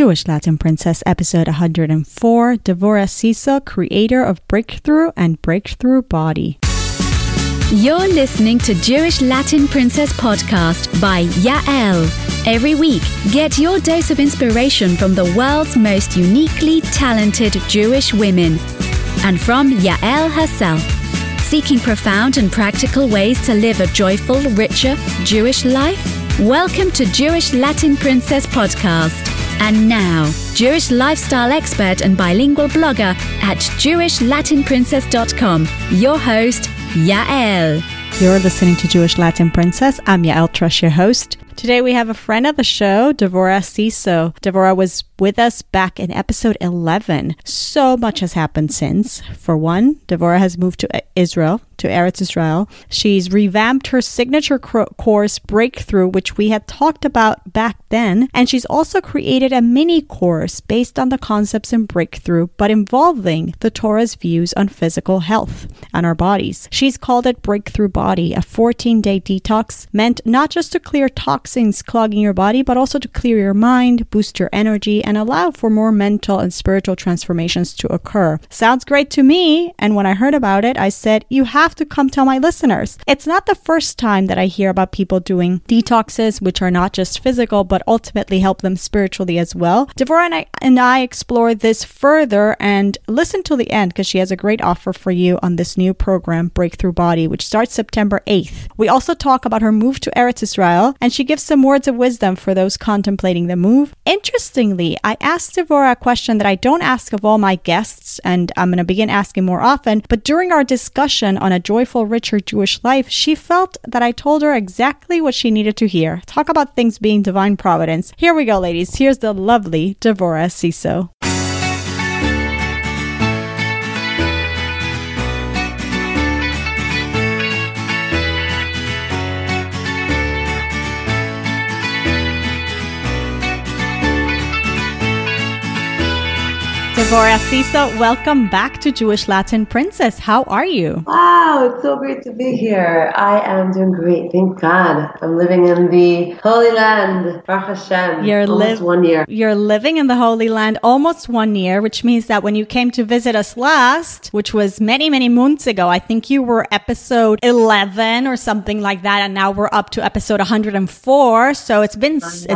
Jewish 0.00 0.26
Latin 0.26 0.56
Princess, 0.56 1.02
episode 1.04 1.46
104. 1.46 2.54
Devorah 2.56 3.06
Cicurel, 3.06 3.60
creator 3.60 4.24
of 4.24 4.40
Breakthrough 4.48 5.10
and 5.14 5.42
Breakthrough 5.42 6.00
Body. 6.00 6.58
You're 7.70 8.08
listening 8.08 8.58
to 8.60 8.72
Jewish 8.76 9.20
Latin 9.20 9.68
Princess 9.68 10.10
podcast 10.14 10.88
by 11.02 11.24
Yael. 11.44 12.08
Every 12.46 12.74
week, 12.74 13.02
get 13.30 13.58
your 13.58 13.78
dose 13.78 14.10
of 14.10 14.18
inspiration 14.18 14.96
from 14.96 15.14
the 15.14 15.34
world's 15.36 15.76
most 15.76 16.16
uniquely 16.16 16.80
talented 16.80 17.52
Jewish 17.68 18.14
women 18.14 18.58
and 19.22 19.38
from 19.38 19.70
Yael 19.70 20.30
herself. 20.32 20.80
Seeking 21.42 21.78
profound 21.78 22.38
and 22.38 22.50
practical 22.50 23.06
ways 23.06 23.38
to 23.44 23.52
live 23.52 23.80
a 23.80 23.86
joyful, 23.88 24.40
richer 24.52 24.96
Jewish 25.24 25.66
life? 25.66 26.19
Welcome 26.40 26.90
to 26.92 27.04
Jewish 27.04 27.52
Latin 27.52 27.98
Princess 27.98 28.46
podcast. 28.46 29.28
And 29.60 29.86
now, 29.86 30.32
Jewish 30.54 30.90
lifestyle 30.90 31.52
expert 31.52 32.00
and 32.00 32.16
bilingual 32.16 32.68
blogger 32.68 33.14
at 33.42 33.58
JewishLatinPrincess.com, 33.58 35.68
your 35.90 36.18
host, 36.18 36.62
Yael. 36.94 37.82
You're 38.22 38.38
listening 38.38 38.76
to 38.76 38.88
Jewish 38.88 39.18
Latin 39.18 39.50
Princess. 39.50 40.00
I'm 40.06 40.22
Yael 40.22 40.50
Trusch, 40.50 40.80
your 40.80 40.92
host. 40.92 41.36
Today 41.60 41.82
we 41.82 41.92
have 41.92 42.08
a 42.08 42.14
friend 42.14 42.46
of 42.46 42.56
the 42.56 42.64
show, 42.64 43.12
Devorah 43.12 43.62
Cicurel. 43.62 44.32
Devorah 44.40 44.74
was 44.74 45.04
with 45.18 45.38
us 45.38 45.60
back 45.60 46.00
in 46.00 46.10
episode 46.10 46.56
11. 46.58 47.36
So 47.44 47.98
much 47.98 48.20
has 48.20 48.32
happened 48.32 48.72
since. 48.72 49.20
For 49.36 49.58
one, 49.58 49.96
Devorah 50.08 50.38
has 50.38 50.56
moved 50.56 50.80
to 50.80 51.02
Israel 51.14 51.60
to 51.76 51.88
Eretz 51.88 52.20
Israel. 52.20 52.68
She's 52.90 53.32
revamped 53.32 53.88
her 53.88 54.02
signature 54.02 54.58
course 54.58 55.38
Breakthrough, 55.38 56.08
which 56.08 56.36
we 56.36 56.50
had 56.50 56.66
talked 56.66 57.06
about 57.06 57.52
back 57.54 57.76
then, 57.88 58.28
and 58.34 58.50
she's 58.50 58.66
also 58.66 59.00
created 59.00 59.50
a 59.50 59.62
mini 59.62 60.02
course 60.02 60.60
based 60.60 60.98
on 60.98 61.08
the 61.08 61.16
concepts 61.16 61.72
in 61.72 61.86
Breakthrough, 61.86 62.48
but 62.58 62.70
involving 62.70 63.54
the 63.60 63.70
Torah's 63.70 64.14
views 64.14 64.52
on 64.54 64.68
physical 64.68 65.20
health 65.20 65.66
and 65.94 66.04
our 66.04 66.14
bodies. 66.14 66.68
She's 66.70 66.98
called 66.98 67.26
it 67.26 67.40
Breakthrough 67.40 67.88
Body, 67.88 68.34
a 68.34 68.42
14 68.42 69.00
day 69.00 69.18
detox 69.18 69.86
meant 69.90 70.20
not 70.26 70.50
just 70.50 70.72
to 70.72 70.80
clear 70.80 71.08
toxins 71.08 71.49
clogging 71.86 72.20
your 72.20 72.34
body, 72.34 72.62
but 72.62 72.76
also 72.76 72.98
to 72.98 73.08
clear 73.08 73.38
your 73.38 73.54
mind, 73.54 74.10
boost 74.10 74.38
your 74.38 74.50
energy, 74.52 75.02
and 75.04 75.16
allow 75.16 75.50
for 75.50 75.70
more 75.70 75.92
mental 75.92 76.38
and 76.38 76.52
spiritual 76.52 76.96
transformations 76.96 77.72
to 77.74 77.92
occur. 77.92 78.38
Sounds 78.50 78.84
great 78.84 79.10
to 79.10 79.22
me. 79.22 79.72
And 79.78 79.94
when 79.94 80.06
I 80.06 80.14
heard 80.14 80.34
about 80.34 80.64
it, 80.64 80.76
I 80.76 80.88
said, 80.88 81.24
You 81.28 81.44
have 81.44 81.70
have 81.70 81.74
to 81.76 81.84
come 81.84 82.10
tell 82.10 82.24
my 82.24 82.38
listeners. 82.38 82.98
It's 83.06 83.26
not 83.26 83.46
the 83.46 83.54
first 83.54 83.98
time 83.98 84.26
that 84.26 84.38
I 84.38 84.46
hear 84.46 84.70
about 84.70 84.92
people 84.92 85.20
doing 85.20 85.60
detoxes, 85.68 86.40
which 86.40 86.62
are 86.62 86.70
not 86.70 86.92
just 86.92 87.20
physical, 87.20 87.64
but 87.64 87.82
ultimately 87.86 88.40
help 88.40 88.62
them 88.62 88.76
spiritually 88.76 89.38
as 89.38 89.54
well. 89.54 89.86
Devorah 89.98 90.24
and 90.24 90.34
I, 90.34 90.46
and 90.62 90.80
I 90.80 91.02
explore 91.02 91.54
this 91.54 91.84
further 91.84 92.56
and 92.58 92.98
listen 93.06 93.42
to 93.44 93.56
the 93.56 93.70
end 93.70 93.92
because 93.92 94.06
she 94.06 94.18
has 94.18 94.30
a 94.32 94.36
great 94.36 94.62
offer 94.62 94.92
for 94.92 95.10
you 95.10 95.38
on 95.42 95.56
this 95.56 95.76
new 95.76 95.92
program, 95.92 96.48
Breakthrough 96.48 96.92
Body, 96.92 97.28
which 97.28 97.46
starts 97.46 97.74
September 97.74 98.20
8th. 98.26 98.68
We 98.76 98.88
also 98.88 99.14
talk 99.14 99.44
about 99.44 99.62
her 99.62 99.72
move 99.72 100.00
to 100.00 100.12
Eretz 100.16 100.42
Israel, 100.42 100.96
and 101.00 101.12
she 101.12 101.24
gives 101.24 101.39
some 101.42 101.62
words 101.62 101.88
of 101.88 101.96
wisdom 101.96 102.36
for 102.36 102.54
those 102.54 102.76
contemplating 102.76 103.46
the 103.46 103.56
move. 103.56 103.94
Interestingly, 104.04 104.96
I 105.02 105.16
asked 105.20 105.56
Devorah 105.56 105.92
a 105.92 105.96
question 105.96 106.38
that 106.38 106.46
I 106.46 106.54
don't 106.54 106.82
ask 106.82 107.12
of 107.12 107.24
all 107.24 107.38
my 107.38 107.56
guests, 107.56 108.18
and 108.24 108.52
I'm 108.56 108.70
going 108.70 108.78
to 108.78 108.84
begin 108.84 109.10
asking 109.10 109.44
more 109.44 109.60
often, 109.60 110.02
but 110.08 110.24
during 110.24 110.52
our 110.52 110.64
discussion 110.64 111.38
on 111.38 111.52
a 111.52 111.60
joyful, 111.60 112.06
richer 112.06 112.40
Jewish 112.40 112.82
life, 112.84 113.08
she 113.08 113.34
felt 113.34 113.76
that 113.86 114.02
I 114.02 114.12
told 114.12 114.42
her 114.42 114.54
exactly 114.54 115.20
what 115.20 115.34
she 115.34 115.50
needed 115.50 115.76
to 115.78 115.88
hear. 115.88 116.22
Talk 116.26 116.48
about 116.48 116.76
things 116.76 116.98
being 116.98 117.22
divine 117.22 117.56
providence. 117.56 118.12
Here 118.16 118.34
we 118.34 118.44
go, 118.44 118.58
ladies. 118.58 118.96
Here's 118.96 119.18
the 119.18 119.32
lovely 119.32 119.96
Devorah 120.00 120.50
Cicurel. 120.50 121.10
Devorah 137.00 137.38
Cicurel, 137.48 137.98
welcome 137.98 138.46
back 138.50 138.78
to 138.82 138.92
Jewish 138.92 139.26
Latin 139.26 139.64
Princess. 139.64 140.18
How 140.18 140.42
are 140.42 140.66
you? 140.66 141.02
Wow, 141.06 141.72
it's 141.72 141.82
so 141.82 141.96
great 141.96 142.20
to 142.24 142.30
be 142.30 142.52
here. 142.56 143.10
I 143.16 143.40
am 143.40 143.72
doing 143.72 143.92
great, 143.92 144.30
thank 144.32 144.60
God. 144.60 145.10
I'm 145.22 145.38
living 145.38 145.66
in 145.66 145.88
the 145.90 146.32
Holy 146.42 146.70
Land, 146.70 147.42
Baruch 147.46 147.68
Hashem. 147.68 148.26
You're 148.26 148.42
almost 148.42 148.82
li- 148.82 148.86
one 148.86 149.02
year. 149.04 149.24
You're 149.28 149.54
living 149.54 149.96
in 149.96 150.08
the 150.08 150.16
Holy 150.16 150.50
Land 150.50 150.76
almost 150.82 151.30
one 151.30 151.54
year, 151.54 151.80
which 151.80 152.04
means 152.04 152.26
that 152.26 152.42
when 152.42 152.54
you 152.54 152.66
came 152.66 152.90
to 152.90 153.02
visit 153.02 153.34
us 153.34 153.56
last, 153.56 154.28
which 154.34 154.52
was 154.52 154.78
many, 154.78 155.08
many 155.08 155.30
months 155.30 155.66
ago, 155.66 155.88
I 155.88 156.00
think 156.00 156.28
you 156.28 156.42
were 156.42 156.66
episode 156.70 157.38
11 157.42 158.26
or 158.26 158.36
something 158.36 158.82
like 158.82 159.00
that, 159.04 159.20
and 159.22 159.32
now 159.32 159.52
we're 159.52 159.70
up 159.72 159.88
to 159.96 160.04
episode 160.04 160.40
104. 160.40 161.54
So 161.54 161.80
it's 161.80 161.96
been 161.96 162.16
it's 162.18 162.46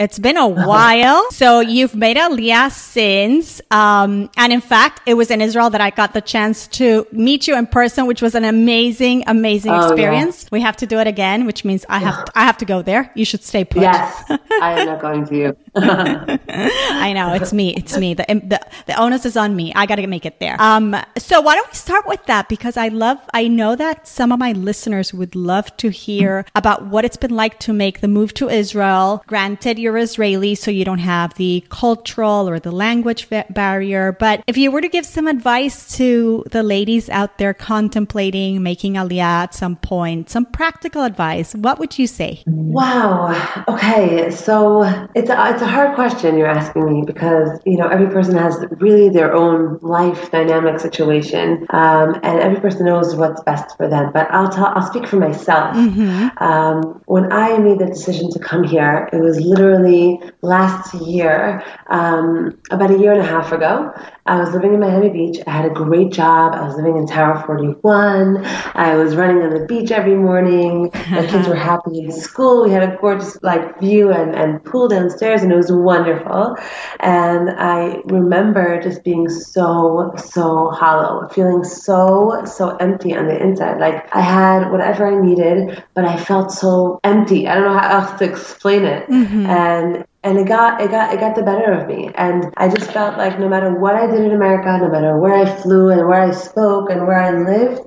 it's 0.00 0.18
been 0.18 0.36
a 0.36 0.48
while. 0.66 1.30
so 1.30 1.60
you've 1.60 1.94
made 1.94 2.16
Aliyah 2.16 2.72
since. 2.72 3.60
Um, 3.70 3.83
um, 3.84 4.30
and 4.36 4.52
in 4.52 4.60
fact, 4.60 5.02
it 5.06 5.14
was 5.14 5.30
in 5.30 5.40
Israel 5.40 5.70
that 5.70 5.80
I 5.80 5.90
got 5.90 6.14
the 6.14 6.20
chance 6.20 6.66
to 6.78 7.06
meet 7.12 7.46
you 7.46 7.56
in 7.56 7.66
person, 7.66 8.06
which 8.06 8.22
was 8.22 8.34
an 8.34 8.44
amazing, 8.44 9.24
amazing 9.26 9.72
oh, 9.72 9.88
experience. 9.88 10.44
Yeah. 10.44 10.48
We 10.52 10.60
have 10.62 10.76
to 10.78 10.86
do 10.86 10.98
it 10.98 11.06
again, 11.06 11.46
which 11.46 11.64
means 11.64 11.84
I 11.88 11.98
have, 11.98 12.24
to, 12.24 12.32
I 12.34 12.44
have 12.44 12.58
to 12.58 12.64
go 12.64 12.82
there. 12.82 13.12
You 13.14 13.24
should 13.24 13.44
stay 13.44 13.64
put. 13.64 13.82
Yes, 13.82 14.24
I 14.62 14.80
am 14.80 14.86
not 14.86 15.00
going 15.00 15.26
to 15.26 15.36
you. 15.36 15.56
I 15.76 17.12
know 17.12 17.34
it's 17.34 17.52
me. 17.52 17.74
It's 17.74 17.96
me. 17.98 18.14
The, 18.14 18.24
the, 18.52 18.60
the 18.86 19.00
onus 19.00 19.26
is 19.26 19.36
on 19.36 19.54
me. 19.54 19.72
I 19.74 19.86
got 19.86 19.96
to 19.96 20.06
make 20.06 20.24
it 20.24 20.40
there. 20.40 20.56
Um, 20.60 20.96
so 21.18 21.40
why 21.40 21.54
don't 21.56 21.68
we 21.68 21.74
start 21.74 22.06
with 22.06 22.24
that? 22.26 22.48
Because 22.48 22.76
I 22.76 22.88
love, 22.88 23.18
I 23.34 23.48
know 23.48 23.76
that 23.76 24.06
some 24.06 24.32
of 24.32 24.38
my 24.38 24.52
listeners 24.52 25.12
would 25.12 25.34
love 25.34 25.76
to 25.78 25.90
hear 25.90 26.46
about 26.54 26.86
what 26.86 27.04
it's 27.04 27.16
been 27.16 27.34
like 27.34 27.58
to 27.60 27.72
make 27.72 28.00
the 28.00 28.08
move 28.08 28.32
to 28.34 28.48
Israel. 28.48 29.22
Granted, 29.26 29.78
you're 29.78 29.98
Israeli, 29.98 30.54
so 30.54 30.70
you 30.70 30.84
don't 30.84 30.98
have 30.98 31.34
the 31.34 31.64
cultural 31.68 32.48
or 32.48 32.58
the 32.58 32.72
language 32.72 33.28
barrier 33.50 33.73
barrier. 33.74 34.12
But 34.12 34.42
if 34.46 34.56
you 34.56 34.70
were 34.70 34.80
to 34.80 34.88
give 34.88 35.04
some 35.04 35.26
advice 35.26 35.96
to 35.96 36.44
the 36.50 36.62
ladies 36.62 37.08
out 37.10 37.38
there 37.38 37.54
contemplating 37.54 38.62
making 38.62 38.94
aliyah 38.94 39.44
at 39.46 39.54
some 39.54 39.76
point, 39.76 40.30
some 40.30 40.46
practical 40.46 41.02
advice, 41.02 41.54
what 41.54 41.78
would 41.80 41.98
you 41.98 42.06
say? 42.06 42.42
Wow. 42.46 43.34
Okay. 43.66 44.30
So 44.30 44.82
it's 45.14 45.30
a, 45.30 45.36
it's 45.50 45.62
a 45.62 45.66
hard 45.76 45.94
question 45.96 46.38
you're 46.38 46.54
asking 46.62 46.84
me 46.90 47.02
because, 47.04 47.48
you 47.66 47.76
know, 47.76 47.88
every 47.88 48.10
person 48.16 48.36
has 48.36 48.54
really 48.86 49.08
their 49.08 49.32
own 49.34 49.78
life 49.82 50.30
dynamic 50.30 50.78
situation. 50.78 51.66
Um, 51.70 52.08
and 52.22 52.38
every 52.46 52.60
person 52.60 52.86
knows 52.86 53.16
what's 53.16 53.42
best 53.42 53.76
for 53.76 53.88
them. 53.88 54.12
But 54.12 54.30
I'll 54.30 54.52
tell, 54.56 54.66
I'll 54.66 54.86
speak 54.86 55.06
for 55.08 55.16
myself. 55.16 55.76
Mm-hmm. 55.76 56.42
Um, 56.42 57.02
when 57.06 57.32
I 57.32 57.58
made 57.58 57.78
the 57.80 57.86
decision 57.86 58.30
to 58.34 58.38
come 58.38 58.62
here, 58.62 59.08
it 59.12 59.20
was 59.20 59.40
literally 59.40 60.20
last 60.42 60.94
year, 60.94 61.64
um, 61.88 62.60
about 62.70 62.90
a 62.90 62.98
year 62.98 63.12
and 63.12 63.20
a 63.20 63.30
half 63.36 63.50
ago 63.52 63.63
ago. 63.64 63.92
I 64.26 64.40
was 64.40 64.52
living 64.54 64.72
in 64.72 64.80
Miami 64.80 65.10
Beach. 65.10 65.38
I 65.46 65.50
had 65.50 65.66
a 65.66 65.74
great 65.74 66.10
job. 66.10 66.54
I 66.54 66.62
was 66.66 66.76
living 66.76 66.96
in 66.96 67.06
Tower 67.06 67.42
41. 67.44 68.42
I 68.74 68.96
was 68.96 69.16
running 69.16 69.42
on 69.42 69.50
the 69.50 69.66
beach 69.66 69.90
every 69.90 70.14
morning. 70.14 70.90
My 71.10 71.26
kids 71.30 71.46
were 71.46 71.54
happy 71.54 72.00
in 72.00 72.10
school. 72.10 72.64
We 72.64 72.70
had 72.70 72.82
a 72.82 72.96
gorgeous 72.96 73.36
like 73.42 73.78
view 73.80 74.10
and, 74.12 74.34
and 74.34 74.64
pool 74.64 74.88
downstairs 74.88 75.42
and 75.42 75.52
it 75.52 75.56
was 75.56 75.70
wonderful. 75.70 76.56
And 77.00 77.50
I 77.50 78.00
remember 78.06 78.80
just 78.80 79.04
being 79.04 79.28
so, 79.28 80.14
so 80.16 80.70
hollow, 80.70 81.28
feeling 81.28 81.62
so, 81.62 82.42
so 82.46 82.76
empty 82.76 83.14
on 83.14 83.26
the 83.26 83.40
inside. 83.40 83.78
Like 83.78 84.14
I 84.14 84.22
had 84.22 84.70
whatever 84.72 85.06
I 85.06 85.22
needed, 85.22 85.84
but 85.92 86.06
I 86.06 86.16
felt 86.16 86.50
so 86.50 86.98
empty. 87.04 87.46
I 87.46 87.54
don't 87.56 87.64
know 87.64 87.78
how 87.78 88.00
else 88.00 88.18
to 88.20 88.24
explain 88.24 88.84
it. 88.84 89.06
Mm-hmm. 89.08 89.46
And 89.46 90.06
and 90.24 90.38
it 90.38 90.48
got 90.48 90.80
it 90.80 90.90
got 90.90 91.12
it 91.14 91.20
got 91.20 91.36
the 91.36 91.42
better 91.42 91.72
of 91.72 91.86
me. 91.86 92.10
And 92.14 92.52
i 92.56 92.68
just 92.68 92.90
felt 92.90 93.18
like 93.18 93.38
no 93.38 93.48
matter 93.48 93.70
what 93.78 93.94
i 93.94 94.06
did 94.06 94.20
in 94.20 94.32
america 94.32 94.78
no 94.80 94.88
matter 94.88 95.18
where 95.18 95.34
i 95.34 95.44
flew 95.44 95.90
and 95.90 96.06
where 96.08 96.20
i 96.20 96.30
spoke 96.30 96.90
and 96.90 97.06
where 97.06 97.20
i 97.20 97.30
lived 97.30 97.82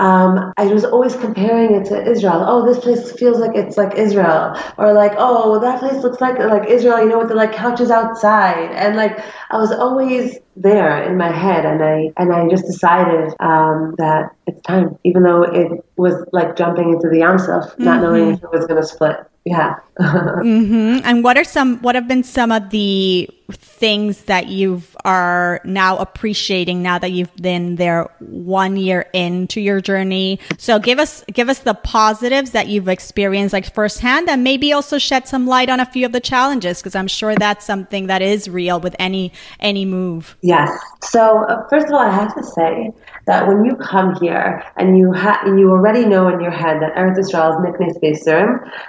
um, 0.00 0.52
i 0.56 0.64
was 0.66 0.84
always 0.84 1.14
comparing 1.16 1.74
it 1.74 1.84
to 1.86 2.10
israel. 2.10 2.42
Oh 2.46 2.66
this 2.66 2.82
place 2.82 3.12
feels 3.12 3.38
like 3.38 3.54
it's 3.54 3.76
like 3.76 3.94
israel. 3.96 4.56
Or 4.78 4.92
like 4.92 5.12
oh 5.18 5.60
that 5.60 5.78
place 5.78 6.02
looks 6.02 6.20
like 6.20 6.38
like 6.38 6.68
israel 6.68 6.98
you 7.00 7.08
know 7.08 7.18
with 7.18 7.28
the 7.28 7.34
like 7.34 7.52
couches 7.52 7.90
outside. 7.90 8.72
And 8.72 8.96
like 8.96 9.18
i 9.50 9.58
was 9.58 9.70
always 9.70 10.38
there 10.56 11.02
in 11.02 11.16
my 11.16 11.30
head 11.30 11.64
and 11.64 11.82
i 11.82 12.12
and 12.16 12.32
i 12.32 12.48
just 12.48 12.64
decided 12.64 13.34
um, 13.40 13.94
that 13.98 14.34
it's 14.46 14.60
time 14.62 14.96
even 15.04 15.22
though 15.22 15.42
it 15.42 15.84
was 15.96 16.24
like 16.32 16.56
jumping 16.56 16.92
into 16.92 17.08
the 17.08 17.18
Yam 17.18 17.38
Suf, 17.38 17.78
not 17.78 18.00
mm-hmm. 18.00 18.02
knowing 18.02 18.30
if 18.34 18.42
it 18.42 18.50
was 18.50 18.66
going 18.66 18.80
to 18.80 18.86
split 18.86 19.16
yeah. 19.44 19.78
mm-hmm. 20.00 21.00
And 21.04 21.22
what 21.22 21.36
are 21.36 21.44
some? 21.44 21.78
What 21.82 21.94
have 21.94 22.08
been 22.08 22.24
some 22.24 22.50
of 22.50 22.70
the 22.70 23.28
things 23.52 24.22
that 24.22 24.48
you 24.48 24.82
are 25.04 25.60
now 25.64 25.98
appreciating 25.98 26.82
now 26.82 26.98
that 26.98 27.12
you've 27.12 27.34
been 27.36 27.76
there 27.76 28.10
one 28.20 28.76
year 28.78 29.06
into 29.12 29.60
your 29.60 29.82
journey? 29.82 30.40
So 30.56 30.78
give 30.78 30.98
us 30.98 31.22
give 31.32 31.50
us 31.50 31.58
the 31.58 31.74
positives 31.74 32.52
that 32.52 32.68
you've 32.68 32.88
experienced 32.88 33.52
like 33.52 33.72
firsthand, 33.72 34.30
and 34.30 34.42
maybe 34.42 34.72
also 34.72 34.96
shed 34.96 35.28
some 35.28 35.46
light 35.46 35.68
on 35.68 35.78
a 35.78 35.86
few 35.86 36.06
of 36.06 36.12
the 36.12 36.20
challenges 36.20 36.80
because 36.80 36.94
I'm 36.94 37.06
sure 37.06 37.34
that's 37.34 37.66
something 37.66 38.06
that 38.06 38.22
is 38.22 38.48
real 38.48 38.80
with 38.80 38.96
any 38.98 39.30
any 39.60 39.84
move. 39.84 40.36
Yes. 40.44 40.78
So 41.02 41.46
uh, 41.46 41.66
first 41.70 41.86
of 41.86 41.94
all, 41.94 42.00
I 42.00 42.10
have 42.10 42.34
to 42.34 42.44
say 42.44 42.90
that 43.26 43.46
when 43.46 43.64
you 43.64 43.76
come 43.76 44.14
here 44.20 44.62
and 44.76 44.98
you 44.98 45.12
have 45.12 45.46
you 45.46 45.70
already 45.70 46.04
know 46.04 46.28
in 46.28 46.40
your 46.40 46.50
head 46.50 46.80
that 46.82 46.94
Eretz 46.94 47.18
Israel 47.18 47.50
is 47.50 47.56
Nikne 47.64 47.94
Space 47.94 48.24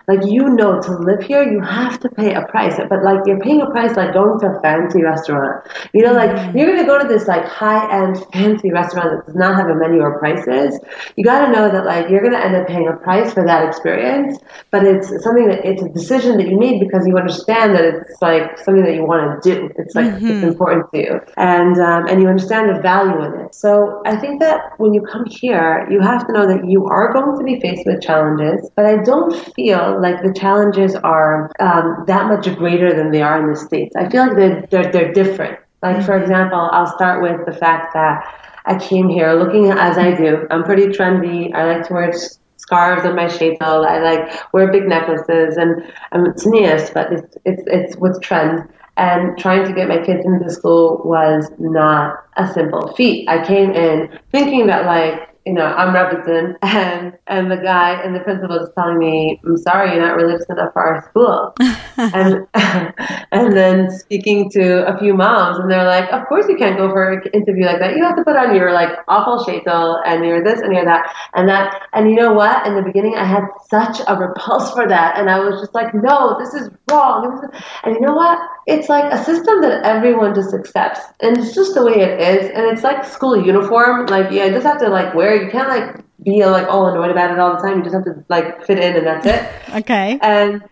like 0.07 0.25
you 0.25 0.49
know 0.49 0.81
to 0.81 0.91
live 0.97 1.21
here 1.21 1.43
you 1.43 1.61
have 1.61 1.99
to 1.99 2.09
pay 2.09 2.33
a 2.33 2.43
price. 2.47 2.79
But 2.89 3.03
like 3.03 3.19
you're 3.25 3.39
paying 3.39 3.61
a 3.61 3.69
price 3.69 3.95
like 3.95 4.13
going 4.13 4.39
to 4.39 4.47
a 4.47 4.61
fancy 4.61 5.01
restaurant. 5.01 5.65
You 5.93 6.03
know, 6.03 6.13
like 6.13 6.31
mm. 6.31 6.55
you're 6.55 6.67
gonna 6.67 6.85
go 6.85 6.99
to 6.99 7.07
this 7.07 7.27
like 7.27 7.45
high 7.45 7.81
end 7.91 8.23
fancy 8.33 8.71
restaurant 8.71 9.09
that 9.11 9.25
does 9.25 9.35
not 9.35 9.55
have 9.55 9.67
a 9.69 9.75
menu 9.75 10.01
or 10.01 10.17
prices. 10.19 10.79
You 11.15 11.23
gotta 11.23 11.51
know 11.51 11.69
that 11.71 11.85
like 11.85 12.09
you're 12.09 12.23
gonna 12.23 12.43
end 12.43 12.55
up 12.55 12.67
paying 12.67 12.87
a 12.87 12.93
price 12.93 13.33
for 13.33 13.45
that 13.45 13.67
experience, 13.67 14.39
but 14.71 14.83
it's 14.83 15.09
something 15.23 15.47
that 15.47 15.65
it's 15.65 15.81
a 15.81 15.89
decision 15.89 16.37
that 16.37 16.47
you 16.47 16.57
made 16.57 16.79
because 16.79 17.05
you 17.07 17.17
understand 17.17 17.75
that 17.75 17.83
it's 17.83 18.21
like 18.21 18.57
something 18.59 18.83
that 18.83 18.95
you 18.95 19.05
want 19.05 19.43
to 19.43 19.55
do. 19.55 19.69
It's 19.77 19.95
like 19.95 20.07
mm-hmm. 20.07 20.27
it's 20.27 20.43
important 20.43 20.91
to 20.93 20.97
you, 20.99 21.21
and 21.37 21.79
um, 21.79 22.07
and 22.07 22.21
you 22.21 22.27
understand 22.27 22.75
the 22.75 22.81
value 22.81 23.23
in 23.23 23.45
it. 23.45 23.55
So 23.55 24.01
I 24.05 24.15
think 24.15 24.24
that 24.39 24.77
when 24.77 24.93
you 24.93 25.01
come 25.01 25.25
here, 25.25 25.87
you 25.89 25.99
have 26.01 26.25
to 26.27 26.33
know 26.33 26.47
that 26.47 26.69
you 26.69 26.85
are 26.85 27.13
going 27.13 27.37
to 27.37 27.43
be 27.43 27.59
faced 27.59 27.85
with 27.85 28.01
challenges, 28.01 28.69
but 28.75 28.85
I 28.85 29.03
don't 29.03 29.33
feel 29.53 30.01
like 30.01 30.21
the 30.21 30.33
challenges 30.33 30.95
are 30.95 31.51
um, 31.59 32.03
that 32.07 32.27
much 32.27 32.53
greater 32.55 32.93
than 32.93 33.11
they 33.11 33.21
are 33.21 33.39
in 33.39 33.51
the 33.51 33.59
states. 33.59 33.95
I 33.95 34.09
feel 34.09 34.27
like 34.27 34.35
they're 34.35 34.67
they're, 34.69 34.91
they're 34.91 35.13
different. 35.13 35.59
Like 35.81 36.03
for 36.03 36.19
example, 36.21 36.69
I'll 36.71 36.93
start 36.95 37.21
with 37.21 37.45
the 37.45 37.53
fact 37.53 37.93
that 37.93 38.23
I 38.65 38.77
came 38.77 39.09
here 39.09 39.33
looking 39.33 39.71
as 39.71 39.97
I 39.97 40.15
do. 40.15 40.47
I'm 40.49 40.63
pretty 40.63 40.87
trendy. 40.87 41.53
I 41.53 41.75
like 41.75 41.87
to 41.87 41.93
wear 41.93 42.11
scarves 42.57 43.05
on 43.05 43.15
my 43.15 43.25
sheitel. 43.25 43.85
I 43.85 43.99
like 43.99 44.53
wear 44.53 44.71
big 44.71 44.87
necklaces, 44.87 45.57
and 45.57 45.83
I'm 46.11 46.25
tznius, 46.33 46.93
but 46.93 47.13
it's 47.13 47.37
it's 47.45 47.63
it's 47.67 47.95
with 47.97 48.21
trend. 48.21 48.67
And 48.97 49.37
trying 49.37 49.65
to 49.65 49.73
get 49.73 49.89
my 49.89 49.97
kids 49.97 50.25
into 50.25 50.49
school 50.49 51.01
was 51.03 51.51
not 51.59 52.23
a 52.37 52.47
simple 52.47 52.93
feat. 52.93 53.27
I 53.27 53.45
came 53.45 53.71
in 53.71 54.17
thinking 54.31 54.67
that 54.67 54.85
like 54.85 55.35
you 55.45 55.53
know, 55.53 55.65
I'm 55.65 55.93
Rebbetzin, 55.93 56.55
and 56.63 57.13
and 57.27 57.51
the 57.51 57.57
guy 57.57 58.01
and 58.01 58.15
the 58.15 58.19
principal 58.19 58.57
is 58.57 58.69
telling 58.75 58.97
me, 58.97 59.39
"I'm 59.45 59.57
sorry, 59.57 59.91
you're 59.91 60.01
not 60.01 60.15
religious 60.15 60.45
enough 60.49 60.73
for 60.73 60.81
our 60.81 61.07
school." 61.09 61.53
and 61.97 62.47
and 63.31 63.55
then 63.55 63.91
speaking 63.91 64.49
to 64.51 64.87
a 64.87 64.97
few 64.97 65.13
moms, 65.13 65.59
and 65.59 65.69
they're 65.69 65.85
like, 65.85 66.11
"Of 66.11 66.27
course 66.27 66.47
you 66.49 66.57
can't 66.57 66.77
go 66.77 66.89
for 66.89 67.11
an 67.11 67.21
interview 67.33 67.65
like 67.65 67.79
that. 67.79 67.95
You 67.95 68.03
have 68.03 68.15
to 68.15 68.23
put 68.23 68.35
on 68.35 68.55
your 68.55 68.73
like 68.73 68.89
awful 69.07 69.45
sheitel 69.45 70.01
and 70.05 70.25
you're 70.25 70.43
this 70.43 70.61
and 70.61 70.73
you're 70.73 70.85
that 70.85 71.13
and 71.35 71.47
that." 71.47 71.89
And 71.93 72.09
you 72.09 72.15
know 72.15 72.33
what? 72.33 72.65
In 72.65 72.75
the 72.75 72.81
beginning, 72.81 73.15
I 73.15 73.25
had 73.25 73.43
such 73.69 74.01
a 74.07 74.15
repulse 74.15 74.73
for 74.73 74.87
that, 74.87 75.17
and 75.17 75.29
I 75.29 75.39
was 75.39 75.61
just 75.61 75.75
like, 75.75 75.93
"No, 75.93 76.39
this 76.39 76.55
is 76.55 76.71
wrong." 76.89 77.47
And 77.83 77.93
you 77.93 78.01
know 78.01 78.15
what? 78.15 78.39
It's 78.67 78.89
like 78.89 79.11
a 79.13 79.23
system 79.23 79.61
that 79.61 79.83
everyone 79.85 80.33
just 80.33 80.53
accepts, 80.53 80.99
and 81.21 81.37
it's 81.37 81.53
just 81.53 81.75
the 81.75 81.85
way 81.85 82.01
it 82.01 82.19
is. 82.19 82.49
And 82.51 82.65
it's 82.65 82.83
like 82.83 83.05
school 83.05 83.45
uniform. 83.45 84.07
Like, 84.07 84.31
yeah, 84.31 84.45
you 84.45 84.51
just 84.51 84.65
have 84.65 84.79
to 84.79 84.89
like 84.89 85.13
wear 85.13 85.41
you 85.41 85.51
can't 85.51 85.69
like 85.69 86.03
be 86.23 86.43
like 86.45 86.67
all 86.67 86.87
annoyed 86.87 87.11
about 87.11 87.31
it 87.31 87.39
all 87.39 87.55
the 87.55 87.61
time. 87.61 87.77
You 87.77 87.83
just 87.83 87.95
have 87.95 88.05
to 88.05 88.25
like 88.29 88.65
fit 88.65 88.79
in 88.79 88.95
and 88.97 89.05
that's 89.05 89.25
it. 89.25 89.51
okay. 89.75 90.17
And 90.21 90.63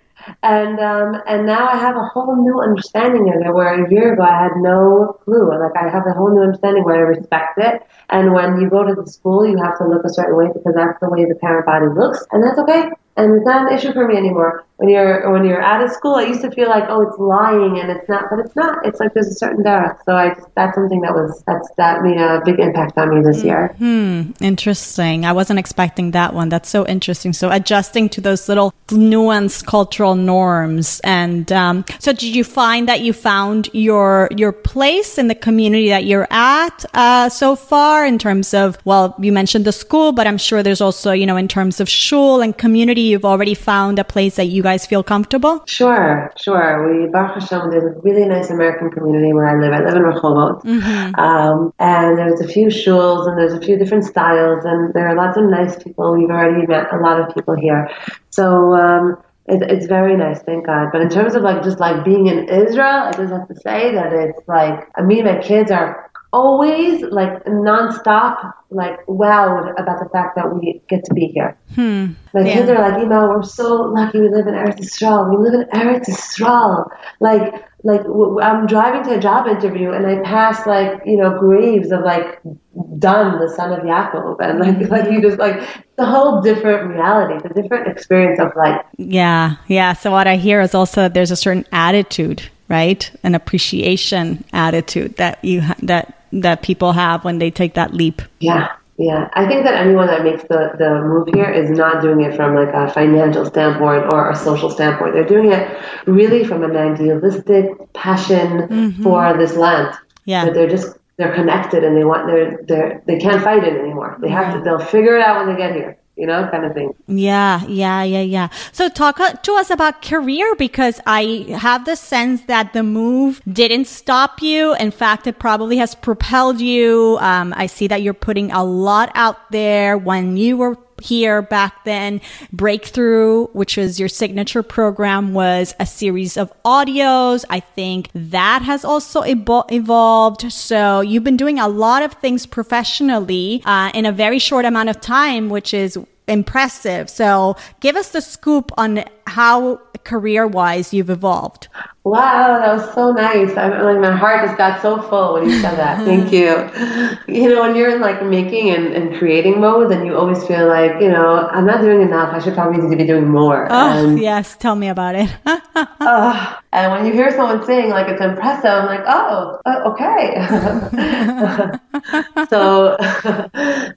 and 0.42 0.80
um, 0.80 1.22
and 1.28 1.46
now 1.46 1.68
I 1.68 1.78
have 1.78 1.96
a 1.96 2.06
whole 2.14 2.36
new 2.42 2.62
understanding 2.62 3.30
of 3.30 3.46
it. 3.46 3.54
Where 3.54 3.86
a 3.86 3.92
year 3.92 4.14
ago 4.14 4.24
I 4.24 4.44
had 4.44 4.52
no 4.58 5.18
clue. 5.24 5.50
Like 5.50 5.76
I 5.76 5.90
have 5.90 6.04
a 6.08 6.14
whole 6.14 6.34
new 6.34 6.42
understanding 6.42 6.84
where 6.84 6.96
I 6.96 7.10
respect 7.18 7.58
it. 7.58 7.84
And 8.10 8.34
when 8.34 8.60
you 8.62 8.70
go 8.70 8.84
to 8.84 8.94
the 8.94 9.08
school, 9.08 9.46
you 9.46 9.58
have 9.64 9.78
to 9.80 9.88
look 9.88 10.04
a 10.06 10.10
certain 10.10 10.36
way 10.36 10.48
because 10.54 10.74
that's 10.76 11.00
the 11.00 11.10
way 11.10 11.26
the 11.26 11.36
parent 11.36 11.66
body 11.66 11.88
looks, 11.88 12.26
and 12.32 12.44
that's 12.44 12.60
okay 12.60 12.90
and 13.16 13.36
it's 13.36 13.46
not 13.46 13.72
an 13.72 13.78
issue 13.78 13.94
for 13.94 14.08
me 14.08 14.18
anymore. 14.18 14.66
When 14.78 14.90
you're 14.90 15.32
when 15.32 15.46
you're 15.46 15.62
out 15.62 15.84
of 15.84 15.92
school, 15.92 16.16
I 16.16 16.24
used 16.24 16.42
to 16.42 16.52
feel 16.52 16.68
like, 16.68 16.86
oh, 16.90 17.04
it's 17.04 17.18
lying, 17.20 17.80
and 17.80 17.92
it's 17.92 18.10
not, 18.10 18.26
but 18.30 18.40
it's 18.40 18.56
not. 18.56 18.86
It's 18.86 19.00
like 19.00 19.14
there's 19.14 19.28
a 19.28 19.34
certain 19.34 19.64
depth. 19.64 20.02
So 20.04 20.16
I 20.16 20.34
just, 20.34 20.48
that's 20.56 20.76
something 20.76 21.00
that 21.02 21.14
was 21.14 21.44
that's 21.46 21.70
that 21.78 22.02
made 22.02 22.18
a 22.18 22.42
big 22.44 22.60
impact 22.60 22.98
on 22.98 23.14
me 23.14 23.24
this 23.24 23.44
year. 23.44 23.76
Hmm. 23.78 24.32
Interesting. 24.42 25.26
I 25.26 25.32
wasn't 25.32 25.60
expecting 25.60 26.12
that 26.12 26.34
one. 26.34 26.50
That's 26.50 26.70
so 26.70 26.88
interesting. 26.88 27.34
So 27.34 27.52
adjusting 27.52 28.10
to 28.10 28.22
those 28.22 28.50
little 28.50 28.74
nuanced 28.88 29.68
cultural 29.68 30.16
norms, 30.16 31.00
and 31.04 31.52
um, 31.52 31.86
so 32.00 32.14
did 32.14 32.36
you 32.36 32.44
find 32.44 32.90
that 32.90 33.02
you 33.02 33.14
found 33.14 33.70
your 33.74 34.28
your 34.36 34.52
place 34.52 35.20
in 35.20 35.28
the 35.28 35.36
community 35.36 35.90
that 35.90 36.06
you're 36.06 36.28
at 36.32 36.84
uh, 36.96 37.30
so 37.30 37.56
far 37.56 38.03
in 38.06 38.18
terms 38.18 38.54
of 38.54 38.78
well, 38.86 39.16
you 39.20 39.32
mentioned 39.32 39.66
the 39.66 39.72
school, 39.72 40.12
but 40.12 40.28
I'm 40.28 40.38
sure 40.38 40.64
there's 40.64 40.82
also 40.82 41.12
you 41.12 41.26
know 41.26 41.38
in 41.38 41.48
terms 41.48 41.80
of 41.80 41.90
shul 41.90 42.42
and 42.42 42.58
community 42.58 43.02
you've 43.02 43.26
already 43.26 43.54
found 43.54 44.00
a 44.00 44.04
place 44.04 44.36
that 44.36 44.46
you 44.46 44.64
guys 44.64 44.86
feel 44.86 45.04
comfortable? 45.04 45.64
Sure, 45.68 46.32
sure. 46.38 46.70
We, 46.88 47.08
Baruch 47.08 47.42
Hashem, 47.42 47.70
there's 47.72 47.84
a 47.84 48.00
really 48.02 48.26
nice 48.26 48.50
American 48.50 48.90
community 48.92 49.34
where 49.34 49.48
I 49.48 49.60
live. 49.60 49.74
I 49.74 49.80
live 49.86 49.96
in 49.96 50.04
Rehovot. 50.04 50.64
Mm-hmm. 50.64 51.20
Um, 51.20 51.74
and 51.80 52.18
there's 52.18 52.42
a 52.42 52.48
few 52.48 52.68
shuls 52.68 53.28
and 53.28 53.38
there's 53.38 53.54
a 53.54 53.62
few 53.62 53.78
different 53.78 54.06
styles 54.06 54.66
and 54.66 54.94
there 54.94 55.08
are 55.08 55.16
lots 55.16 55.38
of 55.38 55.46
nice 55.46 55.82
people. 55.82 56.14
We've 56.18 56.30
already 56.30 56.66
met 56.68 56.94
a 56.94 56.98
lot 56.98 57.20
of 57.20 57.34
people 57.36 57.56
here. 57.56 57.90
So, 58.30 58.74
um, 58.76 59.18
it, 59.46 59.62
it's 59.70 59.88
very 59.88 60.16
nice, 60.16 60.42
thank 60.44 60.66
God. 60.66 60.90
But 60.92 61.02
in 61.02 61.10
terms 61.10 61.36
of 61.36 61.44
like 61.44 61.64
just 61.64 61.80
like 61.80 62.06
being 62.06 62.28
in 62.28 62.48
Israel, 62.48 63.04
I 63.08 63.12
just 63.12 63.32
have 63.32 63.48
to 63.50 63.56
say 63.56 63.94
that 63.94 64.14
it's 64.14 64.40
like 64.48 64.88
I 64.96 65.02
mean, 65.02 65.26
my 65.26 65.40
kids 65.40 65.70
are 65.70 66.10
always 66.34 67.04
like 67.04 67.46
nonstop 67.46 68.54
like 68.72 69.06
wowed 69.06 69.72
about 69.80 70.00
the 70.00 70.10
fact 70.10 70.36
that 70.36 70.54
we 70.54 70.82
get 70.90 71.06
to 71.06 71.14
be 71.14 71.28
here. 71.28 71.56
Hmm. 71.76 72.14
My 72.34 72.42
yeah. 72.42 72.54
kids 72.54 72.70
are 72.70 72.80
like, 72.80 73.00
you 73.00 73.08
know, 73.08 73.30
we're 73.30 73.44
so 73.44 73.84
lucky 73.84 74.20
we 74.20 74.30
live 74.30 74.48
in 74.48 74.56
Eretz 74.56 74.80
Yisrael. 74.80 75.30
We 75.30 75.38
live 75.38 75.54
in 75.54 75.68
Eretz 75.68 76.08
Yisrael. 76.08 76.90
Like, 77.20 77.54
like 77.84 78.02
I'm 78.42 78.66
driving 78.66 79.04
to 79.04 79.18
a 79.18 79.20
job 79.20 79.48
interview 79.48 79.92
and 79.92 80.08
I 80.08 80.22
pass 80.24 80.66
like 80.66 81.02
you 81.06 81.18
know 81.18 81.38
graves 81.38 81.92
of 81.92 82.02
like 82.02 82.42
Dan, 82.98 83.40
the 83.40 83.52
son 83.54 83.74
of 83.74 83.80
Yaakov, 83.80 84.38
and 84.40 84.60
like 84.60 84.90
like 84.90 85.12
you 85.12 85.22
just 85.22 85.38
like 85.38 85.62
the 85.98 86.06
whole 86.06 86.42
different 86.42 86.90
reality, 86.90 87.46
the 87.46 87.62
different 87.62 87.90
experience 87.90 88.40
of 88.40 88.56
life. 88.56 88.84
Yeah, 88.98 89.58
yeah. 89.68 89.94
So 89.94 90.12
what 90.12 90.28
I 90.28 90.38
hear 90.38 90.62
is 90.62 90.74
also 90.74 91.02
that 91.02 91.14
there's 91.14 91.32
a 91.32 91.36
certain 91.36 91.66
attitude, 91.74 92.50
right, 92.74 93.12
an 93.24 93.36
appreciation 93.36 94.44
attitude 94.52 95.16
that 95.18 95.44
you 95.46 95.62
ha- 95.62 95.82
that 95.84 96.06
that 96.32 96.64
people 96.64 96.92
have 96.94 97.24
when 97.24 97.38
they 97.38 97.52
take 97.52 97.76
that 97.76 97.94
leap. 97.94 98.22
Yeah. 98.40 98.76
Yeah, 98.96 99.28
I 99.34 99.48
think 99.48 99.66
that 99.66 99.74
anyone 99.74 100.06
that 100.06 100.24
makes 100.24 100.44
the, 100.44 100.62
the 100.78 101.02
move 101.02 101.28
here 101.34 101.50
is 101.50 101.72
not 101.72 102.04
doing 102.04 102.22
it 102.22 102.36
from 102.36 102.54
like 102.54 102.72
a 102.76 102.94
financial 102.94 103.44
standpoint 103.44 104.14
or 104.14 104.30
a 104.30 104.36
social 104.36 104.70
standpoint. 104.70 105.14
They're 105.14 105.26
doing 105.36 105.52
it 105.52 105.64
really 106.06 106.44
from 106.44 106.64
an 106.64 106.76
idealistic 106.78 107.66
passion 107.94 108.50
mm-hmm. 108.68 109.02
for 109.02 109.36
this 109.36 109.56
land. 109.56 109.98
Yeah, 110.26 110.46
that 110.46 110.54
they're 110.54 110.70
just 110.70 110.96
they're 111.18 111.34
connected 111.34 111.84
and 111.84 111.98
they 111.98 112.04
want 112.04 112.28
they're 112.28 112.62
they're 112.68 113.02
they 113.08 113.18
can't 113.18 113.42
fight 113.44 113.64
it 113.64 113.74
anymore. 113.74 114.16
They 114.22 114.30
have 114.30 114.54
to 114.54 114.62
they'll 114.62 114.86
figure 114.96 115.18
it 115.18 115.26
out 115.26 115.38
when 115.40 115.48
they 115.56 115.60
get 115.60 115.74
here 115.74 115.98
you 116.16 116.28
know, 116.28 116.48
kind 116.50 116.66
of 116.66 116.74
thing. 116.74 116.94
Yeah, 117.08 117.66
yeah, 117.66 118.04
yeah, 118.04 118.22
yeah. 118.22 118.50
So 118.72 118.88
talk 118.88 119.18
to 119.18 119.54
us 119.54 119.70
about 119.70 120.02
career 120.02 120.54
because 120.56 121.00
I 121.08 121.46
have 121.58 121.86
the 121.86 121.96
sense 121.96 122.44
that 122.44 122.74
the 122.74 122.84
move 122.84 123.42
didn't 123.52 123.86
stop 123.86 124.42
you. 124.42 124.76
In 124.76 124.92
fact, 124.92 125.26
it 125.26 125.40
probably 125.40 125.78
has 125.78 125.96
propelled 125.96 126.62
you. 126.62 127.18
Um, 127.20 127.54
I 127.58 127.66
see 127.66 127.88
that 127.88 128.04
you're 128.04 128.14
putting 128.14 128.52
a 128.52 128.64
lot 128.64 129.12
out 129.16 129.52
there 129.52 129.98
when 129.98 130.38
you 130.38 130.58
were 130.58 130.76
here 131.04 131.42
back 131.42 131.84
then. 131.84 132.22
Breakthrough, 132.52 133.48
which 133.48 133.78
was 133.78 134.00
your 134.00 134.10
signature 134.10 134.64
program, 134.64 135.34
was 135.34 135.76
a 135.80 135.86
series 135.86 136.38
of 136.38 136.52
audios. 136.64 137.46
I 137.50 137.60
think 137.60 138.10
that 138.14 138.62
has 138.64 138.86
also 138.86 139.22
evol- 139.22 139.72
evolved. 139.72 140.52
So 140.52 141.02
you've 141.02 141.24
been 141.24 141.38
doing 141.38 141.60
a 141.60 141.68
lot 141.68 142.04
of 142.04 142.14
things 142.14 142.46
professionally 142.46 143.62
uh, 143.66 143.92
in 143.94 144.06
a 144.06 144.12
very 144.12 144.40
short 144.40 144.66
amount 144.66 144.90
of 144.90 145.00
time, 145.02 145.50
which 145.50 145.74
is 145.74 145.98
impressive. 146.28 147.10
So 147.10 147.56
give 147.80 147.96
us 147.96 148.10
the 148.10 148.22
scoop 148.22 148.72
on 148.78 149.04
how 149.28 149.80
career 150.04 150.46
wise 150.48 150.94
you've 150.94 151.10
evolved. 151.10 151.68
Wow, 152.06 152.60
that 152.60 152.76
was 152.76 152.94
so 152.94 153.14
nice. 153.14 153.56
I 153.56 153.82
like 153.82 154.00
my 154.00 154.12
heart 154.12 154.46
just 154.46 154.58
got 154.58 154.82
so 154.82 155.02
full 155.02 155.36
when 155.36 155.50
you 155.50 155.62
said 155.62 155.78
that. 155.78 156.04
Thank 156.04 156.34
you. 156.38 156.70
You 157.34 157.50
know, 157.50 157.62
when 157.62 157.78
you're 157.78 157.96
in 157.96 158.02
like 158.02 158.22
making 158.26 158.72
and, 158.72 158.88
and 158.88 159.18
creating 159.18 159.62
mode, 159.62 159.90
then 159.90 160.06
you 160.06 160.18
always 160.18 160.46
feel 160.46 160.68
like, 160.68 161.02
you 161.02 161.08
know, 161.08 161.48
I'm 161.48 161.66
not 161.66 161.80
doing 161.80 162.02
enough. 162.02 162.34
I 162.34 162.40
should 162.40 162.56
probably 162.56 162.94
be 162.94 163.06
doing 163.06 163.30
more. 163.30 163.68
Oh, 163.72 164.10
and, 164.10 164.20
yes. 164.20 164.58
Tell 164.58 164.76
me 164.76 164.90
about 164.90 165.16
it. 165.16 165.34
uh, 165.46 166.56
and 166.74 166.92
when 166.92 167.06
you 167.06 167.14
hear 167.14 167.32
someone 167.32 167.66
saying 167.66 167.90
like 167.90 168.10
it's 168.10 168.22
impressive, 168.22 168.66
I'm 168.66 168.86
like, 168.86 169.06
oh, 169.08 169.62
uh, 169.66 169.94
okay. 169.94 170.36
so, 172.50 172.98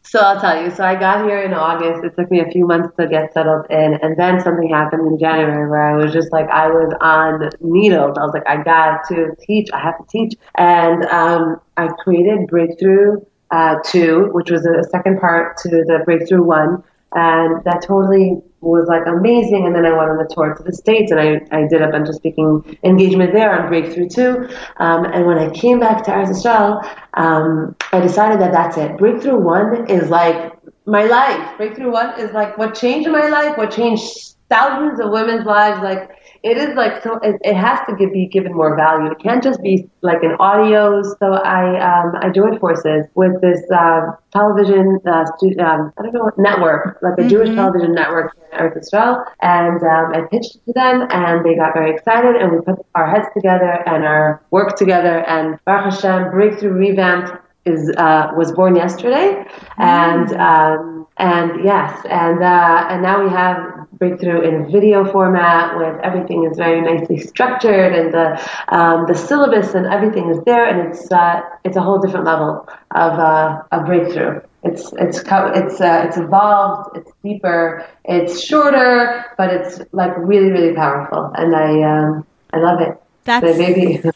so 0.04 0.20
I'll 0.20 0.40
tell 0.40 0.62
you. 0.62 0.70
So 0.70 0.84
I 0.84 0.94
got 0.94 1.24
here 1.24 1.42
in 1.42 1.54
August. 1.54 2.04
It 2.04 2.14
took 2.14 2.30
me 2.30 2.38
a 2.38 2.48
few 2.52 2.68
months 2.68 2.94
to 3.00 3.08
get 3.08 3.32
settled 3.32 3.66
in, 3.68 3.94
and 3.94 4.16
then 4.16 4.40
something 4.40 4.68
happened 4.68 5.06
January 5.18 5.68
where 5.68 5.94
I 5.94 5.96
was 6.02 6.12
just 6.12 6.32
like, 6.32 6.48
I 6.50 6.68
was 6.68 6.92
on 7.00 7.50
needles. 7.60 8.16
I 8.18 8.22
was 8.22 8.32
like, 8.34 8.46
I 8.46 8.62
got 8.62 9.06
to 9.08 9.34
teach. 9.46 9.68
I 9.72 9.80
have 9.80 9.98
to 9.98 10.04
teach. 10.08 10.34
And 10.56 11.04
um, 11.06 11.60
I 11.76 11.88
created 11.88 12.46
Breakthrough 12.48 13.20
uh, 13.50 13.76
2, 13.84 14.30
which 14.32 14.50
was 14.50 14.66
a 14.66 14.84
second 14.90 15.20
part 15.20 15.56
to 15.58 15.68
the 15.68 16.02
Breakthrough 16.04 16.42
1. 16.42 16.82
And 17.14 17.64
that 17.64 17.82
totally 17.82 18.42
was 18.60 18.88
like 18.88 19.06
amazing. 19.06 19.64
And 19.64 19.74
then 19.74 19.86
I 19.86 19.96
went 19.96 20.10
on 20.10 20.18
the 20.18 20.28
tour 20.32 20.54
to 20.54 20.62
the 20.62 20.72
States 20.72 21.10
and 21.10 21.20
I, 21.20 21.40
I 21.52 21.66
did 21.68 21.80
a 21.80 21.88
bunch 21.88 22.08
of 22.08 22.14
speaking 22.16 22.78
engagement 22.82 23.32
there 23.32 23.58
on 23.58 23.68
Breakthrough 23.68 24.08
2. 24.08 24.48
Um, 24.78 25.04
and 25.06 25.26
when 25.26 25.38
I 25.38 25.50
came 25.50 25.78
back 25.78 26.04
to 26.04 26.10
Eretz 26.10 26.30
Israel, 26.30 26.82
um, 27.14 27.76
I 27.92 28.00
decided 28.00 28.40
that 28.40 28.52
that's 28.52 28.76
it. 28.76 28.98
Breakthrough 28.98 29.38
1 29.38 29.88
is 29.88 30.10
like 30.10 30.52
my 30.84 31.04
life. 31.04 31.56
Breakthrough 31.56 31.92
1 31.92 32.20
is 32.20 32.32
like 32.32 32.58
what 32.58 32.74
changed 32.74 33.08
my 33.08 33.28
life, 33.28 33.56
what 33.56 33.70
changed 33.70 34.35
thousands 34.48 35.00
of 35.00 35.10
women's 35.10 35.46
lives. 35.46 35.80
Like 35.82 36.10
it 36.42 36.56
is 36.56 36.74
like 36.76 37.02
so 37.02 37.18
it, 37.22 37.36
it 37.42 37.56
has 37.56 37.80
to 37.88 37.96
give, 37.96 38.12
be 38.12 38.26
given 38.26 38.54
more 38.54 38.76
value. 38.76 39.10
It 39.10 39.18
can't 39.18 39.42
just 39.42 39.60
be 39.62 39.88
like 40.02 40.22
an 40.22 40.36
audio. 40.38 41.02
So 41.02 41.34
I 41.34 41.64
um, 41.80 42.14
I 42.20 42.30
joined 42.30 42.60
forces 42.60 43.06
with 43.14 43.40
this 43.40 43.60
uh, 43.70 44.12
television 44.32 44.98
uh, 45.06 45.24
stu- 45.36 45.58
um, 45.58 45.92
I 45.98 46.02
don't 46.02 46.14
know 46.14 46.24
what 46.24 46.38
network, 46.38 46.98
like 47.02 47.14
a 47.14 47.22
mm-hmm. 47.22 47.28
Jewish 47.28 47.48
television 47.50 47.94
network 47.94 48.36
in 48.52 48.58
Eretz 48.58 48.78
Israel, 48.78 49.24
and 49.40 49.82
um, 49.82 50.12
I 50.14 50.20
pitched 50.30 50.56
it 50.56 50.64
to 50.66 50.72
them, 50.72 51.06
and 51.10 51.44
they 51.44 51.56
got 51.56 51.74
very 51.74 51.90
excited, 51.90 52.36
and 52.36 52.52
we 52.52 52.60
put 52.60 52.76
our 52.94 53.10
heads 53.10 53.26
together 53.34 53.82
and 53.86 54.04
our 54.04 54.42
work 54.50 54.76
together, 54.76 55.24
and 55.26 55.58
Baruch 55.64 55.94
Hashem, 55.94 56.30
Breakthrough 56.30 56.72
Revamped 56.72 57.42
is 57.64 57.90
uh, 57.96 58.30
was 58.36 58.52
born 58.52 58.76
yesterday, 58.76 59.44
mm-hmm. 59.44 59.82
and 59.82 60.32
um, 60.34 60.95
and 61.18 61.64
yes, 61.64 62.04
and 62.10 62.42
uh, 62.42 62.86
and 62.90 63.02
now 63.02 63.22
we 63.24 63.30
have 63.30 63.88
breakthrough 63.92 64.42
in 64.42 64.54
a 64.62 64.70
video 64.70 65.10
format 65.10 65.76
with 65.78 65.98
everything 66.02 66.44
is 66.44 66.56
very 66.58 66.82
nicely 66.82 67.18
structured 67.18 67.94
and 67.94 68.12
the 68.12 68.50
um, 68.68 69.06
the 69.08 69.14
syllabus 69.14 69.74
and 69.74 69.86
everything 69.86 70.28
is 70.28 70.38
there 70.44 70.66
and 70.66 70.88
it's 70.88 71.10
uh, 71.10 71.40
it's 71.64 71.76
a 71.76 71.80
whole 71.80 71.98
different 71.98 72.26
level 72.26 72.68
of 72.90 73.12
uh, 73.18 73.62
a 73.72 73.80
breakthrough. 73.84 74.40
It's 74.62 74.92
it's 74.98 75.22
it's 75.26 75.80
uh, 75.80 76.04
it's 76.06 76.16
evolved. 76.16 76.96
It's 76.98 77.10
deeper. 77.22 77.86
It's 78.04 78.42
shorter, 78.42 79.24
but 79.38 79.50
it's 79.50 79.80
like 79.92 80.12
really 80.18 80.50
really 80.50 80.74
powerful, 80.74 81.32
and 81.34 81.54
I 81.54 81.82
um, 81.82 82.26
I 82.52 82.58
love 82.58 82.80
it. 82.80 83.00
That's 83.24 83.46
so 83.46 83.58
maybe 83.58 84.02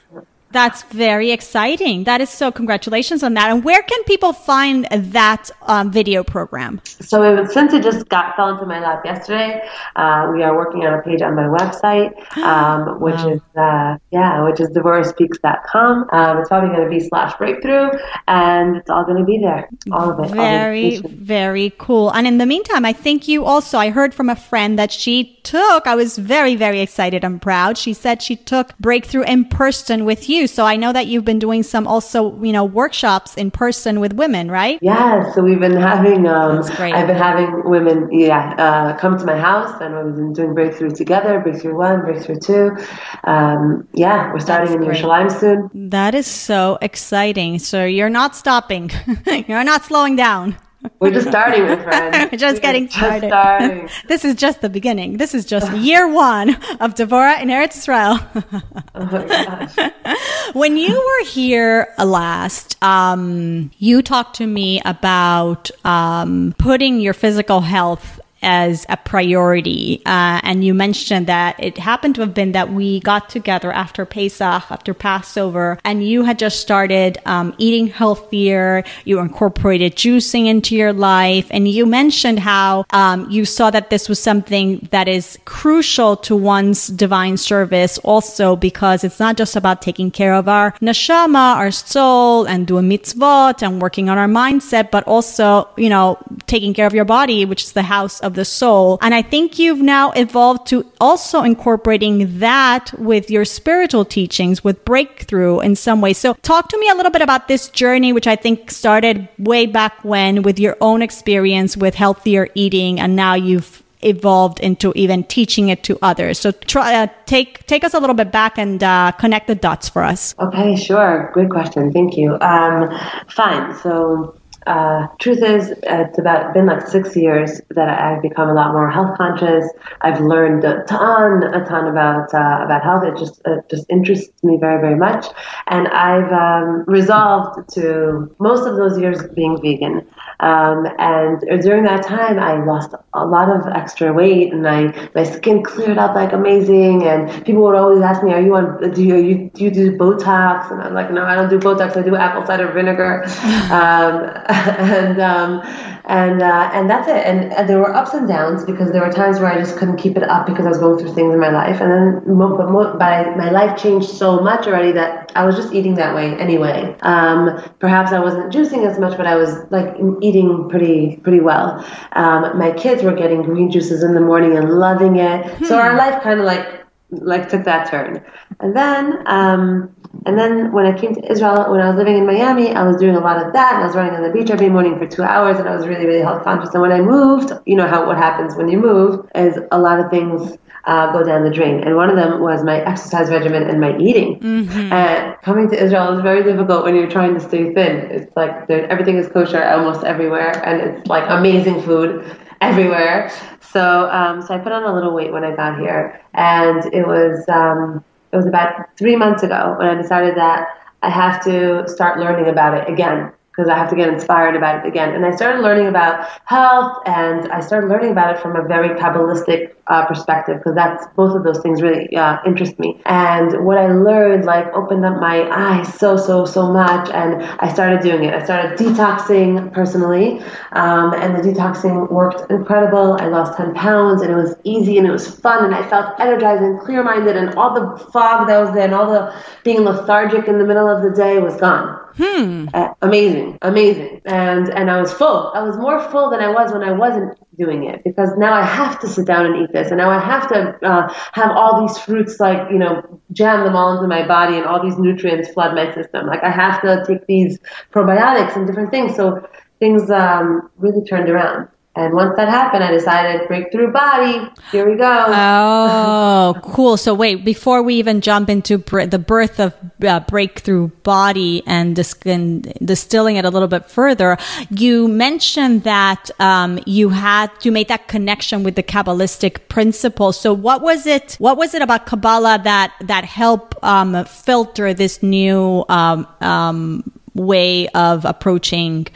That's 0.53 0.83
very 0.85 1.31
exciting. 1.31 2.05
That 2.05 2.21
is 2.21 2.29
so. 2.29 2.51
Congratulations 2.51 3.23
on 3.23 3.35
that. 3.35 3.51
And 3.51 3.63
where 3.65 3.83
can 3.83 4.03
people 4.05 4.33
find 4.33 4.87
that 4.91 5.49
um, 5.63 5.93
video 5.93 6.25
program? 6.25 6.81
So 6.85 7.23
it 7.23 7.41
was, 7.41 7.55
since 7.55 7.73
it 7.73 7.85
just 7.85 8.09
got 8.09 8.35
fell 8.35 8.49
into 8.49 8.67
my 8.67 8.81
lap 8.81 9.03
yesterday, 9.05 9.63
uh, 9.95 10.31
we 10.33 10.43
are 10.43 10.57
working 10.57 10.85
on 10.85 10.99
a 10.99 11.03
page 11.03 11.23
on 11.23 11.37
my 11.37 11.45
website, 11.45 12.11
um, 12.39 13.01
which 13.01 13.15
wow. 13.15 13.29
is 13.29 13.41
uh, 13.57 13.99
yeah, 14.11 14.45
which 14.45 14.61
is 14.61 14.71
devorahspeaks.com. 14.71 16.09
Um, 16.13 16.39
it's 16.39 16.49
probably 16.49 16.71
going 16.71 16.83
to 16.83 16.91
be 16.91 16.99
slash 16.99 17.37
breakthrough, 17.37 17.91
and 18.27 18.77
it's 18.77 18.91
all 18.91 19.05
going 19.05 19.19
to 19.19 19.25
be 19.25 19.39
there. 19.39 19.69
All 19.93 20.11
of 20.11 20.19
it. 20.19 20.35
Very 20.35 20.99
very 20.99 21.73
cool. 21.79 22.11
And 22.11 22.27
in 22.27 22.39
the 22.39 22.47
meantime, 22.47 22.85
I 22.85 22.93
think 22.93 23.29
you 23.29 23.45
also. 23.45 23.79
I 23.79 23.91
heard 23.91 24.15
from 24.15 24.29
a 24.29 24.37
friend 24.37 24.77
that 24.81 24.91
she 24.91 25.39
took. 25.45 25.87
I 25.87 25.95
was 25.95 26.19
very 26.19 26.57
very 26.57 26.81
excited 26.81 27.23
and 27.23 27.41
proud. 27.41 27.79
She 27.79 27.93
said 27.95 28.21
she 28.21 28.35
took 28.35 28.77
breakthrough 28.79 29.23
in 29.23 29.45
person 29.45 30.05
with 30.05 30.29
you 30.29 30.40
you. 30.41 30.47
So 30.47 30.65
I 30.65 30.77
know 30.77 30.93
that 30.93 31.07
you've 31.07 31.25
been 31.25 31.39
doing 31.39 31.63
some 31.63 31.87
also, 31.87 32.43
you 32.43 32.53
know, 32.53 32.65
workshops 32.65 33.35
in 33.37 33.51
person 33.51 34.01
with 34.01 34.15
women, 34.15 34.51
right? 34.51 34.79
Yeah. 34.83 35.33
So 35.33 35.43
we've 35.43 35.61
been 35.61 35.77
having, 35.77 36.27
um, 36.27 36.63
great. 36.77 36.95
I've 36.95 37.07
been 37.07 37.17
having 37.17 37.69
women, 37.69 38.09
yeah, 38.11 38.55
uh, 38.59 38.99
come 38.99 39.19
to 39.19 39.25
my 39.25 39.39
house 39.39 39.81
and 39.81 39.95
we've 39.95 40.17
been 40.17 40.33
doing 40.33 40.55
breakthrough 40.55 40.91
together, 40.91 41.41
breakthrough 41.41 41.77
one, 41.77 42.01
breakthrough 42.01 42.41
two. 42.41 42.77
Um, 43.25 43.87
yeah, 43.95 44.33
we're 44.33 44.41
starting 44.41 44.81
That's 44.81 45.01
in 45.01 45.05
Yerushalayim 45.05 45.31
soon. 45.31 45.91
That 45.91 46.15
is 46.15 46.27
so 46.27 46.79
exciting. 46.81 47.59
So 47.59 47.85
you're 47.85 48.11
not 48.11 48.35
stopping. 48.35 48.91
you're 49.49 49.65
not 49.65 49.85
slowing 49.85 50.17
down. 50.17 50.57
We're 50.99 51.11
just 51.11 51.29
starting, 51.29 51.65
my 51.65 51.83
friend. 51.83 52.29
We're 52.31 52.39
just 52.39 52.57
We're 52.57 52.61
getting 52.61 52.89
started. 52.89 53.29
starting. 53.29 53.89
this 54.09 54.25
is 54.25 54.35
just 54.35 54.61
the 54.61 54.69
beginning. 54.69 55.17
This 55.17 55.35
is 55.35 55.45
just 55.45 55.71
year 55.73 56.09
one 56.09 56.51
of 56.81 56.95
Devorah 56.95 57.41
in 57.43 57.49
Eretz 57.49 57.77
Israel. 57.77 58.19
oh 58.95 59.05
my 59.07 59.27
gosh. 59.27 60.55
when 60.55 60.77
you 60.77 60.95
were 60.95 61.27
here 61.27 61.93
last, 61.99 62.83
um, 62.83 63.71
you 63.79 64.03
talked 64.03 64.37
to 64.37 64.47
me 64.47 64.81
about 64.85 65.71
um, 65.85 66.55
putting 66.59 67.01
your 67.01 67.15
physical 67.15 67.61
health 67.61 68.20
as 68.43 68.87
a 68.89 68.97
priority. 68.97 70.03
Uh, 70.07 70.41
and 70.43 70.65
you 70.65 70.75
mentioned 70.75 71.27
that 71.27 71.57
it 71.59 71.79
happened 71.79 72.15
to 72.17 72.21
have 72.23 72.35
been 72.35 72.53
that 72.53 72.73
we 72.73 73.01
got 73.01 73.29
together 73.29 73.73
after 73.73 74.05
Pesach, 74.05 74.71
after 74.71 74.95
Passover, 74.95 75.79
and 75.85 76.07
you 76.07 76.25
had 76.25 76.39
just 76.39 76.61
started 76.61 77.19
um, 77.27 77.55
eating 77.59 77.89
healthier. 77.89 78.85
You 79.05 79.19
incorporated 79.19 79.97
juicing 79.97 80.47
into 80.47 80.77
your 80.77 80.93
life. 80.93 81.47
And 81.51 81.69
you 81.69 81.87
mentioned 81.87 82.41
how 82.41 82.85
um, 82.91 83.29
you 83.31 83.45
saw 83.45 83.71
that 83.71 83.91
this 83.91 84.09
was 84.09 84.21
something 84.21 84.89
that 84.91 85.09
is 85.09 85.39
crucial 85.45 86.17
to 86.17 86.37
one's 86.37 86.89
divine 86.89 87.37
service 87.37 87.99
also 87.99 88.57
because 88.57 89.05
it's 89.05 89.21
not 89.21 89.37
just 89.37 89.57
about 89.57 89.83
taking 89.83 90.11
care 90.11 90.35
of 90.35 90.49
our 90.49 90.73
neshama, 90.81 91.57
our 91.57 91.71
soul, 91.71 92.45
and 92.47 92.67
doing 92.67 92.89
mitzvot 92.89 93.63
and 93.63 93.83
working 93.83 94.09
on 94.09 94.19
our 94.19 94.29
mindset, 94.29 94.91
but 94.91 95.05
also, 95.07 95.69
you 95.77 95.89
know, 95.89 96.19
taking 96.47 96.75
care 96.75 96.87
of 96.87 96.95
your 96.95 97.05
body, 97.05 97.45
which 97.45 97.65
is 97.65 97.73
the 97.73 97.83
house 97.83 98.21
of 98.21 98.30
of 98.31 98.37
the 98.37 98.45
soul. 98.45 98.99
And 99.03 99.15
I 99.15 99.23
think 99.23 99.59
you've 99.59 99.83
now 99.83 100.13
evolved 100.13 100.67
to 100.69 100.91
also 101.01 101.43
incorporating 101.43 102.39
that 102.39 102.93
with 102.99 103.31
your 103.31 103.45
spiritual 103.45 104.05
teachings, 104.05 104.65
with 104.65 104.85
breakthrough 104.85 105.61
in 105.61 105.77
some 105.77 106.01
way. 106.01 106.13
So 106.15 106.35
talk 106.43 106.69
to 106.69 106.79
me 106.79 106.89
a 106.89 106.95
little 106.95 107.13
bit 107.13 107.23
about 107.23 107.49
this 107.49 107.69
journey, 107.69 108.13
which 108.13 108.27
I 108.27 108.37
think 108.37 108.71
started 108.71 109.29
way 109.39 109.67
back 109.67 110.05
when 110.05 110.43
with 110.43 110.59
your 110.59 110.77
own 110.81 111.03
experience 111.03 111.77
with 111.77 111.95
healthier 111.95 112.49
eating. 112.55 113.01
And 113.01 113.17
now 113.17 113.35
you've 113.35 113.83
evolved 114.03 114.61
into 114.61 114.93
even 114.97 115.25
teaching 115.25 115.69
it 115.69 115.83
to 115.85 115.99
others. 116.01 116.39
So 116.39 116.53
try 116.53 116.95
uh, 116.95 117.09
take 117.27 117.67
take 117.67 117.85
us 117.85 117.93
a 117.93 118.01
little 118.01 118.17
bit 118.17 118.33
back 118.33 118.57
and 118.57 118.83
uh, 118.83 119.13
connect 119.19 119.47
the 119.47 119.55
dots 119.55 119.91
for 119.91 120.03
us. 120.03 120.35
Okay, 120.39 120.77
sure. 120.77 121.31
Good 121.35 121.51
question. 121.51 121.93
Thank 121.93 122.17
you. 122.17 122.39
Um, 122.41 122.89
fine. 123.29 123.77
So 123.83 124.40
uh, 124.67 125.07
truth 125.19 125.43
is, 125.43 125.73
it's 125.83 126.19
about 126.19 126.53
been 126.53 126.67
like 126.67 126.87
six 126.87 127.17
years 127.17 127.61
that 127.71 127.89
I've 127.89 128.23
become 128.23 128.49
a 128.49 128.53
lot 128.53 128.73
more 128.73 128.91
health 128.91 129.17
conscious. 129.17 129.65
I've 130.03 130.21
learned 130.21 130.65
a 130.65 130.85
ton, 130.85 131.43
a 131.43 131.65
ton 131.65 131.89
about 131.89 132.35
uh, 132.35 132.65
about 132.65 132.83
health. 132.83 133.05
It 133.05 133.17
just 133.17 133.41
it 133.47 133.71
just 133.71 133.87
interests 133.89 134.43
me 134.43 134.59
very, 134.61 134.81
very 134.81 134.97
much, 134.97 135.27
and 135.67 135.89
I've 135.89 136.31
um, 136.33 136.85
resolved 136.87 137.73
to 137.75 138.35
most 138.39 138.67
of 138.67 138.77
those 138.77 138.99
years 138.99 139.23
being 139.35 139.61
vegan. 139.63 140.07
Um, 140.41 140.87
and 140.99 141.41
during 141.63 141.85
that 141.85 142.03
time, 142.03 142.39
I 142.39 142.65
lost 142.65 142.95
a 143.13 143.27
lot 143.27 143.49
of 143.51 143.67
extra 143.67 144.13
weight, 144.13 144.53
and 144.53 144.67
I 144.67 145.11
my 145.15 145.23
skin 145.23 145.63
cleared 145.63 145.99
up 145.99 146.15
like 146.15 146.33
amazing. 146.33 147.03
And 147.07 147.45
people 147.45 147.63
would 147.63 147.77
always 147.77 148.03
ask 148.03 148.23
me, 148.23 148.33
"Are 148.33 148.41
you 148.41 148.57
on? 148.57 148.91
Do 148.93 149.03
you, 149.03 149.51
do 149.53 149.65
you 149.65 149.71
do 149.71 149.99
Botox?" 149.99 150.71
And 150.73 150.81
I'm 150.81 150.95
like, 150.95 151.13
"No, 151.13 151.25
I 151.25 151.35
don't 151.35 151.51
do 151.51 151.59
Botox. 151.59 151.97
I 151.97 152.03
do 152.03 152.17
apple 152.17 152.47
cider 152.47 152.73
vinegar." 152.73 153.25
um, 153.71 154.33
and 154.49 155.21
um, 155.21 155.61
and 156.11 156.43
uh, 156.43 156.71
and 156.75 156.91
that's 156.91 157.07
it. 157.07 157.25
And, 157.25 157.53
and, 157.53 157.69
there 157.69 157.79
were 157.79 157.95
ups 157.95 158.13
and 158.15 158.27
downs 158.27 158.65
because 158.65 158.91
there 158.91 159.01
were 159.01 159.13
times 159.13 159.39
where 159.39 159.51
I 159.51 159.59
just 159.59 159.77
couldn't 159.77 159.97
keep 159.97 160.17
it 160.17 160.25
up 160.25 160.45
because 160.45 160.67
I 160.67 160.69
was 160.69 160.79
going 160.79 160.99
through 160.99 161.15
things 161.15 161.33
in 161.33 161.39
my 161.39 161.51
life. 161.51 161.81
And 161.81 161.91
then, 161.91 162.37
but 162.37 162.99
my 162.99 163.37
my 163.37 163.51
life 163.51 163.81
changed 163.81 164.09
so 164.09 164.41
much 164.41 164.67
already 164.67 164.91
that 164.93 165.31
I 165.37 165.45
was 165.47 165.55
just 165.55 165.73
eating 165.73 165.95
that 165.95 166.15
way 166.15 166.35
anyway. 166.35 166.97
Um, 167.03 167.63
perhaps 167.79 168.11
I 168.13 168.19
wasn't 168.19 168.53
juicing 168.53 168.85
as 168.91 168.99
much, 168.99 169.17
but 169.17 169.29
I 169.29 169.37
was 169.37 169.55
like 169.71 169.95
eating 170.21 170.69
pretty 170.69 171.17
pretty 171.23 171.41
well. 171.41 171.87
Um, 172.13 172.59
my 172.59 172.73
kids 172.73 173.05
were 173.05 173.15
getting 173.15 173.43
green 173.43 173.71
juices 173.71 174.03
in 174.03 174.15
the 174.15 174.21
morning 174.21 174.57
and 174.57 174.69
loving 174.69 175.17
it. 175.17 175.47
Hmm. 175.47 175.65
So 175.65 175.79
our 175.79 175.97
life 175.97 176.23
kind 176.25 176.41
of 176.41 176.47
like 176.47 176.80
like 177.11 177.49
took 177.49 177.65
that 177.65 177.91
turn. 177.91 178.25
And 178.61 178.77
then 178.77 179.23
um, 179.27 179.95
and 180.27 180.39
then 180.39 180.73
when 180.73 180.87
I 180.87 180.99
came 180.99 181.15
to 181.15 181.33
Israel, 181.33 181.71
when 181.71 181.81
I 181.81 181.89
was 181.89 181.97
living 181.97 182.17
in 182.17 182.27
Miami, 182.27 182.73
I 182.75 182.83
was 182.83 182.97
doing 182.97 183.17
a 183.17 183.21
lot 183.21 183.45
of 183.45 183.53
that. 183.53 183.75
And 183.75 183.83
I 183.83 183.87
was 183.87 183.97
running 183.97 184.15
on 184.15 184.23
the 184.23 184.31
beach 184.31 184.51
every 184.51 184.69
morning 184.69 184.99
for 184.99 185.07
two 185.07 185.23
hours, 185.23 185.59
and 185.59 185.69
I 185.69 185.75
was 185.75 185.87
really, 185.87 186.07
really 186.07 186.21
health 186.21 186.43
conscious. 186.43 186.73
And 186.75 186.83
when 186.83 186.93
I 186.93 187.01
moved, 187.01 187.53
you 187.67 187.77
know 187.77 187.87
how 187.87 188.07
what 188.07 188.17
happens 188.17 188.57
when 188.57 188.69
you 188.69 188.79
move 188.79 189.29
is 189.35 189.59
a 189.71 189.79
lot 189.79 190.01
of 190.01 190.11
things 190.11 190.57
uh, 190.85 191.13
go 191.13 191.23
down 191.23 191.45
the 191.45 191.51
drain. 191.51 191.81
And 191.81 191.97
one 191.97 192.11
of 192.11 192.17
them 192.17 192.41
was 192.41 192.65
my 192.65 192.81
exercise 192.85 193.31
regimen 193.31 193.63
and 193.65 193.81
my 193.81 193.97
eating. 193.99 194.41
Mm-hmm. 194.41 194.93
And 194.93 195.37
coming 195.43 195.71
to 195.71 195.83
Israel 195.83 196.17
is 196.17 196.23
very 196.23 196.43
difficult 196.43 196.85
when 196.85 196.95
you're 196.97 197.11
trying 197.11 197.35
to 197.35 197.41
stay 197.41 197.73
thin. 197.73 198.11
It's 198.11 198.35
like 198.37 198.69
everything 198.69 199.17
is 199.17 199.29
kosher 199.29 199.63
almost 199.63 200.05
everywhere, 200.05 200.53
and 200.67 200.81
it's 200.81 201.07
like 201.07 201.25
amazing 201.29 201.83
food 201.83 202.37
everywhere. 202.61 203.31
So, 203.73 204.11
um, 204.11 204.43
so 204.43 204.55
I 204.55 204.59
put 204.59 204.73
on 204.73 204.83
a 204.83 204.93
little 204.93 205.15
weight 205.15 205.33
when 205.33 205.45
I 205.45 205.55
got 205.55 205.79
here, 205.79 206.21
and 206.35 206.93
it 206.93 207.07
was 207.07 207.49
um, 207.49 208.05
it 208.33 208.37
was 208.37 208.47
about 208.47 208.97
three 208.97 209.17
months 209.17 209.43
ago 209.43 209.77
when 209.79 209.89
I 209.89 210.01
decided 210.01 210.37
that 210.37 210.69
I 211.03 211.11
have 211.11 211.43
to 211.45 211.89
start 211.89 212.19
learning 212.19 212.49
about 212.49 212.77
it 212.77 212.93
again 212.93 213.33
because 213.61 213.71
I 213.71 213.77
have 213.77 213.91
to 213.91 213.97
get 213.97 214.09
inspired 214.09 214.57
about 214.57 214.85
it 214.85 214.89
again. 214.89 215.15
And 215.15 215.27
I 215.27 215.37
started 215.37 215.61
learning 215.61 215.87
about 215.87 216.27
health, 216.47 217.03
and 217.05 217.53
I 217.53 217.61
started 217.61 217.89
learning 217.89 218.13
about 218.13 218.35
it 218.35 218.41
from 218.41 218.57
a 218.57 218.67
very 218.67 218.89
kabbalistic 218.99 219.75
uh, 219.87 220.07
perspective 220.07 220.59
because 220.59 220.75
that's 220.75 221.05
both 221.15 221.37
of 221.37 221.45
those 221.45 221.59
things 221.61 221.83
really 221.83 222.17
uh, 222.17 222.39
interest 222.47 222.79
me. 222.79 222.99
And 223.05 223.67
what 223.67 223.77
I 223.77 223.93
learned 223.93 224.47
like 224.47 224.67
opened 224.73 225.05
up 225.05 225.21
my 225.21 225.47
eyes 225.51 225.93
so 225.93 226.17
so 226.17 226.47
so 226.47 226.73
much, 226.73 227.11
and 227.11 227.43
I 227.61 227.71
started 227.71 228.01
doing 228.01 228.25
it. 228.25 228.33
I 228.33 228.43
started 228.43 228.79
detoxing 228.79 229.73
personally, 229.75 230.41
um, 230.73 231.13
and 231.13 231.37
the 231.37 231.43
detoxing 231.47 232.11
worked 232.11 232.51
incredible. 232.51 233.19
I 233.21 233.27
lost 233.27 233.59
10 233.59 233.75
pounds, 233.75 234.23
and 234.23 234.31
it 234.33 234.37
was 234.37 234.55
easy 234.65 234.97
and 234.97 235.07
it 235.07 235.13
was 235.13 235.29
fun, 235.29 235.67
and 235.67 235.75
I 235.75 235.87
felt 235.87 236.19
energized 236.19 236.63
and 236.63 236.81
clear 236.81 237.03
minded, 237.03 237.37
and 237.37 237.55
all 237.57 237.75
the 237.75 238.05
fog 238.07 238.49
that 238.49 238.59
was 238.59 238.73
there, 238.73 238.85
and 238.85 238.95
all 238.95 239.11
the 239.11 239.35
being 239.65 239.81
lethargic 239.81 240.49
in 240.49 240.57
the 240.59 240.65
middle 240.65 240.89
of 240.89 241.03
the 241.03 241.11
day 241.11 241.39
was 241.41 241.57
gone. 241.57 242.00
Hmm. 242.17 242.67
Uh, 242.75 242.89
amazing, 243.03 243.59
amazing, 243.63 244.21
and 244.25 244.69
and 244.71 244.91
I 244.91 245.01
was 245.01 245.13
full. 245.13 245.53
I 245.55 245.63
was 245.63 245.77
more 245.77 246.01
full 246.11 246.31
than 246.31 246.41
I 246.41 246.49
was 246.49 246.73
when 246.73 246.83
I 246.83 246.93
wasn't 246.93 247.39
doing 247.57 247.85
it 247.85 248.03
because 248.05 248.31
now 248.37 248.53
I 248.53 248.63
have 248.63 248.99
to 249.01 249.09
sit 249.09 249.27
down 249.27 249.47
and 249.47 249.57
eat 249.63 249.73
this, 249.73 249.89
and 249.89 249.99
now 249.99 250.11
I 250.11 250.19
have 250.19 250.49
to 250.49 250.87
uh, 250.87 251.13
have 251.33 251.51
all 251.53 251.87
these 251.87 251.99
fruits, 251.99 252.41
like 252.41 252.71
you 252.71 252.79
know, 252.79 253.03
jam 253.33 253.65
them 253.65 253.77
all 253.77 253.97
into 253.97 254.09
my 254.09 254.27
body, 254.27 254.57
and 254.57 254.67
all 254.67 254.83
these 254.83 254.99
nutrients 254.99 255.53
flood 255.53 255.75
my 255.75 255.93
system. 255.95 256.27
Like 256.27 256.43
I 256.43 256.51
have 256.51 256.83
to 256.83 257.05
take 257.07 257.27
these 257.27 257.59
probiotics 257.93 258.57
and 258.57 258.67
different 258.67 258.91
things, 258.91 259.15
so 259.17 259.47
things 259.79 260.11
um, 260.11 260.71
really 260.79 261.05
turned 261.05 261.29
around. 261.29 261.69
And 261.97 262.15
once 262.15 262.37
that 262.37 262.49
happened, 262.49 262.85
I 262.85 262.93
decided 262.93 263.49
breakthrough 263.49 263.93
body. 263.93 264.49
Here 264.71 264.89
we 264.89 264.97
go. 264.97 265.25
Oh, 265.29 266.55
cool. 266.63 266.97
So 266.97 267.13
wait, 267.13 267.45
before 267.45 267.83
we 267.83 267.97
even 267.97 268.21
jump 268.21 268.49
into 268.49 268.79
br- 268.79 269.07
the 269.07 269.19
birth 269.19 269.59
of 269.59 269.75
uh, 270.07 270.21
breakthrough 270.21 270.89
body 271.03 271.65
and, 271.67 271.97
dis- 271.97 272.15
and 272.25 272.73
distilling 272.85 273.37
it 273.37 273.45
a 273.45 273.51
little 273.51 273.67
bit 273.67 273.87
further, 273.91 274.39
you 274.71 275.09
mentioned 275.09 275.83
that 275.83 276.31
um, 276.39 276.79
you 276.87 277.09
had 277.09 277.51
you 277.63 277.73
made 277.73 277.89
that 277.89 278.07
connection 278.07 278.63
with 278.63 278.77
the 278.77 278.85
Kabbalistic 278.85 279.69
principle. 279.69 280.33
So 280.33 280.55
what 280.55 280.83
was 280.83 281.09
it? 281.09 281.35
What 281.41 281.57
was 281.57 281.75
it 281.75 281.83
about 281.83 282.07
Kabbalah 282.07 282.61
that 282.63 282.95
that 283.01 283.25
helped 283.25 283.83
um, 283.83 284.25
filter 284.27 284.95
this 284.95 285.25
new 285.25 285.85
um, 285.89 286.29
um 286.41 287.13
way 287.35 287.89
of 287.89 288.25
approaching? 288.25 289.09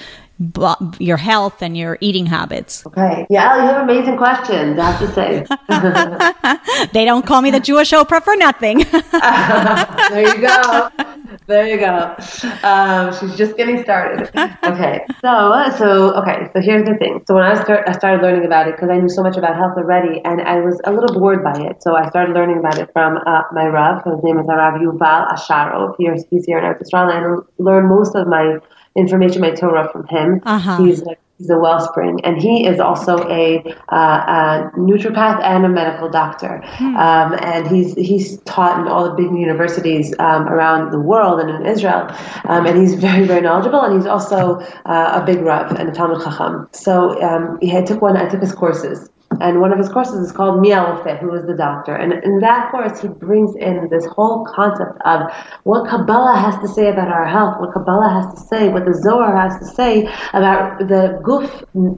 Your 0.99 1.17
health 1.17 1.63
and 1.63 1.77
your 1.77 1.97
eating 2.01 2.27
habits? 2.27 2.85
Okay. 2.87 3.27
Yeah, 3.31 3.57
you 3.57 3.63
have 3.63 3.83
amazing 3.83 4.17
questions, 4.17 4.79
I 4.79 4.91
have 4.91 5.01
to 5.01 5.15
say. 5.15 6.89
they 6.93 7.05
don't 7.05 7.25
call 7.25 7.41
me 7.41 7.53
the 7.53 7.61
Jewish 7.61 7.93
Oprah 7.93 8.23
for 8.23 8.35
nothing. 8.35 8.79
there 10.11 10.35
you 10.35 10.41
go. 10.41 10.91
There 11.47 11.69
you 11.69 11.79
go. 11.79 12.17
Um, 12.63 13.13
she's 13.15 13.37
just 13.37 13.57
getting 13.57 13.83
started. 13.83 14.29
Okay. 14.65 15.05
So, 15.21 15.65
so 15.77 16.15
okay. 16.15 16.49
So 16.53 16.61
here's 16.61 16.87
the 16.89 16.97
thing. 16.99 17.23
So 17.27 17.35
when 17.35 17.45
I 17.45 17.61
start, 17.63 17.89
I 17.89 17.93
started 17.93 18.23
learning 18.23 18.45
about 18.45 18.69
it 18.69 18.77
because 18.77 18.91
I 18.91 18.99
knew 18.99 19.09
so 19.09 19.23
much 19.23 19.37
about 19.37 19.57
health 19.57 19.77
already, 19.77 20.21
and 20.25 20.41
I 20.41 20.61
was 20.61 20.81
a 20.85 20.93
little 20.93 21.19
bored 21.19 21.45
by 21.45 21.59
it. 21.61 21.83
So 21.83 21.95
I 21.95 22.09
started 22.09 22.35
learning 22.35 22.59
about 22.59 22.79
it 22.79 22.91
from 22.93 23.19
uh, 23.19 23.43
my 23.53 23.67
Rav. 23.67 24.05
His 24.05 24.23
name 24.25 24.39
is 24.39 24.47
Rav 24.49 24.75
Yuval 24.81 25.33
Asherov. 25.33 25.95
He's, 25.99 26.25
he's 26.31 26.45
here 26.47 26.59
in 26.59 26.65
Eretz 26.65 26.83
Israel, 26.83 27.11
and 27.11 27.25
I 27.27 27.63
learned 27.63 27.89
most 27.89 28.15
of 28.15 28.27
my 28.27 28.59
information, 28.97 29.41
my 29.41 29.51
Torah 29.51 29.89
from 29.93 30.07
him. 30.07 30.41
Uh-huh. 30.45 30.83
He's 30.83 31.03
a, 31.03 31.17
he's 31.39 31.51
a 31.51 31.59
wellspring, 31.59 32.21
and 32.25 32.41
he 32.41 32.67
is 32.67 32.81
also 32.81 33.19
a, 33.29 33.63
uh, 33.89 33.97
a 33.97 34.71
naturopath 34.77 35.43
and 35.43 35.65
a 35.65 35.69
medical 35.69 36.09
doctor. 36.09 36.63
Hmm. 36.65 36.97
Um, 36.97 37.39
and 37.41 37.67
he's 37.67 37.95
he's 37.95 38.41
taught 38.43 38.81
in 38.81 38.89
all 38.89 39.05
the 39.05 39.15
big 39.15 39.31
universities 39.37 40.15
um, 40.19 40.49
around 40.49 40.93
the 40.93 41.01
world 41.01 41.41
and 41.41 41.51
in 41.51 41.67
Israel. 41.67 42.09
Um, 42.45 42.67
and 42.67 42.79
he's 42.79 42.95
very 42.95 43.27
very 43.27 43.41
knowledgeable, 43.41 43.81
and 43.81 43.95
he's 43.95 44.07
also 44.07 44.61
uh, 44.87 45.21
a 45.21 45.25
big 45.25 45.41
Rav 45.41 45.73
and 45.73 45.89
a 45.89 45.93
Talmid 45.93 46.23
Chacham. 46.23 46.69
So 46.73 47.21
um, 47.23 47.59
he 47.61 47.77
I 47.77 47.83
took 47.83 48.01
one. 48.01 48.17
I 48.17 48.29
took 48.29 48.41
his 48.41 48.53
courses. 48.53 49.09
And 49.41 49.61
one 49.61 49.73
of 49.73 49.79
his 49.79 49.89
courses 49.89 50.27
is 50.27 50.33
called 50.33 50.61
Mi 50.61 50.71
Rofeh, 50.71 51.19
who 51.21 51.33
is 51.35 51.45
the 51.47 51.55
doctor. 51.55 51.95
And 51.95 52.13
in 52.25 52.41
that 52.41 52.71
course, 52.71 53.01
he 53.01 53.09
brings 53.09 53.55
in 53.57 53.89
this 53.91 54.07
whole 54.07 54.45
concept 54.47 54.99
of 55.05 55.31
what 55.65 55.89
Kabbalah 55.89 56.37
has 56.37 56.57
to 56.59 56.69
say 56.69 56.89
about 56.89 57.09
our 57.09 57.27
health, 57.27 57.61
what 57.61 57.73
Kabbalah 57.73 58.11
has 58.11 58.35
to 58.35 58.41
say, 58.47 58.69
what 58.69 58.85
the 58.85 58.95
Zohar 58.95 59.37
has 59.37 59.59
to 59.59 59.67
say 59.75 60.07
about 60.33 60.79
the 60.79 61.21
guf, 61.23 61.49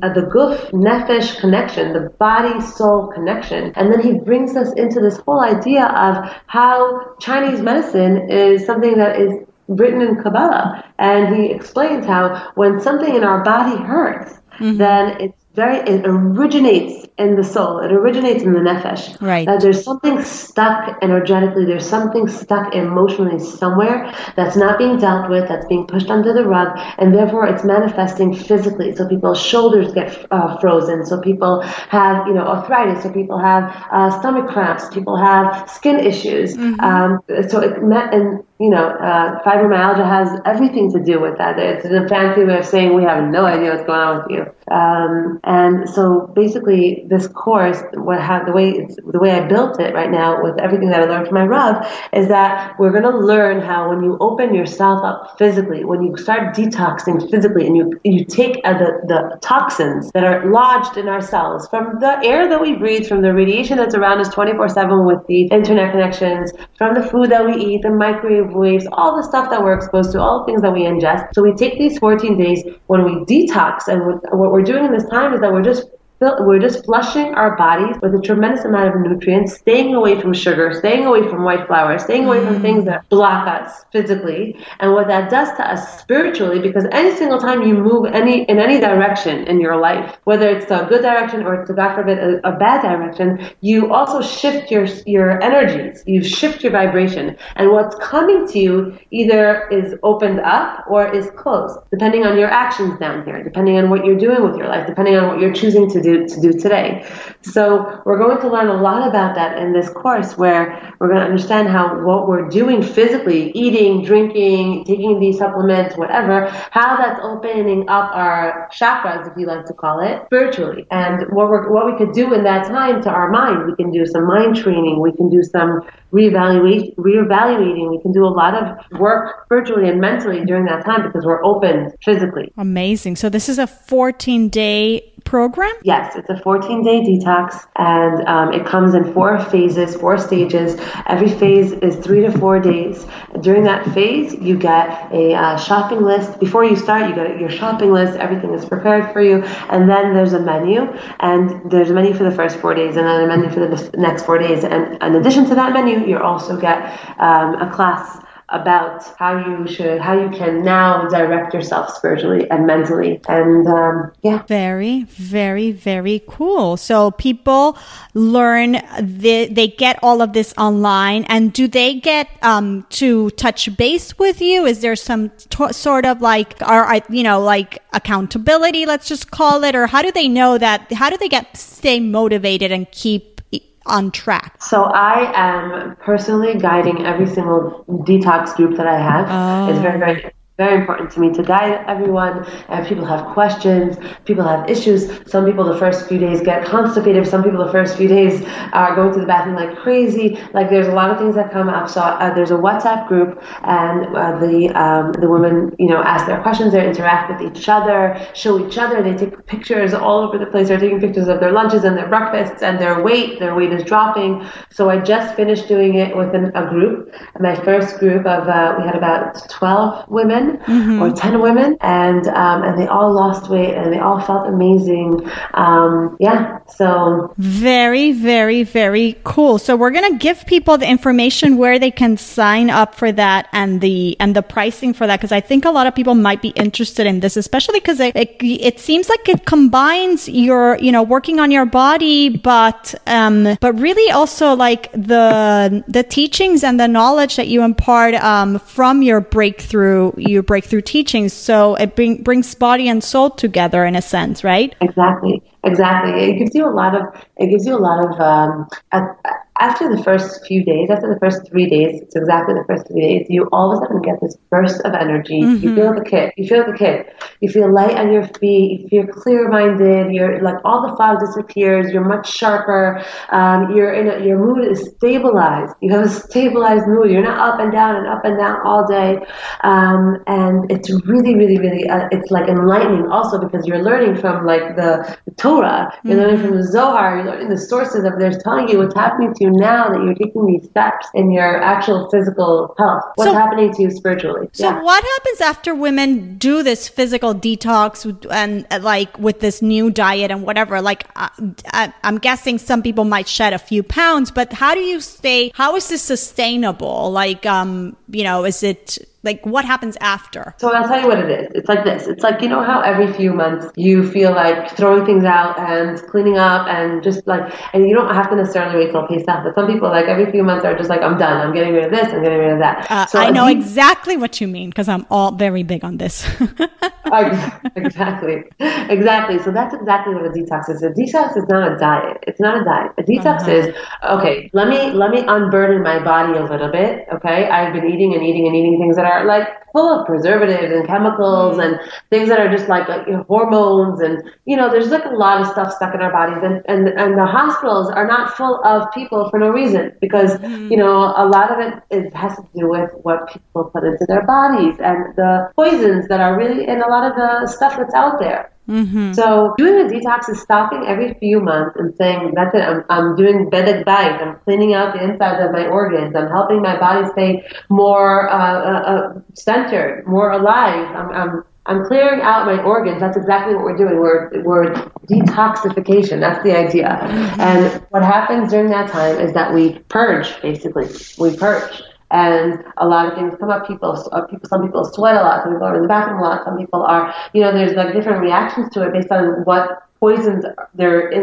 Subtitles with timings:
[0.02, 3.72] uh, the guf nefesh connection, the body soul connection.
[3.76, 8.96] And then he brings us into this whole idea of how Chinese medicine is something
[8.98, 9.32] that is
[9.68, 10.84] written in Kabbalah.
[10.98, 14.78] And he explains how when something in our body hurts, Mm-hmm.
[14.78, 17.78] then it's very it originates in the soul.
[17.78, 19.20] It originates in the nefesh.
[19.22, 19.46] Right.
[19.46, 21.64] that there's something stuck energetically.
[21.64, 26.44] There's something stuck emotionally somewhere that's not being dealt with that's being pushed under the
[26.44, 28.94] rug and therefore it's manifesting physically.
[28.94, 31.06] So people's shoulders get uh, frozen.
[31.06, 33.02] So people have you know arthritis.
[33.02, 34.88] So people have uh, stomach cramps.
[34.90, 36.56] People have skin issues.
[36.80, 41.58] Um, so it met and you know, uh, fibromyalgia has everything to do with that.
[41.58, 44.74] It's a fancy way of saying we have no idea what's going on with you.
[44.74, 49.94] Um, and so basically, this course, what how, the way the way I built it
[49.94, 53.16] right now with everything that I learned from my Rav is that we're going to
[53.16, 57.92] learn how when you open yourself up physically, when you start detoxing physically, and you
[58.04, 62.48] you take uh, the the toxins that are lodged in our cells from the air
[62.48, 66.94] that we breathe, from the radiation that's around us 24/7 with the internet connections, from
[66.94, 70.20] the food that we eat, the microwave waves, all the stuff that we're exposed to,
[70.20, 71.28] all the things that we ingest.
[71.34, 74.92] So we take these 14 days when we detox, and what what we're doing in
[74.92, 75.86] this time is that we're just
[76.20, 80.72] we're just flushing our bodies with a tremendous amount of nutrients, staying away from sugar,
[80.72, 84.56] staying away from white flour, staying away from things that block us physically.
[84.80, 88.58] And what that does to us spiritually, because any single time you move any in
[88.58, 92.48] any direction in your life, whether it's a good direction or a God forbid a,
[92.48, 96.02] a bad direction, you also shift your your energies.
[96.06, 101.30] You shift your vibration, and what's coming to you either is opened up or is
[101.36, 104.86] closed, depending on your actions down here, depending on what you're doing with your life,
[104.86, 107.06] depending on what you're choosing to do to do today.
[107.42, 111.20] So we're going to learn a lot about that in this course where we're going
[111.20, 117.20] to understand how what we're doing physically, eating, drinking, taking these supplements, whatever, how that's
[117.22, 120.86] opening up our chakras, if you like to call it, spiritually.
[120.90, 123.66] And what we're what we could do in that time to our mind.
[123.66, 128.24] We can do some mind training, we can do some reevaluate reevaluating, we can do
[128.24, 132.52] a lot of work spiritually and mentally during that time because we're open physically.
[132.56, 133.16] Amazing.
[133.16, 135.74] So this is a 14 day program?
[135.82, 140.78] Yes, it's a 14 day detox and um, it comes in four phases, four stages.
[141.06, 143.06] Every phase is three to four days.
[143.40, 146.38] During that phase, you get a uh, shopping list.
[146.40, 150.14] Before you start, you get your shopping list, everything is prepared for you, and then
[150.14, 150.82] there's a menu.
[151.20, 153.90] And there's a menu for the first four days and then a menu for the
[153.96, 154.64] next four days.
[154.64, 156.78] And in addition to that menu, you also get
[157.18, 162.66] um, a class about how you should, how you can now direct yourself spiritually and
[162.66, 163.20] mentally.
[163.28, 164.44] And um, yeah.
[164.44, 166.76] Very, very, very cool.
[166.76, 167.76] So people
[168.14, 171.24] learn, the, they get all of this online.
[171.24, 174.64] And do they get um, to touch base with you?
[174.64, 179.64] Is there some t- sort of like, or, you know, like accountability, let's just call
[179.64, 179.74] it?
[179.74, 180.92] Or how do they know that?
[180.92, 183.35] How do they get, stay motivated and keep
[183.86, 184.60] on track?
[184.62, 189.26] So I am personally guiding every single detox group that I have.
[189.28, 189.70] Oh.
[189.72, 190.30] It's very, very oh.
[190.58, 192.46] Very important to me to guide everyone.
[192.68, 195.10] And people have questions, people have issues.
[195.30, 197.26] Some people the first few days get constipated.
[197.26, 198.42] Some people the first few days
[198.72, 200.38] are going to the bathroom like crazy.
[200.54, 201.90] Like there's a lot of things that come up.
[201.90, 206.26] So uh, there's a WhatsApp group, and uh, the um, the women you know ask
[206.26, 206.72] their questions.
[206.72, 209.02] They interact with each other, show each other.
[209.02, 210.68] They take pictures all over the place.
[210.68, 213.38] They're taking pictures of their lunches and their breakfasts and their weight.
[213.40, 214.46] Their weight is dropping.
[214.70, 217.12] So I just finished doing it with an, a group.
[217.40, 221.02] My first group of uh, we had about 12 women mm-hmm.
[221.02, 225.20] or 10 women and um, and they all lost weight and they all felt amazing
[225.54, 231.78] um, yeah so very very very cool so we're gonna give people the information where
[231.78, 235.40] they can sign up for that and the and the pricing for that because I
[235.40, 238.80] think a lot of people might be interested in this especially because it, it, it
[238.80, 244.10] seems like it combines your you know working on your body but um but really
[244.12, 250.12] also like the the teachings and the knowledge that you impart um, from your breakthrough
[250.16, 251.32] your breakthrough teachings.
[251.32, 254.74] So it bring, brings body and soul together in a sense, right?
[254.80, 255.42] Exactly.
[255.64, 256.12] Exactly.
[256.30, 257.02] It gives you a lot of,
[257.36, 258.68] it gives you a lot of, um,
[259.60, 263.00] after the first few days, after the first three days, it's exactly the first three
[263.00, 265.42] days, you all of a sudden get this burst of energy.
[265.42, 265.64] Mm-hmm.
[265.64, 266.34] You feel the kick.
[266.36, 267.14] You feel the kick.
[267.40, 268.82] You feel light on your feet.
[268.82, 270.12] You feel clear minded.
[270.12, 271.92] You're like all the fog disappears.
[271.92, 273.02] You're much sharper.
[273.30, 275.74] Um, you're in a, your mood is stabilized.
[275.80, 277.10] You have a stabilized mood.
[277.10, 279.18] You're not up and down and up and down all day.
[279.64, 284.44] Um, and it's really, really, really, uh, it's like enlightening also because you're learning from
[284.44, 285.92] like the, the Torah.
[286.04, 286.22] You're mm-hmm.
[286.22, 287.16] learning from the Zohar.
[287.16, 290.14] You're learning the sources of they're telling you what's happening to you now that you're
[290.14, 293.04] taking these steps in your actual physical health?
[293.14, 294.48] What's so, happening to you spiritually?
[294.52, 294.82] So, yeah.
[294.82, 300.30] what happens after women do this physical detox and uh, like with this new diet
[300.30, 300.80] and whatever?
[300.80, 301.28] Like, uh,
[301.72, 305.52] I, I'm guessing some people might shed a few pounds, but how do you stay?
[305.54, 307.10] How is this sustainable?
[307.10, 310.54] Like, um, you know, is it like what happens after?
[310.58, 311.52] So I'll tell you what it is.
[311.54, 312.06] It's like this.
[312.06, 316.00] It's like you know how every few months you feel like throwing things out and
[316.10, 319.40] cleaning up and just like and you don't have to necessarily wait till Pesach.
[319.44, 321.46] But some people like every few months are just like I'm done.
[321.46, 322.08] I'm getting rid of this.
[322.12, 322.90] I'm getting rid of that.
[322.90, 326.24] Uh, so I know exactly what you mean because I'm all very big on this.
[327.76, 329.38] exactly, exactly.
[329.38, 330.82] So that's exactly what a detox is.
[330.82, 332.18] A detox is not a diet.
[332.26, 332.92] It's not a diet.
[332.98, 333.50] A detox uh-huh.
[333.50, 334.50] is okay.
[334.52, 337.06] Let me let me unburden my body a little bit.
[337.12, 340.06] Okay, I've been eating and eating and eating things that are are like full of
[340.06, 341.78] preservatives and chemicals and
[342.10, 345.16] things that are just like, like you know, hormones and you know there's like a
[345.24, 348.62] lot of stuff stuck in our bodies and, and and the hospitals are not full
[348.64, 350.70] of people for no reason because mm-hmm.
[350.70, 354.04] you know a lot of it, it has to do with what people put into
[354.06, 357.94] their bodies and the poisons that are really in a lot of the stuff that's
[357.94, 359.12] out there Mm-hmm.
[359.12, 363.16] So doing a detox is stopping every few months and saying, that's it, I'm, I'm
[363.16, 367.06] doing bedek bayit, I'm cleaning out the insides of my organs, I'm helping my body
[367.12, 373.00] stay more uh, uh, uh, centered, more alive, I'm, I'm I'm clearing out my organs.
[373.00, 373.98] That's exactly what we're doing.
[373.98, 374.72] We're, we're
[375.10, 376.20] detoxification.
[376.20, 376.96] That's the idea.
[377.02, 377.40] Mm-hmm.
[377.40, 380.86] And what happens during that time is that we purge, basically.
[381.18, 383.66] We purge and a lot of things come up.
[383.66, 385.42] People, uh, people, some people sweat a lot.
[385.42, 386.44] Some people are in the bathroom a lot.
[386.44, 390.44] Some people are, you know, there's like different reactions to it based on what poisons
[390.44, 390.52] in,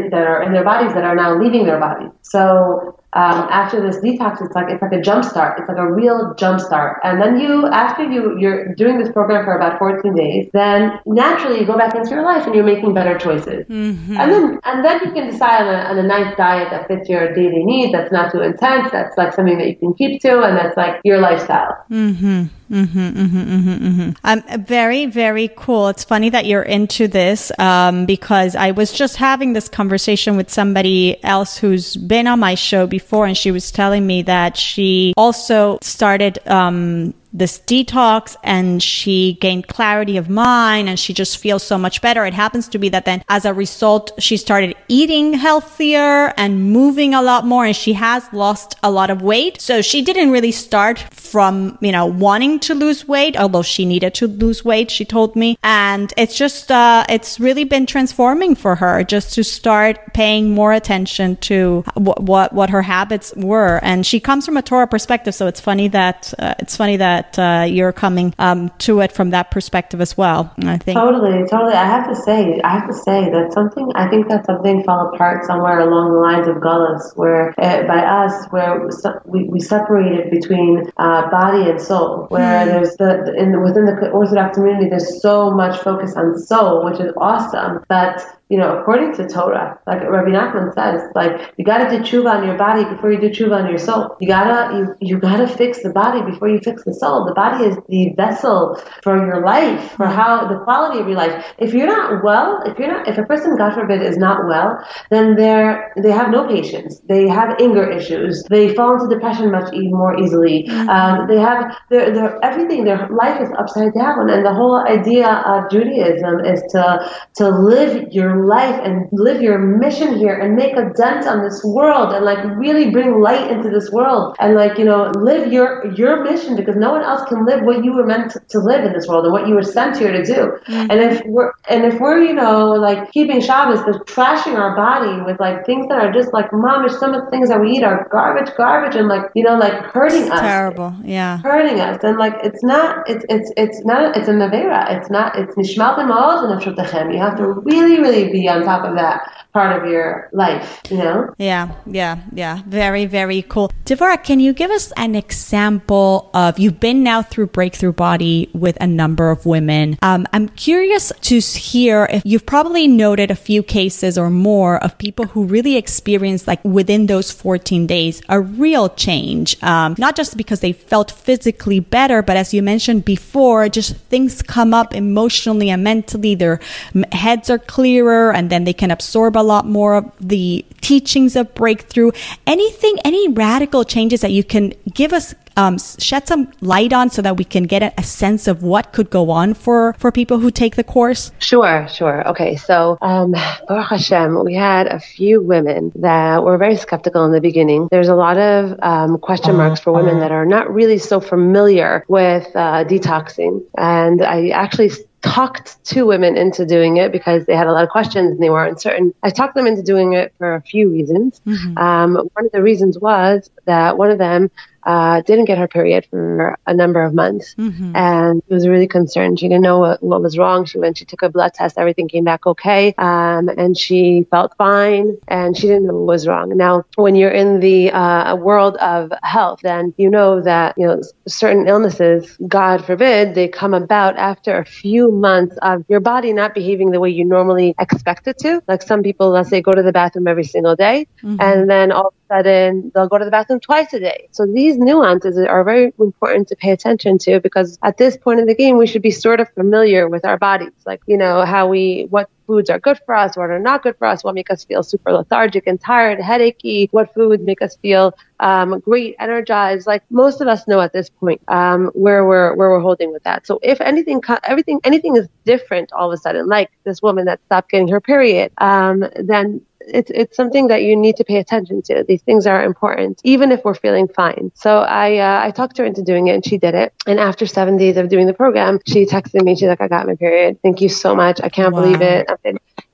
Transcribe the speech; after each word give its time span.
that 0.10 0.28
are 0.28 0.42
in 0.42 0.52
their 0.52 0.64
bodies 0.64 0.94
that 0.94 1.04
are 1.04 1.16
now 1.16 1.38
leaving 1.38 1.66
their 1.66 1.80
bodies. 1.80 2.12
So 2.22 3.00
um, 3.16 3.48
after 3.52 3.80
this 3.82 3.98
detox, 3.98 4.44
it's 4.44 4.56
like 4.56 4.70
it's 4.70 4.82
like 4.82 4.92
a 4.92 5.02
jump 5.02 5.24
start. 5.24 5.60
It's 5.60 5.68
like 5.68 5.78
a 5.78 5.92
real 5.92 6.34
jump 6.36 6.60
start. 6.60 7.00
And 7.04 7.22
then 7.22 7.40
you, 7.40 7.68
after 7.68 8.04
you 8.04 8.38
you're 8.40 8.74
doing 8.76 8.98
this 8.98 9.12
program 9.12 9.46
for 9.46 9.56
about 9.56 9.78
14 9.78 10.16
days, 10.16 10.50
then 10.54 11.00
naturally 11.06 11.60
you 11.60 11.66
go 11.66 11.78
back 11.78 11.96
into 11.96 12.10
your 12.10 12.24
life 12.24 12.46
and 12.46 12.56
you're 12.56 12.64
making 12.64 12.94
better 12.94 13.18
choices. 13.18 13.68
Mm-hmm. 13.68 14.18
And 14.18 14.32
then 14.32 14.60
and 14.64 14.86
then 14.86 15.00
you 15.06 15.12
can 15.12 15.30
decide 15.30 15.68
on 15.68 15.74
a, 15.74 15.78
on 15.90 15.98
a 16.00 16.04
nice 16.04 16.36
diet 16.38 16.70
that 16.72 16.88
fits 16.88 17.08
your 17.08 17.34
daily 17.34 17.64
needs. 17.64 17.92
That's 17.92 18.12
not 18.12 18.32
too 18.32 18.42
intense. 18.42 18.92
That's 18.92 19.16
like 19.18 19.34
something 19.34 19.58
that 19.58 19.68
you 19.68 19.76
can 19.76 19.94
keep 19.94 20.22
to, 20.22 20.42
and 20.42 20.58
that's 20.58 20.76
like 20.76 21.00
your 21.04 21.20
lifestyle. 21.20 21.86
Mm-hmm. 21.92 22.46
Mm-hmm, 22.74 23.00
mm-hmm, 23.00 23.38
mm-hmm, 23.38 23.88
mm-hmm. 23.88 24.10
Um, 24.24 24.64
very, 24.64 25.06
very 25.06 25.50
cool. 25.56 25.90
It's 25.90 26.04
funny 26.04 26.30
that 26.30 26.48
you're 26.48 26.64
into 26.64 27.08
this 27.08 27.52
um, 27.60 28.08
because 28.08 28.56
I 28.56 28.72
was 28.72 28.92
just 28.92 29.18
having 29.18 29.54
this 29.54 29.70
conversation 29.70 30.38
with 30.38 30.50
somebody 30.50 31.24
else 31.24 31.58
who's 31.58 31.96
been 31.96 32.26
on 32.26 32.40
my 32.40 32.56
show 32.56 32.88
before, 32.88 33.03
and 33.26 33.38
she 33.38 33.52
was 33.52 33.72
telling 33.72 34.06
me 34.06 34.24
that 34.24 34.58
she 34.58 35.14
also 35.18 35.78
started 35.82 36.40
um, 36.48 37.14
this 37.34 37.60
detox 37.60 38.36
and 38.44 38.82
she 38.82 39.38
gained 39.42 39.68
clarity 39.68 40.18
of 40.18 40.30
mind 40.30 40.88
and 40.88 41.00
she 41.00 41.14
just 41.14 41.38
feels 41.38 41.64
so 41.64 41.78
much 41.78 42.02
better. 42.02 42.26
It 42.26 42.34
happens 42.34 42.68
to 42.70 42.78
be 42.78 42.90
that 42.90 43.06
then 43.06 43.24
as 43.28 43.44
a 43.46 43.54
result, 43.54 44.12
she 44.20 44.38
started 44.38 44.76
eating 44.88 45.34
healthier 45.34 46.34
and 46.38 46.72
moving 46.72 47.14
a 47.16 47.22
lot 47.22 47.46
more 47.46 47.66
and 47.66 47.76
she 47.76 47.94
has 47.94 48.32
lost 48.32 48.76
a 48.84 48.92
lot 48.92 49.10
of 49.10 49.22
weight. 49.22 49.60
So 49.60 49.82
she 49.82 50.04
didn't 50.04 50.30
really 50.30 50.52
start 50.52 51.00
from, 51.12 51.78
you 51.82 51.92
know, 51.92 52.06
wanting 52.06 52.60
to 52.62 52.76
lose 52.76 53.08
weight, 53.08 53.36
although 53.36 53.64
she 53.64 53.86
needed 53.86 54.14
to 54.16 54.28
lose 54.28 54.64
weight, 54.64 54.92
she 54.92 55.04
told 55.04 55.36
me. 55.36 55.58
And 55.64 56.14
it's 56.16 56.38
just, 56.38 56.72
uh, 56.72 57.06
it's 57.10 57.40
really 57.40 57.64
been 57.64 57.88
transforming 57.88 58.54
for 58.56 58.76
her 58.76 59.04
just 59.04 59.34
to 59.34 59.44
start 59.44 60.14
paying 60.14 60.52
more 60.54 60.72
attention 60.72 61.38
to 61.38 61.84
what, 61.96 62.22
what, 62.22 62.54
what 62.54 62.70
her 62.70 62.84
habits 62.84 63.34
were. 63.36 63.80
And 63.82 64.06
she 64.06 64.20
comes 64.20 64.46
from 64.46 64.58
a 64.58 64.62
Torah 64.62 64.88
perspective. 64.88 65.34
So 65.34 65.48
it's 65.48 65.60
funny 65.60 65.88
that, 65.88 66.32
uh, 66.38 66.54
it's 66.60 66.78
funny 66.78 66.98
that, 66.98 67.23
uh, 67.38 67.66
you're 67.68 67.92
coming, 67.94 68.34
um, 68.40 68.70
to 68.80 69.00
it 69.02 69.12
from 69.12 69.32
that 69.32 69.52
perspective 69.52 70.02
as 70.02 70.18
well. 70.18 70.54
I 70.60 70.78
think. 70.78 70.98
Totally, 70.98 71.48
totally. 71.50 71.74
I 71.74 71.86
have 71.86 72.08
to 72.10 72.16
say, 72.16 72.60
I 72.64 72.70
have 72.70 72.88
to 72.88 72.94
say 72.94 73.30
that 73.30 73.54
something, 73.54 73.92
I 73.96 74.10
think 74.10 74.30
that 74.30 74.46
something 74.46 74.84
fell 74.84 75.12
apart 75.14 75.46
somewhere 75.46 75.80
along 75.80 76.12
the 76.14 76.20
lines 76.20 76.48
of 76.48 76.58
Gullus, 76.58 77.16
where 77.16 77.54
uh, 77.58 77.84
by 77.88 78.00
us, 78.00 78.46
where 78.52 78.88
we, 79.26 79.44
we 79.44 79.60
separated 79.60 80.32
between, 80.32 80.92
uh, 80.98 81.30
body 81.30 81.70
and 81.70 81.80
soul, 81.82 82.28
where 82.30 82.66
mm. 82.66 82.70
there's 82.72 82.96
the, 82.96 83.34
in, 83.38 83.62
within 83.64 83.86
the 83.86 84.10
Orthodox 84.10 84.56
community, 84.56 84.90
there's 84.90 85.22
so 85.22 85.52
much 85.52 85.80
focus 85.82 86.16
on 86.16 86.38
soul, 86.38 86.86
which 86.86 87.00
is 87.00 87.12
awesome. 87.18 87.84
But 87.88 88.24
you 88.50 88.58
know, 88.58 88.78
according 88.78 89.16
to 89.16 89.28
Torah, 89.28 89.80
like 89.88 90.02
Rabbi 90.08 90.30
Nachman 90.30 90.74
says, 90.74 91.02
like 91.16 91.54
you 91.58 91.64
gotta 91.66 91.90
do 91.90 92.04
tshuva 92.04 92.36
on 92.36 92.46
your 92.46 92.58
body 92.58 92.84
before 92.84 93.12
you 93.12 93.20
do 93.20 93.30
tshuva 93.30 93.64
on 93.64 93.70
your 93.70 93.78
soul. 93.78 94.16
You 94.20 94.28
gotta 94.28 94.78
you 94.78 94.96
you 95.00 95.18
gotta 95.18 95.48
fix 95.48 95.82
the 95.82 95.92
body 95.92 96.22
before 96.30 96.50
you 96.50 96.60
fix 96.60 96.84
the 96.84 96.94
soul. 96.94 97.26
The 97.26 97.34
body 97.34 97.64
is 97.66 97.78
the 97.88 98.14
vessel 98.18 98.80
for 99.02 99.16
your 99.16 99.46
life, 99.46 99.94
for 99.94 100.08
how 100.08 100.48
the 100.48 100.60
quality 100.66 101.00
of 101.00 101.08
your 101.08 101.18
life. 101.18 101.54
If 101.58 101.74
you're 101.74 101.88
not 101.88 102.24
well, 102.24 102.62
if 102.66 102.78
you're 102.78 102.90
not 102.90 103.08
if 103.08 103.18
a 103.18 103.24
person, 103.24 103.56
God 103.58 103.74
forbid, 103.74 104.02
is 104.02 104.18
not 104.18 104.46
well, 104.46 104.78
then 105.10 105.36
they're 105.36 105.94
they 106.04 106.12
have 106.12 106.30
no 106.30 106.46
patience. 106.46 107.00
They 107.08 107.28
have 107.30 107.56
anger 107.62 107.90
issues. 107.90 108.44
They 108.50 108.76
fall 108.76 108.94
into 108.96 109.08
depression 109.14 109.52
much 109.52 109.74
more 109.74 110.20
easily. 110.20 110.68
Mm-hmm. 110.68 110.90
Um, 110.90 111.28
they 111.28 111.40
have 111.40 111.76
their, 111.90 112.14
their 112.14 112.44
everything. 112.44 112.84
Their 112.84 113.08
life 113.10 113.42
is 113.42 113.50
upside 113.58 113.94
down, 113.94 114.30
and 114.30 114.46
the 114.46 114.54
whole 114.54 114.84
idea 114.86 115.30
of 115.30 115.72
Judaism 115.72 116.46
is 116.46 116.62
to 116.74 117.10
to 117.36 117.50
live 117.50 118.12
your 118.12 118.33
life 118.48 118.80
and 118.84 119.08
live 119.12 119.42
your 119.42 119.58
mission 119.58 120.18
here 120.18 120.36
and 120.36 120.56
make 120.56 120.76
a 120.76 120.90
dent 120.96 121.26
on 121.28 121.44
this 121.44 121.64
world 121.64 122.14
and 122.14 122.26
like 122.26 122.44
really 122.58 122.92
bring 122.92 123.22
light 123.22 123.50
into 123.50 123.70
this 123.70 123.92
world 123.92 124.36
and 124.40 124.56
like 124.56 124.78
you 124.78 124.86
know 124.86 125.12
live 125.16 125.52
your 125.52 125.92
your 125.94 126.24
mission 126.24 126.56
because 126.56 126.76
no 126.76 126.92
one 126.92 127.04
else 127.04 127.28
can 127.30 127.46
live 127.46 127.62
what 127.64 127.84
you 127.84 127.94
were 127.94 128.06
meant 128.06 128.32
to, 128.32 128.40
to 128.50 128.60
live 128.60 128.84
in 128.84 128.94
this 128.94 129.08
world 129.08 129.26
and 129.26 129.34
what 129.34 129.48
you 129.48 129.56
were 129.56 129.64
sent 129.64 129.98
here 129.98 130.12
to 130.12 130.24
do. 130.24 130.34
Mm-hmm. 130.34 130.92
and 130.92 131.00
if 131.00 131.22
we're 131.26 131.52
and 131.70 131.86
if 131.86 132.00
we're 132.00 132.20
you 132.22 132.34
know 132.34 132.72
like 132.74 133.12
keeping 133.12 133.42
Shabbos 133.42 133.80
but 133.84 134.06
trashing 134.08 134.56
our 134.56 134.76
body 134.76 135.22
with 135.24 135.40
like 135.40 135.66
things 135.66 135.88
that 135.90 136.00
are 136.00 136.12
just 136.12 136.34
like 136.34 136.50
momish 136.52 136.98
some 137.00 137.14
of 137.14 137.26
the 137.26 137.30
things 137.32 137.50
that 137.50 137.60
we 137.60 137.72
eat 137.72 137.84
are 137.84 138.08
garbage 138.12 138.54
garbage 138.56 138.96
and 138.96 139.08
like 139.08 139.24
you 139.36 139.44
know 139.44 139.58
like 139.58 139.74
hurting 139.94 140.24
it's 140.24 140.32
us. 140.32 140.40
terrible. 140.42 140.94
Yeah. 141.04 141.40
Hurting 141.40 141.80
us. 141.80 142.04
And 142.04 142.18
like 142.18 142.36
it's 142.44 142.64
not 142.64 143.10
it's 143.10 143.26
it's 143.30 143.52
it's 143.58 143.86
not 143.86 144.16
it's 144.18 144.28
a 144.28 144.34
nevera. 144.34 144.90
It's 144.98 145.10
not 145.10 145.38
it's 145.38 145.56
nishmat 145.56 145.94
and 146.00 147.14
you 147.14 147.20
have 147.20 147.38
to 147.38 147.48
really 147.48 148.00
really 148.00 148.23
be 148.32 148.48
on 148.48 148.64
top 148.64 148.86
of 148.86 148.96
that 148.96 149.43
part 149.54 149.82
of 149.82 149.90
your 149.90 150.30
life, 150.34 150.82
you 150.90 150.98
know? 150.98 151.34
Yeah, 151.38 151.74
yeah, 151.86 152.22
yeah. 152.34 152.62
Very, 152.66 153.06
very 153.06 153.44
cool. 153.44 153.72
Devorah, 153.86 154.24
can 154.24 154.40
you 154.40 154.54
give 154.54 154.72
us 154.72 154.92
an 154.98 155.16
example 155.16 156.30
of 156.34 156.58
you've 156.58 156.80
been 156.80 157.04
now 157.04 157.22
through 157.22 157.48
Breakthrough 157.48 157.94
Body 157.94 158.50
with 158.54 158.78
a 158.82 158.88
number 158.88 159.30
of 159.30 159.46
women. 159.46 159.98
Um, 160.02 160.26
I'm 160.34 160.50
curious 160.50 161.12
to 161.22 161.40
hear 161.40 162.08
if 162.10 162.24
you've 162.26 162.46
probably 162.46 162.88
noted 162.88 163.30
a 163.32 163.36
few 163.36 163.62
cases 163.64 164.18
or 164.18 164.30
more 164.30 164.84
of 164.84 164.98
people 164.98 165.26
who 165.26 165.46
really 165.46 165.78
experienced, 165.78 166.48
like 166.48 166.64
within 166.64 167.06
those 167.06 167.32
14 167.32 167.86
days, 167.88 168.22
a 168.30 168.42
real 168.42 168.90
change. 168.90 169.62
Um, 169.64 169.96
not 169.98 170.16
just 170.16 170.38
because 170.38 170.62
they 170.62 170.74
felt 170.74 171.12
physically 171.12 171.80
better, 171.80 172.22
but 172.22 172.38
as 172.38 172.54
you 172.54 172.64
mentioned 172.64 173.06
before, 173.06 173.70
just 173.70 173.96
things 174.10 174.42
come 174.42 174.74
up 174.74 174.96
emotionally 174.96 175.70
and 175.70 175.84
mentally. 175.84 176.36
Their 176.36 176.60
heads 177.12 177.50
are 177.50 177.60
clearer 177.60 178.34
and 178.34 178.50
then 178.50 178.64
they 178.64 178.74
can 178.74 178.92
absorb 178.92 179.38
a 179.38 179.43
lot 179.44 179.66
more 179.66 179.96
of 179.96 180.12
the 180.20 180.66
teachings 180.82 181.36
of 181.36 181.54
breakthrough. 181.54 182.12
Anything, 182.48 182.98
any 183.04 183.28
radical 183.30 183.84
changes 183.84 184.22
that 184.22 184.32
you 184.32 184.44
can 184.44 184.74
give 184.94 185.14
us 185.14 185.36
um, 185.58 185.78
shed 185.78 186.28
some 186.28 186.52
light 186.62 186.94
on 186.94 187.10
so 187.10 187.22
that 187.22 187.38
we 187.38 187.44
can 187.44 187.64
get 187.64 187.84
a, 187.84 187.94
a, 187.98 188.04
sense 188.04 188.48
of 188.48 188.64
what 188.64 188.92
could 188.94 189.10
go 189.10 189.30
on 189.30 189.54
for, 189.54 189.94
for 190.00 190.12
people 190.12 190.40
who 190.40 190.52
take 190.52 190.76
the 190.76 190.84
course? 190.84 191.32
Sure, 191.40 191.88
sure. 191.88 192.28
Okay, 192.30 192.56
so 192.56 192.98
um, 193.02 193.32
Baruch 193.68 193.88
Hashem, 193.90 194.44
we 194.44 194.56
had 194.56 194.88
a 194.88 195.00
few 195.00 195.42
women 195.42 195.92
that 195.96 196.44
were 196.44 196.58
very 196.58 196.76
skeptical 196.76 197.26
in 197.26 197.32
the 197.32 197.42
beginning. 197.42 197.88
There's 197.92 198.08
a 198.08 198.16
lot 198.16 198.38
of 198.38 198.80
um, 198.82 199.18
question 199.20 199.56
marks 199.56 199.80
for 199.80 199.94
women 199.94 200.20
that 200.20 200.32
are 200.32 200.46
not 200.46 200.74
really 200.74 200.98
so 200.98 201.20
familiar 201.20 202.04
with 202.08 202.48
uh, 202.56 202.84
detoxing. 202.86 203.64
And 203.78 204.24
I 204.24 204.50
actually 204.50 204.92
talked 205.24 205.84
two 205.86 206.06
women 206.06 206.38
into 206.38 206.66
doing 206.66 206.98
it 206.98 207.12
because 207.12 207.46
they 207.46 207.56
had 207.56 207.66
a 207.66 207.72
lot 207.72 207.84
of 207.84 207.90
questions 207.90 208.32
and 208.32 208.44
they 208.44 208.50
were 208.50 208.66
uncertain. 208.66 209.14
I 209.24 209.30
talked 209.30 209.56
them 209.56 209.66
into 209.66 209.82
doing 209.82 210.14
it 210.14 210.34
for 210.38 210.54
a 210.54 210.62
few 210.62 210.90
reasons. 210.92 211.42
Mm-hmm. 211.48 211.78
Um, 211.78 212.30
one 212.34 212.46
of 212.46 212.52
the 212.52 212.62
reasons 212.62 213.00
was 213.00 213.50
that 213.66 213.98
one 213.98 214.12
of 214.12 214.18
them 214.18 214.52
uh, 214.86 215.22
didn't 215.22 215.46
get 215.46 215.58
her 215.58 215.68
period 215.68 216.06
for 216.10 216.58
a 216.66 216.74
number 216.74 217.04
of 217.04 217.14
months 217.14 217.56
mm-hmm. 217.56 217.96
and 217.96 218.42
was 218.48 218.68
really 218.68 218.88
concerned. 218.88 219.40
She 219.40 219.48
didn't 219.48 219.64
know 219.64 219.80
what, 219.80 220.04
what 220.04 220.22
was 220.22 220.38
wrong. 220.38 220.66
She 220.66 220.80
went, 220.80 220.98
she 220.98 221.06
took 221.06 221.22
a 221.22 221.30
blood 221.30 221.54
test, 221.54 221.78
everything 221.78 222.08
came 222.08 222.24
back 222.24 222.46
okay. 222.46 222.94
Um, 222.98 223.50
and 223.50 223.78
she 223.78 224.28
felt 224.30 224.56
fine 224.58 225.18
and 225.28 225.56
she 225.56 225.68
didn't 225.68 225.88
know 225.88 225.94
what 225.94 226.08
was 226.08 226.28
wrong. 226.28 226.56
Now, 226.56 226.86
when 226.96 227.16
you're 227.16 227.32
in 227.32 227.60
the 227.60 227.92
uh, 227.92 228.36
world 228.36 228.78
of 228.78 229.12
health, 229.24 229.60
then 229.64 229.94
you 229.98 230.10
know 230.10 230.42
that, 230.42 230.78
you 230.78 230.88
know, 230.88 231.02
certain 231.28 231.68
illnesses, 231.68 232.38
God 232.48 232.86
forbid, 232.86 233.36
they 233.36 233.48
come 233.48 233.74
about 233.74 234.18
after 234.18 234.58
a 234.58 234.66
few 234.66 235.12
months 235.12 235.58
of 235.62 235.86
your 235.88 236.00
body 236.00 236.34
not 236.34 236.54
behaving 236.54 236.92
the 236.92 237.00
way 237.00 237.10
you 237.10 237.26
normally 237.26 237.76
expect 237.80 238.28
it 238.28 238.38
to. 238.40 238.62
Like 238.68 238.82
some 238.82 239.04
people, 239.04 239.30
let's 239.30 239.50
say, 239.50 239.62
go 239.62 239.72
to 239.72 239.82
the 239.82 239.92
bathroom 239.92 240.28
every 240.28 240.44
single 240.44 240.76
day 240.76 241.08
mm-hmm. 241.22 241.38
and 241.40 241.70
then 241.70 241.92
all 241.92 242.14
sudden 242.34 242.92
they'll 242.94 243.12
go 243.14 243.18
to 243.18 243.26
the 243.26 243.36
bathroom 243.38 243.62
twice 243.70 243.94
a 243.94 244.00
day. 244.00 244.28
So 244.32 244.46
these 244.46 244.74
these 244.74 244.84
nuances 244.84 245.38
are 245.38 245.64
very 245.64 245.94
important 246.00 246.48
to 246.48 246.56
pay 246.56 246.72
attention 246.72 247.18
to 247.20 247.40
because 247.40 247.78
at 247.84 247.98
this 247.98 248.18
point 248.18 248.40
in 248.40 248.46
the 248.46 248.56
game, 248.56 248.78
we 248.78 248.88
should 248.88 249.02
be 249.02 249.12
sort 249.12 249.40
of 249.40 249.50
familiar 249.54 250.08
with 250.10 250.26
our 250.26 250.38
bodies, 250.38 250.72
like, 250.86 251.02
you 251.06 251.18
know, 251.18 251.46
how 251.46 251.68
we, 251.68 252.08
what 252.10 252.30
foods 252.48 252.70
are 252.70 252.80
good 252.80 253.00
for 253.06 253.16
us, 253.16 253.38
what 253.38 253.50
are 253.50 253.60
not 253.60 253.84
good 253.84 253.98
for 253.98 254.08
us, 254.08 254.24
what 254.24 254.36
make 254.36 254.52
us 254.52 254.64
feel 254.66 254.84
super 254.84 255.12
lethargic 255.14 255.66
and 255.68 255.80
tired, 255.80 256.20
headachy, 256.20 256.90
what 256.92 257.14
foods 257.14 257.44
make 257.44 257.62
us 257.62 257.76
feel 257.78 258.14
um, 258.40 258.80
great, 258.80 259.16
energized. 259.20 259.88
Like 259.88 260.04
most 260.10 260.42
of 260.42 260.48
us 260.48 260.68
know 260.68 260.82
at 260.82 260.92
this 260.92 261.10
point 261.10 261.42
um, 261.48 261.92
where 261.94 262.26
we're 262.26 262.54
where 262.56 262.70
we're 262.70 262.82
holding 262.82 263.12
with 263.14 263.24
that. 263.24 263.48
So 263.48 263.60
if 263.64 263.80
anything, 263.80 264.22
everything, 264.44 264.80
anything 264.84 265.16
is 265.16 265.28
different 265.46 265.94
all 265.94 266.12
of 266.12 266.14
a 266.14 266.18
sudden, 266.18 266.48
like 266.48 266.70
this 266.84 267.02
woman 267.02 267.26
that 267.26 267.40
stopped 267.46 267.72
getting 267.72 267.88
her 267.90 268.02
period, 268.02 268.52
um, 268.58 269.06
then 269.16 269.62
it's 269.88 270.12
it's 270.12 270.36
something 270.36 270.68
that 270.68 270.84
you 270.84 270.96
need 270.96 271.18
to 271.18 271.24
pay 271.24 271.38
attention 271.38 271.82
to. 271.84 272.04
These 272.08 272.22
things 272.22 272.48
are 272.48 272.64
important, 272.64 273.22
even 273.24 273.52
if 273.52 273.64
we're 273.64 273.76
feeling 273.76 274.08
fine. 274.08 274.52
So 274.56 274.80
I 274.80 275.18
uh, 275.18 275.46
I 275.46 275.52
talked 275.52 275.78
her 275.78 275.86
into 275.86 276.02
doing 276.02 276.28
it, 276.28 276.36
and 276.36 276.46
she 276.46 276.58
did 276.58 276.76
it. 276.76 276.94
And 277.06 277.20
after 277.20 277.46
seven 277.46 277.78
days 277.78 277.98
of 277.98 278.10
doing 278.10 278.28
the 278.28 278.34
program, 278.34 278.80
she 278.86 279.06
texted 279.06 279.44
me. 279.44 279.56
She's 279.56 279.68
like, 279.68 279.82
"I 279.82 279.88
got 279.88 280.08
my 280.08 280.16
period. 280.16 280.60
Thank 280.62 280.82
you 280.82 280.90
so 280.90 281.16
much. 281.16 281.42
I 281.42 281.50
can't 281.50 281.74
wow. 281.74 281.82
believe 281.82 282.02
it." 282.02 282.28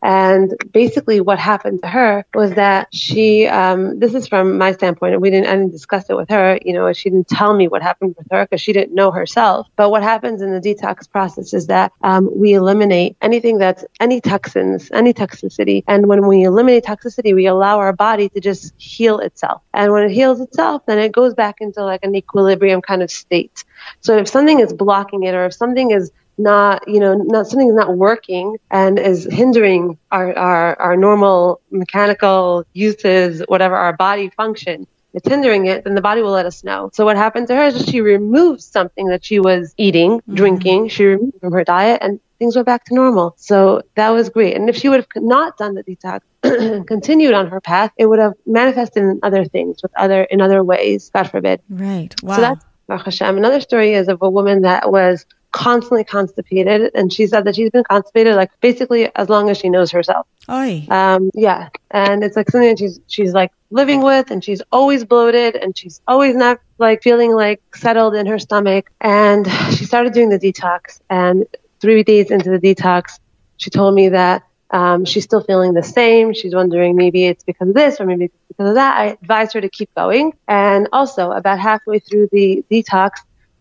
And 0.01 0.53
basically, 0.71 1.21
what 1.21 1.39
happened 1.39 1.81
to 1.83 1.87
her 1.87 2.25
was 2.33 2.53
that 2.53 2.87
she, 2.93 3.47
um, 3.47 3.99
this 3.99 4.13
is 4.13 4.27
from 4.27 4.57
my 4.57 4.71
standpoint, 4.71 5.13
and 5.13 5.21
we 5.21 5.29
didn't, 5.29 5.47
I 5.47 5.55
didn't 5.55 5.71
discuss 5.71 6.09
it 6.09 6.15
with 6.15 6.29
her. 6.29 6.59
You 6.63 6.73
know, 6.73 6.91
she 6.93 7.09
didn't 7.09 7.27
tell 7.27 7.53
me 7.53 7.67
what 7.67 7.81
happened 7.81 8.15
with 8.17 8.27
her 8.31 8.45
because 8.45 8.61
she 8.61 8.73
didn't 8.73 8.95
know 8.95 9.11
herself. 9.11 9.67
But 9.75 9.89
what 9.91 10.03
happens 10.03 10.41
in 10.41 10.51
the 10.51 10.61
detox 10.61 11.09
process 11.09 11.53
is 11.53 11.67
that 11.67 11.91
um, 12.01 12.29
we 12.33 12.53
eliminate 12.53 13.17
anything 13.21 13.57
that's 13.57 13.83
any 13.99 14.21
toxins, 14.21 14.89
any 14.91 15.13
toxicity. 15.13 15.83
And 15.87 16.07
when 16.07 16.27
we 16.27 16.43
eliminate 16.43 16.85
toxicity, 16.85 17.35
we 17.35 17.47
allow 17.47 17.79
our 17.79 17.93
body 17.93 18.29
to 18.29 18.39
just 18.39 18.73
heal 18.77 19.19
itself. 19.19 19.61
And 19.73 19.91
when 19.91 20.03
it 20.03 20.11
heals 20.11 20.39
itself, 20.39 20.85
then 20.85 20.99
it 20.99 21.11
goes 21.11 21.33
back 21.33 21.57
into 21.59 21.83
like 21.83 22.03
an 22.03 22.15
equilibrium 22.15 22.81
kind 22.81 23.03
of 23.03 23.11
state. 23.11 23.63
So 24.01 24.17
if 24.17 24.27
something 24.27 24.59
is 24.59 24.73
blocking 24.73 25.23
it 25.23 25.33
or 25.33 25.45
if 25.45 25.53
something 25.53 25.91
is 25.91 26.11
not, 26.39 26.87
you 26.87 26.99
know, 26.99 27.13
not 27.13 27.47
something's 27.47 27.75
not 27.75 27.97
working 27.97 28.57
and 28.71 28.97
is 28.97 29.27
hindering 29.29 29.97
our, 30.11 30.35
our, 30.37 30.81
our 30.81 30.97
normal 30.97 31.61
mechanical 31.71 32.65
uses, 32.73 33.43
whatever 33.47 33.75
our 33.75 33.93
body 33.93 34.29
function, 34.29 34.87
it's 35.13 35.27
hindering 35.27 35.65
it, 35.65 35.83
then 35.83 35.95
the 35.95 36.01
body 36.01 36.21
will 36.21 36.31
let 36.31 36.45
us 36.45 36.63
know. 36.63 36.89
So 36.93 37.03
what 37.03 37.17
happened 37.17 37.47
to 37.47 37.55
her 37.55 37.65
is 37.65 37.85
she 37.85 38.01
removed 38.01 38.61
something 38.61 39.07
that 39.07 39.25
she 39.25 39.39
was 39.39 39.73
eating, 39.77 40.19
mm-hmm. 40.19 40.35
drinking, 40.35 40.89
she 40.89 41.05
removed 41.05 41.39
from 41.41 41.51
her 41.53 41.63
diet 41.63 41.99
and 42.01 42.19
things 42.37 42.55
went 42.55 42.65
back 42.65 42.85
to 42.85 42.95
normal. 42.95 43.33
So 43.37 43.81
that 43.95 44.09
was 44.09 44.29
great. 44.29 44.55
And 44.55 44.69
if 44.69 44.77
she 44.77 44.87
would 44.87 44.99
have 44.99 45.23
not 45.23 45.57
done 45.57 45.75
the 45.75 45.83
detox, 45.83 46.21
and 46.43 46.87
continued 46.87 47.33
on 47.33 47.47
her 47.47 47.59
path, 47.59 47.91
it 47.97 48.05
would 48.05 48.19
have 48.19 48.33
manifested 48.45 49.03
in 49.03 49.19
other 49.23 49.45
things 49.45 49.81
with 49.83 49.91
other 49.97 50.23
in 50.23 50.41
other 50.41 50.63
ways, 50.63 51.09
God 51.13 51.29
forbid. 51.29 51.61
Right. 51.69 52.15
Wow. 52.23 52.35
So 52.35 52.41
that's 52.41 52.65
Baruch 52.87 53.05
Hashem. 53.05 53.37
Another 53.37 53.59
story 53.59 53.93
is 53.93 54.07
of 54.07 54.21
a 54.21 54.29
woman 54.29 54.61
that 54.61 54.91
was 54.91 55.25
constantly 55.59 56.05
constipated, 56.05 56.91
and 56.95 57.11
she 57.11 57.27
said 57.27 57.43
that 57.43 57.55
she's 57.55 57.69
been 57.69 57.83
constipated 57.83 58.33
like 58.35 58.49
basically 58.61 59.13
as 59.13 59.27
long 59.27 59.49
as 59.49 59.57
she 59.57 59.69
knows 59.69 59.91
herself. 59.91 60.25
Oy. 60.49 60.87
Um, 60.89 61.31
yeah, 61.33 61.67
and 61.91 62.23
it's 62.23 62.37
like 62.37 62.49
something 62.49 62.69
that 62.69 62.79
she's 62.79 63.01
she's 63.07 63.33
like 63.33 63.51
living 63.69 64.01
with, 64.01 64.31
and 64.31 64.41
she's 64.41 64.61
always 64.71 65.03
bloated, 65.03 65.57
and 65.57 65.77
she's 65.77 65.99
always 66.07 66.33
not 66.33 66.61
like 66.77 67.03
feeling 67.03 67.33
like 67.33 67.61
settled 67.75 68.15
in 68.15 68.25
her 68.25 68.39
stomach. 68.39 68.89
And 69.01 69.45
she 69.75 69.83
started 69.83 70.13
doing 70.13 70.29
the 70.29 70.39
detox, 70.39 71.01
and 71.09 71.45
three 71.81 72.03
days 72.03 72.31
into 72.31 72.49
the 72.49 72.59
detox, 72.59 73.19
she 73.57 73.69
told 73.69 73.93
me 73.95 74.07
that 74.09 74.43
um, 74.71 75.03
she's 75.03 75.25
still 75.25 75.41
feeling 75.41 75.73
the 75.73 75.83
same. 75.83 76.33
She's 76.33 76.55
wondering 76.55 76.95
maybe 76.95 77.25
it's 77.25 77.43
because 77.43 77.67
of 77.67 77.75
this 77.75 77.99
or 77.99 78.05
maybe 78.05 78.25
it's 78.25 78.37
because 78.47 78.69
of 78.69 78.75
that. 78.75 78.97
I 78.97 79.05
advised 79.21 79.53
her 79.53 79.61
to 79.61 79.69
keep 79.69 79.93
going. 79.95 80.33
And 80.47 80.87
also, 80.93 81.31
about 81.31 81.59
halfway 81.59 81.99
through 81.99 82.29
the 82.31 82.63
detox, 82.71 83.11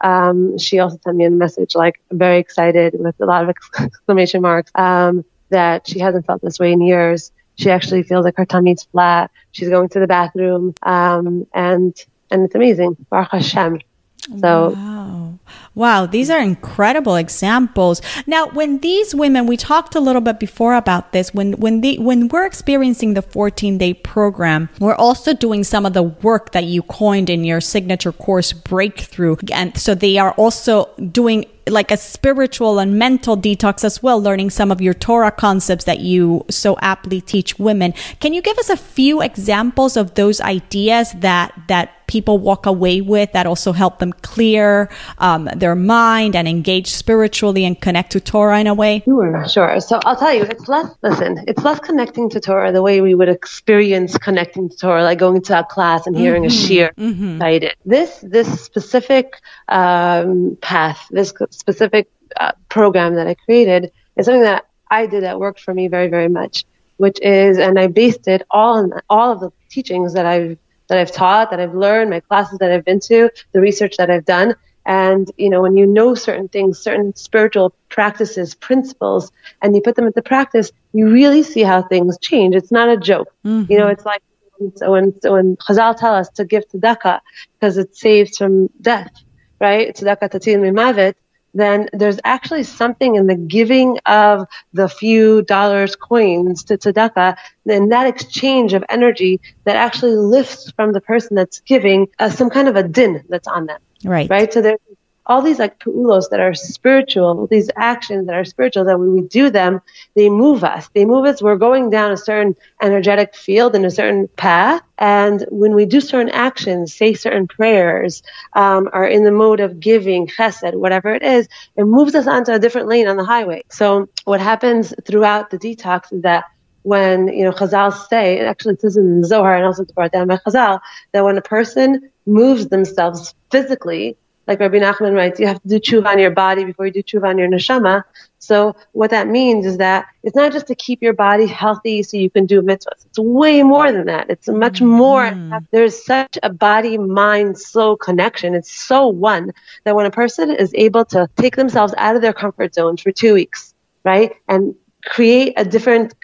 um, 0.00 0.58
she 0.58 0.78
also 0.78 0.98
sent 1.02 1.16
me 1.16 1.24
a 1.24 1.30
message, 1.30 1.74
like 1.74 2.00
very 2.10 2.38
excited 2.38 2.94
with 2.98 3.14
a 3.20 3.26
lot 3.26 3.48
of 3.48 3.54
exclamation 3.80 4.42
marks, 4.42 4.70
um, 4.74 5.24
that 5.50 5.86
she 5.88 5.98
hasn't 5.98 6.26
felt 6.26 6.42
this 6.42 6.58
way 6.58 6.72
in 6.72 6.80
years. 6.80 7.32
She 7.56 7.70
actually 7.70 8.04
feels 8.04 8.24
like 8.24 8.36
her 8.36 8.46
tummy's 8.46 8.84
flat. 8.84 9.30
She's 9.52 9.68
going 9.68 9.88
to 9.90 10.00
the 10.00 10.06
bathroom, 10.06 10.74
um, 10.82 11.46
and 11.52 11.96
and 12.30 12.44
it's 12.44 12.54
amazing. 12.54 12.96
Baruch 13.10 13.32
Hashem. 13.32 13.80
So 14.40 14.74
Wow. 14.76 15.17
Wow, 15.78 16.06
these 16.06 16.28
are 16.28 16.40
incredible 16.40 17.14
examples. 17.14 18.02
Now, 18.26 18.48
when 18.48 18.80
these 18.80 19.14
women, 19.14 19.46
we 19.46 19.56
talked 19.56 19.94
a 19.94 20.00
little 20.00 20.20
bit 20.20 20.40
before 20.40 20.74
about 20.74 21.12
this, 21.12 21.32
when 21.32 21.52
when 21.52 21.82
the 21.82 22.00
when 22.00 22.26
we're 22.26 22.46
experiencing 22.46 23.14
the 23.14 23.22
14-day 23.22 23.94
program, 23.94 24.70
we're 24.80 24.96
also 24.96 25.34
doing 25.34 25.62
some 25.62 25.86
of 25.86 25.92
the 25.92 26.02
work 26.02 26.50
that 26.50 26.64
you 26.64 26.82
coined 26.82 27.30
in 27.30 27.44
your 27.44 27.60
signature 27.60 28.10
course 28.10 28.52
breakthrough. 28.52 29.36
And 29.52 29.78
so 29.78 29.94
they 29.94 30.18
are 30.18 30.32
also 30.32 30.90
doing 31.12 31.44
like 31.68 31.92
a 31.92 31.96
spiritual 31.96 32.80
and 32.80 32.98
mental 32.98 33.36
detox 33.36 33.84
as 33.84 34.02
well, 34.02 34.20
learning 34.20 34.50
some 34.50 34.72
of 34.72 34.80
your 34.80 34.94
Torah 34.94 35.30
concepts 35.30 35.84
that 35.84 36.00
you 36.00 36.44
so 36.50 36.76
aptly 36.80 37.20
teach 37.20 37.56
women. 37.56 37.94
Can 38.18 38.32
you 38.32 38.42
give 38.42 38.58
us 38.58 38.68
a 38.68 38.76
few 38.76 39.22
examples 39.22 39.96
of 39.96 40.14
those 40.14 40.40
ideas 40.40 41.12
that 41.20 41.54
that 41.68 41.94
people 42.08 42.38
walk 42.38 42.66
away 42.66 43.00
with 43.00 43.32
that 43.32 43.46
also 43.46 43.72
help 43.72 43.98
them 43.98 44.12
clear 44.12 44.90
um, 45.18 45.48
their 45.54 45.76
mind 45.76 46.34
and 46.34 46.48
engage 46.48 46.88
spiritually 46.88 47.64
and 47.64 47.80
connect 47.80 48.12
to 48.12 48.20
Torah 48.20 48.58
in 48.58 48.66
a 48.66 48.74
way? 48.74 49.02
Sure, 49.04 49.48
sure. 49.48 49.80
So 49.80 50.00
I'll 50.04 50.16
tell 50.16 50.34
you, 50.34 50.42
it's 50.42 50.66
less, 50.66 50.92
listen, 51.02 51.44
it's 51.46 51.62
less 51.62 51.78
connecting 51.78 52.30
to 52.30 52.40
Torah 52.40 52.72
the 52.72 52.82
way 52.82 53.00
we 53.00 53.14
would 53.14 53.28
experience 53.28 54.18
connecting 54.18 54.68
to 54.70 54.76
Torah, 54.76 55.04
like 55.04 55.18
going 55.18 55.42
to 55.42 55.60
a 55.60 55.64
class 55.64 56.06
and 56.06 56.16
hearing 56.16 56.44
a 56.44 56.48
shiur 56.48 56.90
cited. 57.38 57.74
This, 57.84 58.18
this 58.22 58.60
specific 58.62 59.40
um, 59.68 60.58
path, 60.60 61.06
this 61.10 61.32
specific 61.50 62.08
uh, 62.40 62.52
program 62.68 63.14
that 63.14 63.26
I 63.26 63.34
created 63.34 63.92
is 64.16 64.26
something 64.26 64.42
that 64.42 64.66
I 64.90 65.06
did 65.06 65.22
that 65.22 65.38
worked 65.38 65.60
for 65.60 65.74
me 65.74 65.88
very, 65.88 66.08
very 66.08 66.28
much, 66.28 66.64
which 66.96 67.20
is, 67.20 67.58
and 67.58 67.78
I 67.78 67.86
based 67.88 68.26
it 68.28 68.42
all 68.50 68.78
on 68.78 68.92
all 69.08 69.32
of 69.32 69.40
the 69.40 69.50
teachings 69.68 70.14
that 70.14 70.26
I've 70.26 70.58
that 70.88 70.98
I've 70.98 71.12
taught, 71.12 71.50
that 71.50 71.60
I've 71.60 71.74
learned, 71.74 72.10
my 72.10 72.20
classes 72.20 72.58
that 72.58 72.72
I've 72.72 72.84
been 72.84 73.00
to, 73.00 73.30
the 73.52 73.60
research 73.60 73.96
that 73.98 74.10
I've 74.10 74.24
done. 74.24 74.54
And, 74.86 75.30
you 75.36 75.50
know, 75.50 75.60
when 75.60 75.76
you 75.76 75.86
know 75.86 76.14
certain 76.14 76.48
things, 76.48 76.78
certain 76.78 77.14
spiritual 77.14 77.74
practices, 77.90 78.54
principles, 78.54 79.30
and 79.60 79.74
you 79.74 79.82
put 79.82 79.96
them 79.96 80.06
into 80.06 80.22
practice, 80.22 80.72
you 80.94 81.10
really 81.10 81.42
see 81.42 81.62
how 81.62 81.82
things 81.82 82.16
change. 82.18 82.54
It's 82.54 82.72
not 82.72 82.88
a 82.88 82.96
joke. 82.96 83.28
Mm-hmm. 83.44 83.70
You 83.70 83.78
know, 83.78 83.88
it's 83.88 84.06
like 84.06 84.22
so 84.76 84.90
when, 84.90 85.20
so 85.20 85.34
when 85.34 85.56
Chazal 85.56 85.96
tell 85.96 86.14
us 86.14 86.28
to 86.30 86.44
give 86.44 86.68
tzedakah 86.68 87.20
because 87.54 87.76
it 87.78 87.94
saves 87.94 88.36
from 88.38 88.68
death, 88.80 89.12
right? 89.60 89.94
Tzedakah 89.94 90.30
tatzil 90.30 90.58
mimavet, 90.58 91.14
then 91.54 91.88
there's 91.92 92.18
actually 92.24 92.62
something 92.62 93.16
in 93.16 93.26
the 93.26 93.34
giving 93.34 93.98
of 94.06 94.46
the 94.72 94.88
few 94.88 95.42
dollars, 95.42 95.96
coins 95.96 96.64
to 96.64 96.78
tzedakah, 96.78 97.36
in 97.66 97.88
that 97.88 98.06
exchange 98.06 98.74
of 98.74 98.84
energy 98.88 99.40
that 99.64 99.76
actually 99.76 100.16
lifts 100.16 100.70
from 100.72 100.92
the 100.92 101.00
person 101.00 101.34
that's 101.36 101.60
giving 101.60 102.08
uh, 102.18 102.30
some 102.30 102.50
kind 102.50 102.68
of 102.68 102.76
a 102.76 102.82
din 102.82 103.24
that's 103.28 103.48
on 103.48 103.66
them. 103.66 103.80
Right. 104.04 104.28
Right. 104.30 104.52
So 104.52 104.62
there's 104.62 104.78
all 105.28 105.42
these 105.42 105.58
like 105.58 105.78
pu'ulos 105.78 106.30
that 106.30 106.40
are 106.40 106.54
spiritual, 106.54 107.46
these 107.48 107.70
actions 107.76 108.26
that 108.26 108.34
are 108.34 108.46
spiritual, 108.46 108.84
that 108.86 108.98
when 108.98 109.12
we 109.12 109.20
do 109.20 109.50
them, 109.50 109.80
they 110.16 110.30
move 110.30 110.64
us. 110.64 110.88
They 110.94 111.04
move 111.04 111.26
us. 111.26 111.42
We're 111.42 111.56
going 111.56 111.90
down 111.90 112.12
a 112.12 112.16
certain 112.16 112.56
energetic 112.80 113.36
field 113.36 113.74
in 113.74 113.84
a 113.84 113.90
certain 113.90 114.28
path. 114.36 114.80
And 114.96 115.44
when 115.50 115.74
we 115.74 115.84
do 115.84 116.00
certain 116.00 116.30
actions, 116.30 116.94
say 116.94 117.12
certain 117.12 117.46
prayers, 117.46 118.22
um, 118.54 118.88
are 118.92 119.06
in 119.06 119.24
the 119.24 119.30
mode 119.30 119.60
of 119.60 119.78
giving, 119.78 120.26
chesed, 120.26 120.74
whatever 120.74 121.14
it 121.14 121.22
is, 121.22 121.46
it 121.76 121.84
moves 121.84 122.14
us 122.14 122.26
onto 122.26 122.52
a 122.52 122.58
different 122.58 122.88
lane 122.88 123.06
on 123.06 123.18
the 123.18 123.24
highway. 123.24 123.62
So 123.70 124.08
what 124.24 124.40
happens 124.40 124.94
throughout 125.04 125.50
the 125.50 125.58
detox 125.58 126.12
is 126.12 126.22
that 126.22 126.44
when, 126.82 127.28
you 127.28 127.44
know, 127.44 127.52
Chazal 127.52 127.92
say, 128.08 128.38
it 128.38 128.46
actually 128.46 128.76
says 128.76 128.96
in 128.96 129.20
the 129.20 129.26
Zohar 129.26 129.54
and 129.54 129.66
also 129.66 129.82
it's 129.82 129.92
brought 129.92 130.12
down 130.12 130.28
by 130.28 130.38
Chazal, 130.38 130.80
that 131.12 131.22
when 131.22 131.36
a 131.36 131.42
person 131.42 132.10
moves 132.24 132.68
themselves 132.68 133.34
physically, 133.50 134.16
like 134.48 134.60
Rabbi 134.60 134.78
Nachman 134.78 135.14
writes, 135.14 135.38
you 135.38 135.46
have 135.46 135.60
to 135.60 135.68
do 135.68 135.78
tshuva 135.78 136.06
on 136.06 136.18
your 136.18 136.30
body 136.30 136.64
before 136.64 136.86
you 136.86 136.92
do 136.92 137.02
tshuva 137.02 137.28
on 137.28 137.36
your 137.38 137.48
neshama. 137.48 138.02
So 138.38 138.74
what 138.92 139.10
that 139.10 139.28
means 139.28 139.66
is 139.66 139.76
that 139.76 140.06
it's 140.22 140.34
not 140.34 140.52
just 140.52 140.68
to 140.68 140.74
keep 140.74 141.02
your 141.02 141.12
body 141.12 141.46
healthy 141.46 142.02
so 142.02 142.16
you 142.16 142.30
can 142.30 142.46
do 142.46 142.62
mitzvahs. 142.62 143.04
It's 143.04 143.18
way 143.18 143.62
more 143.62 143.92
than 143.92 144.06
that. 144.06 144.30
It's 144.30 144.48
much 144.48 144.80
more. 144.80 145.30
There's 145.70 146.02
such 146.02 146.38
a 146.42 146.50
body, 146.50 146.96
mind, 146.96 147.58
soul 147.58 147.96
connection. 147.98 148.54
It's 148.54 148.74
so 148.74 149.06
one 149.08 149.52
that 149.84 149.94
when 149.94 150.06
a 150.06 150.10
person 150.10 150.50
is 150.50 150.72
able 150.74 151.04
to 151.06 151.28
take 151.36 151.56
themselves 151.56 151.92
out 151.98 152.16
of 152.16 152.22
their 152.22 152.32
comfort 152.32 152.74
zone 152.74 152.96
for 152.96 153.12
two 153.12 153.34
weeks, 153.34 153.74
right, 154.02 154.32
and 154.48 154.74
create 155.04 155.52
a 155.58 155.64
different, 155.64 156.14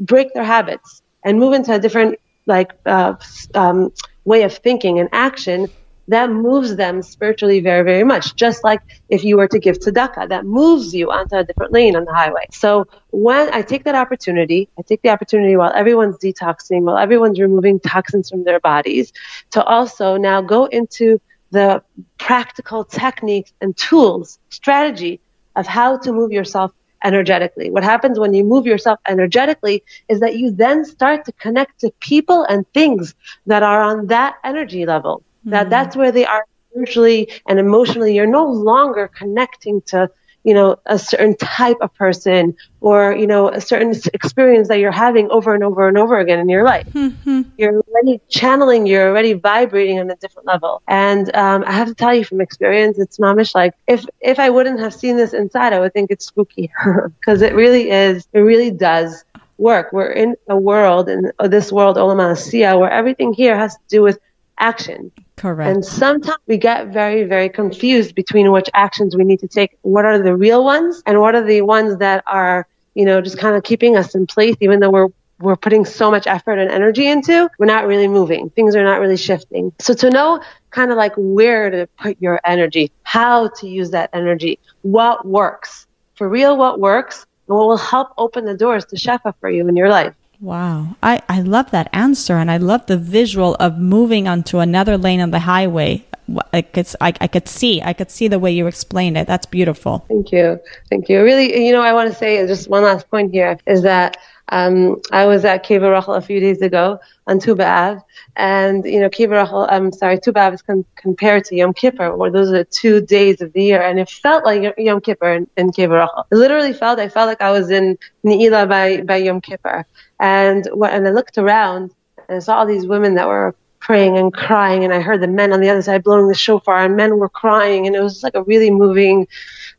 break 0.00 0.32
their 0.32 0.44
habits 0.44 1.02
and 1.24 1.38
move 1.38 1.52
into 1.52 1.74
a 1.74 1.78
different 1.78 2.18
like 2.46 2.72
uh, 2.86 3.14
um, 3.54 3.92
way 4.24 4.44
of 4.44 4.54
thinking 4.54 4.98
and 4.98 5.10
action, 5.12 5.68
that 6.08 6.30
moves 6.30 6.76
them 6.76 7.02
spiritually 7.02 7.60
very, 7.60 7.82
very 7.82 8.04
much. 8.04 8.36
Just 8.36 8.62
like 8.64 8.80
if 9.08 9.24
you 9.24 9.36
were 9.36 9.48
to 9.48 9.58
give 9.58 9.78
tzedakah, 9.78 10.28
that 10.28 10.44
moves 10.44 10.94
you 10.94 11.10
onto 11.10 11.36
a 11.36 11.44
different 11.44 11.72
lane 11.72 11.96
on 11.96 12.04
the 12.04 12.14
highway. 12.14 12.46
So 12.50 12.86
when 13.10 13.52
I 13.52 13.62
take 13.62 13.84
that 13.84 13.94
opportunity, 13.94 14.68
I 14.78 14.82
take 14.82 15.02
the 15.02 15.10
opportunity 15.10 15.56
while 15.56 15.72
everyone's 15.74 16.16
detoxing, 16.18 16.82
while 16.82 16.98
everyone's 16.98 17.40
removing 17.40 17.80
toxins 17.80 18.30
from 18.30 18.44
their 18.44 18.60
bodies, 18.60 19.12
to 19.50 19.64
also 19.64 20.16
now 20.16 20.40
go 20.40 20.66
into 20.66 21.20
the 21.50 21.82
practical 22.18 22.84
techniques 22.84 23.52
and 23.60 23.76
tools, 23.76 24.38
strategy 24.50 25.20
of 25.54 25.66
how 25.66 25.96
to 25.98 26.12
move 26.12 26.32
yourself 26.32 26.72
energetically. 27.04 27.70
What 27.70 27.84
happens 27.84 28.18
when 28.18 28.34
you 28.34 28.44
move 28.44 28.66
yourself 28.66 28.98
energetically 29.06 29.84
is 30.08 30.20
that 30.20 30.36
you 30.36 30.50
then 30.50 30.84
start 30.84 31.24
to 31.26 31.32
connect 31.32 31.80
to 31.80 31.92
people 32.00 32.42
and 32.42 32.66
things 32.72 33.14
that 33.46 33.62
are 33.62 33.82
on 33.82 34.08
that 34.08 34.34
energy 34.44 34.86
level. 34.86 35.22
That 35.46 35.64
hmm. 35.64 35.70
that's 35.70 35.96
where 35.96 36.12
they 36.12 36.26
are 36.26 36.44
spiritually 36.70 37.30
and 37.48 37.58
emotionally. 37.58 38.14
You're 38.14 38.26
no 38.26 38.46
longer 38.46 39.08
connecting 39.08 39.80
to, 39.86 40.10
you 40.44 40.54
know, 40.54 40.78
a 40.86 40.98
certain 40.98 41.36
type 41.36 41.78
of 41.80 41.94
person 41.94 42.56
or, 42.80 43.16
you 43.16 43.26
know, 43.26 43.48
a 43.48 43.60
certain 43.60 43.94
experience 44.12 44.68
that 44.68 44.78
you're 44.78 44.92
having 44.92 45.30
over 45.30 45.54
and 45.54 45.64
over 45.64 45.88
and 45.88 45.96
over 45.96 46.18
again 46.18 46.38
in 46.38 46.48
your 46.48 46.64
life. 46.64 46.86
Hmm, 46.92 47.08
hmm. 47.08 47.42
You're 47.56 47.80
already 47.80 48.20
channeling, 48.28 48.86
you're 48.86 49.08
already 49.08 49.32
vibrating 49.32 49.98
on 49.98 50.10
a 50.10 50.16
different 50.16 50.46
level. 50.46 50.82
And 50.86 51.34
um, 51.34 51.64
I 51.66 51.72
have 51.72 51.88
to 51.88 51.94
tell 51.94 52.14
you 52.14 52.24
from 52.24 52.40
experience, 52.40 52.98
it's 52.98 53.18
mamish 53.18 53.54
like 53.54 53.74
if 53.86 54.04
if 54.20 54.38
I 54.38 54.50
wouldn't 54.50 54.80
have 54.80 54.94
seen 54.94 55.16
this 55.16 55.32
inside, 55.32 55.72
I 55.72 55.80
would 55.80 55.94
think 55.94 56.10
it's 56.10 56.26
spooky 56.26 56.70
because 57.20 57.42
it 57.42 57.54
really 57.54 57.90
is. 57.90 58.26
It 58.32 58.40
really 58.40 58.70
does 58.70 59.24
work. 59.58 59.92
We're 59.92 60.10
in 60.10 60.36
a 60.48 60.56
world, 60.56 61.08
in 61.08 61.32
this 61.44 61.72
world, 61.72 61.96
Olam 61.96 62.18
Asiya, 62.18 62.78
where 62.78 62.90
everything 62.90 63.32
here 63.32 63.56
has 63.56 63.74
to 63.74 63.82
do 63.88 64.02
with 64.02 64.18
action. 64.58 65.12
Correct. 65.36 65.74
And 65.74 65.84
sometimes 65.84 66.38
we 66.46 66.56
get 66.56 66.88
very, 66.88 67.24
very 67.24 67.48
confused 67.48 68.14
between 68.14 68.50
which 68.52 68.70
actions 68.72 69.14
we 69.14 69.24
need 69.24 69.40
to 69.40 69.48
take. 69.48 69.76
What 69.82 70.04
are 70.04 70.18
the 70.18 70.34
real 70.34 70.64
ones 70.64 71.02
and 71.04 71.20
what 71.20 71.34
are 71.34 71.44
the 71.44 71.60
ones 71.60 71.98
that 71.98 72.24
are, 72.26 72.66
you 72.94 73.04
know, 73.04 73.20
just 73.20 73.38
kind 73.38 73.54
of 73.54 73.62
keeping 73.62 73.96
us 73.96 74.14
in 74.14 74.26
place, 74.26 74.56
even 74.60 74.80
though 74.80 74.90
we're 74.90 75.08
we're 75.38 75.56
putting 75.56 75.84
so 75.84 76.10
much 76.10 76.26
effort 76.26 76.58
and 76.58 76.70
energy 76.70 77.06
into, 77.06 77.50
we're 77.58 77.66
not 77.66 77.86
really 77.86 78.08
moving. 78.08 78.48
Things 78.50 78.74
are 78.74 78.82
not 78.82 79.00
really 79.00 79.18
shifting. 79.18 79.72
So 79.78 79.92
to 79.92 80.08
know 80.08 80.42
kind 80.70 80.90
of 80.90 80.96
like 80.96 81.12
where 81.16 81.68
to 81.68 81.86
put 81.98 82.16
your 82.20 82.40
energy, 82.44 82.90
how 83.02 83.48
to 83.48 83.68
use 83.68 83.90
that 83.90 84.10
energy, 84.14 84.58
what 84.80 85.26
works, 85.26 85.86
for 86.14 86.26
real, 86.26 86.56
what 86.56 86.80
works, 86.80 87.26
and 87.48 87.56
what 87.56 87.68
will 87.68 87.76
help 87.76 88.14
open 88.16 88.46
the 88.46 88.56
doors 88.56 88.86
to 88.86 88.96
Shefa 88.96 89.34
for 89.40 89.50
you 89.50 89.68
in 89.68 89.76
your 89.76 89.90
life. 89.90 90.14
Wow. 90.40 90.96
I, 91.02 91.22
I 91.28 91.40
love 91.40 91.70
that 91.70 91.88
answer 91.92 92.36
and 92.36 92.50
I 92.50 92.58
love 92.58 92.86
the 92.86 92.98
visual 92.98 93.54
of 93.56 93.78
moving 93.78 94.28
onto 94.28 94.58
another 94.58 94.98
lane 94.98 95.20
on 95.20 95.30
the 95.30 95.40
highway 95.40 96.04
I 96.52 96.62
could, 96.62 96.88
I, 97.00 97.12
I 97.20 97.26
could 97.28 97.48
see, 97.48 97.80
I 97.82 97.92
could 97.92 98.10
see 98.10 98.28
the 98.28 98.38
way 98.38 98.50
you 98.50 98.66
explained 98.66 99.16
it. 99.16 99.26
That's 99.26 99.46
beautiful. 99.46 100.04
Thank 100.08 100.32
you. 100.32 100.58
Thank 100.90 101.08
you. 101.08 101.22
Really, 101.22 101.66
you 101.66 101.72
know, 101.72 101.82
I 101.82 101.92
want 101.92 102.10
to 102.10 102.16
say 102.16 102.44
just 102.46 102.68
one 102.68 102.82
last 102.82 103.08
point 103.10 103.32
here 103.32 103.58
is 103.66 103.82
that 103.82 104.16
um, 104.48 105.00
I 105.10 105.26
was 105.26 105.44
at 105.44 105.64
Kever 105.64 105.92
Rachel 105.92 106.14
a 106.14 106.20
few 106.20 106.38
days 106.40 106.62
ago 106.62 107.00
on 107.26 107.40
Tu 107.40 107.54
B'Av, 107.54 108.02
and 108.36 108.84
you 108.84 109.00
know, 109.00 109.08
Kever 109.08 109.42
Rachel, 109.42 109.66
I'm 109.68 109.92
sorry, 109.92 110.18
Tu 110.20 110.32
B'Av 110.32 110.54
is 110.54 110.62
con- 110.62 110.84
compared 110.96 111.44
to 111.46 111.56
Yom 111.56 111.72
Kippur, 111.72 112.16
where 112.16 112.30
those 112.30 112.50
are 112.50 112.58
the 112.58 112.64
two 112.64 113.00
days 113.00 113.40
of 113.40 113.52
the 113.52 113.62
year, 113.62 113.82
and 113.82 113.98
it 113.98 114.08
felt 114.08 114.44
like 114.44 114.74
Yom 114.78 115.00
Kippur 115.00 115.32
in, 115.32 115.48
in 115.56 115.70
Kever 115.70 116.00
Rachel. 116.00 116.26
It 116.30 116.36
literally 116.36 116.72
felt, 116.72 116.98
I 116.98 117.08
felt 117.08 117.26
like 117.26 117.42
I 117.42 117.50
was 117.50 117.70
in 117.70 117.98
Ne'ilah 118.24 118.68
by, 118.68 119.02
by 119.02 119.16
Yom 119.16 119.40
Kippur. 119.40 119.84
And 120.20 120.66
when 120.72 120.92
and 120.92 121.06
I 121.06 121.10
looked 121.10 121.38
around 121.38 121.92
and 122.28 122.36
I 122.36 122.38
saw 122.38 122.58
all 122.58 122.66
these 122.66 122.86
women 122.86 123.14
that 123.16 123.26
were 123.26 123.54
praying 123.80 124.16
and 124.16 124.32
crying, 124.32 124.84
and 124.84 124.92
I 124.92 125.00
heard 125.00 125.20
the 125.20 125.28
men 125.28 125.52
on 125.52 125.60
the 125.60 125.70
other 125.70 125.82
side 125.82 126.02
blowing 126.02 126.28
the 126.28 126.34
shofar, 126.34 126.84
and 126.84 126.96
men 126.96 127.18
were 127.18 127.28
crying, 127.28 127.86
and 127.86 127.94
it 127.94 128.00
was 128.00 128.22
like 128.22 128.34
a 128.34 128.42
really 128.42 128.70
moving 128.70 129.28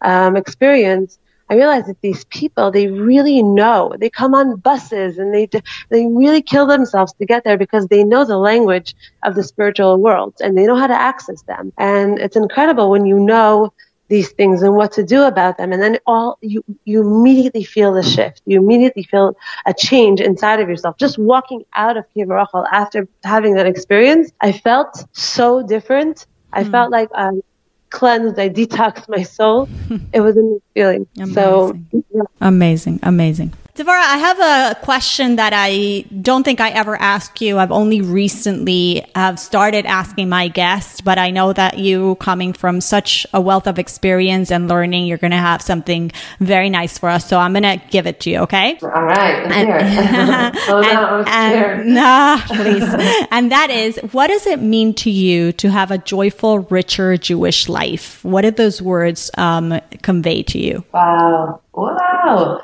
um, 0.01 0.37
experience. 0.37 1.19
I 1.49 1.55
realized 1.55 1.87
that 1.87 2.01
these 2.01 2.25
people, 2.25 2.71
they 2.71 2.87
really 2.87 3.41
know. 3.41 3.93
They 3.97 4.09
come 4.09 4.33
on 4.33 4.57
buses 4.57 5.17
and 5.17 5.33
they 5.33 5.47
they 5.89 6.05
really 6.05 6.41
kill 6.41 6.65
themselves 6.65 7.13
to 7.13 7.25
get 7.25 7.43
there 7.43 7.57
because 7.57 7.87
they 7.87 8.03
know 8.03 8.25
the 8.25 8.37
language 8.37 8.95
of 9.23 9.35
the 9.35 9.43
spiritual 9.43 9.97
world 10.01 10.35
and 10.41 10.57
they 10.57 10.65
know 10.65 10.75
how 10.75 10.87
to 10.87 10.99
access 10.99 11.41
them. 11.43 11.71
And 11.77 12.19
it's 12.19 12.35
incredible 12.35 12.89
when 12.89 13.05
you 13.05 13.19
know 13.19 13.73
these 14.09 14.29
things 14.31 14.61
and 14.61 14.73
what 14.75 14.93
to 14.93 15.03
do 15.03 15.23
about 15.23 15.57
them 15.57 15.73
and 15.73 15.81
then 15.81 15.97
all 16.05 16.37
you 16.41 16.63
you 16.85 17.01
immediately 17.01 17.63
feel 17.63 17.93
the 17.93 18.03
shift 18.03 18.41
you 18.45 18.57
immediately 18.57 19.03
feel 19.03 19.35
a 19.65 19.73
change 19.73 20.21
inside 20.21 20.59
of 20.59 20.69
yourself 20.69 20.97
just 20.97 21.17
walking 21.17 21.65
out 21.75 21.97
of 21.97 22.05
Kever 22.15 22.45
after 22.71 23.07
having 23.23 23.55
that 23.55 23.65
experience 23.65 24.31
i 24.39 24.51
felt 24.51 25.05
so 25.11 25.61
different 25.61 26.25
i 26.53 26.63
mm. 26.63 26.71
felt 26.71 26.89
like 26.89 27.09
um, 27.15 27.41
cleansed. 27.89 28.39
I 28.39 28.49
detoxed 28.49 29.09
my 29.09 29.23
soul. 29.23 29.69
it 30.13 30.21
was 30.21 30.37
a 30.37 30.41
new 30.41 30.61
feeling. 30.73 31.07
Amazing. 31.17 31.33
So 31.33 31.79
yeah. 32.13 32.21
amazing, 32.41 32.99
amazing. 33.03 33.53
Devorah, 33.77 34.01
I 34.01 34.17
have 34.17 34.39
a 34.39 34.83
question 34.83 35.35
that 35.35 35.53
I 35.53 36.03
don't 36.19 36.41
think 36.41 36.59
I 36.59 36.71
ever 36.71 36.99
asked 36.99 37.41
you. 37.41 37.59
I've 37.59 37.71
only 37.71 38.01
recently 38.01 39.05
have 39.13 39.37
started 39.37 39.85
asking 39.85 40.29
my 40.29 40.47
guests, 40.47 40.99
but 40.99 41.19
I 41.19 41.29
know 41.29 41.53
that 41.53 41.77
you 41.77 42.15
coming 42.15 42.53
from 42.53 42.81
such 42.81 43.27
a 43.35 43.39
wealth 43.39 43.67
of 43.67 43.77
experience 43.77 44.49
and 44.49 44.67
learning, 44.67 45.05
you're 45.05 45.19
going 45.19 45.29
to 45.29 45.37
have 45.37 45.61
something 45.61 46.11
very 46.39 46.71
nice 46.71 46.97
for 46.97 47.07
us. 47.07 47.29
So 47.29 47.37
I'm 47.37 47.53
going 47.53 47.61
to 47.61 47.79
give 47.91 48.07
it 48.07 48.19
to 48.21 48.31
you. 48.31 48.39
Okay. 48.39 48.79
All 48.81 48.89
right. 48.89 49.45
And, 49.45 50.57
oh, 50.69 50.81
no, 50.81 51.23
and, 51.27 51.93
nah, 51.93 52.41
please. 52.47 52.83
and 53.29 53.51
that 53.51 53.69
is, 53.69 53.99
what 54.11 54.25
does 54.25 54.47
it 54.47 54.59
mean 54.59 54.95
to 54.95 55.11
you 55.11 55.51
to 55.51 55.69
have 55.69 55.91
a 55.91 55.99
joyful, 55.99 56.61
richer 56.71 57.15
Jewish 57.15 57.69
life? 57.69 58.25
What 58.25 58.41
did 58.41 58.55
those 58.55 58.81
words 58.81 59.29
um, 59.37 59.79
convey 60.01 60.41
to 60.41 60.57
you? 60.57 60.83
Wow. 60.91 61.61
Wow. 61.77 62.61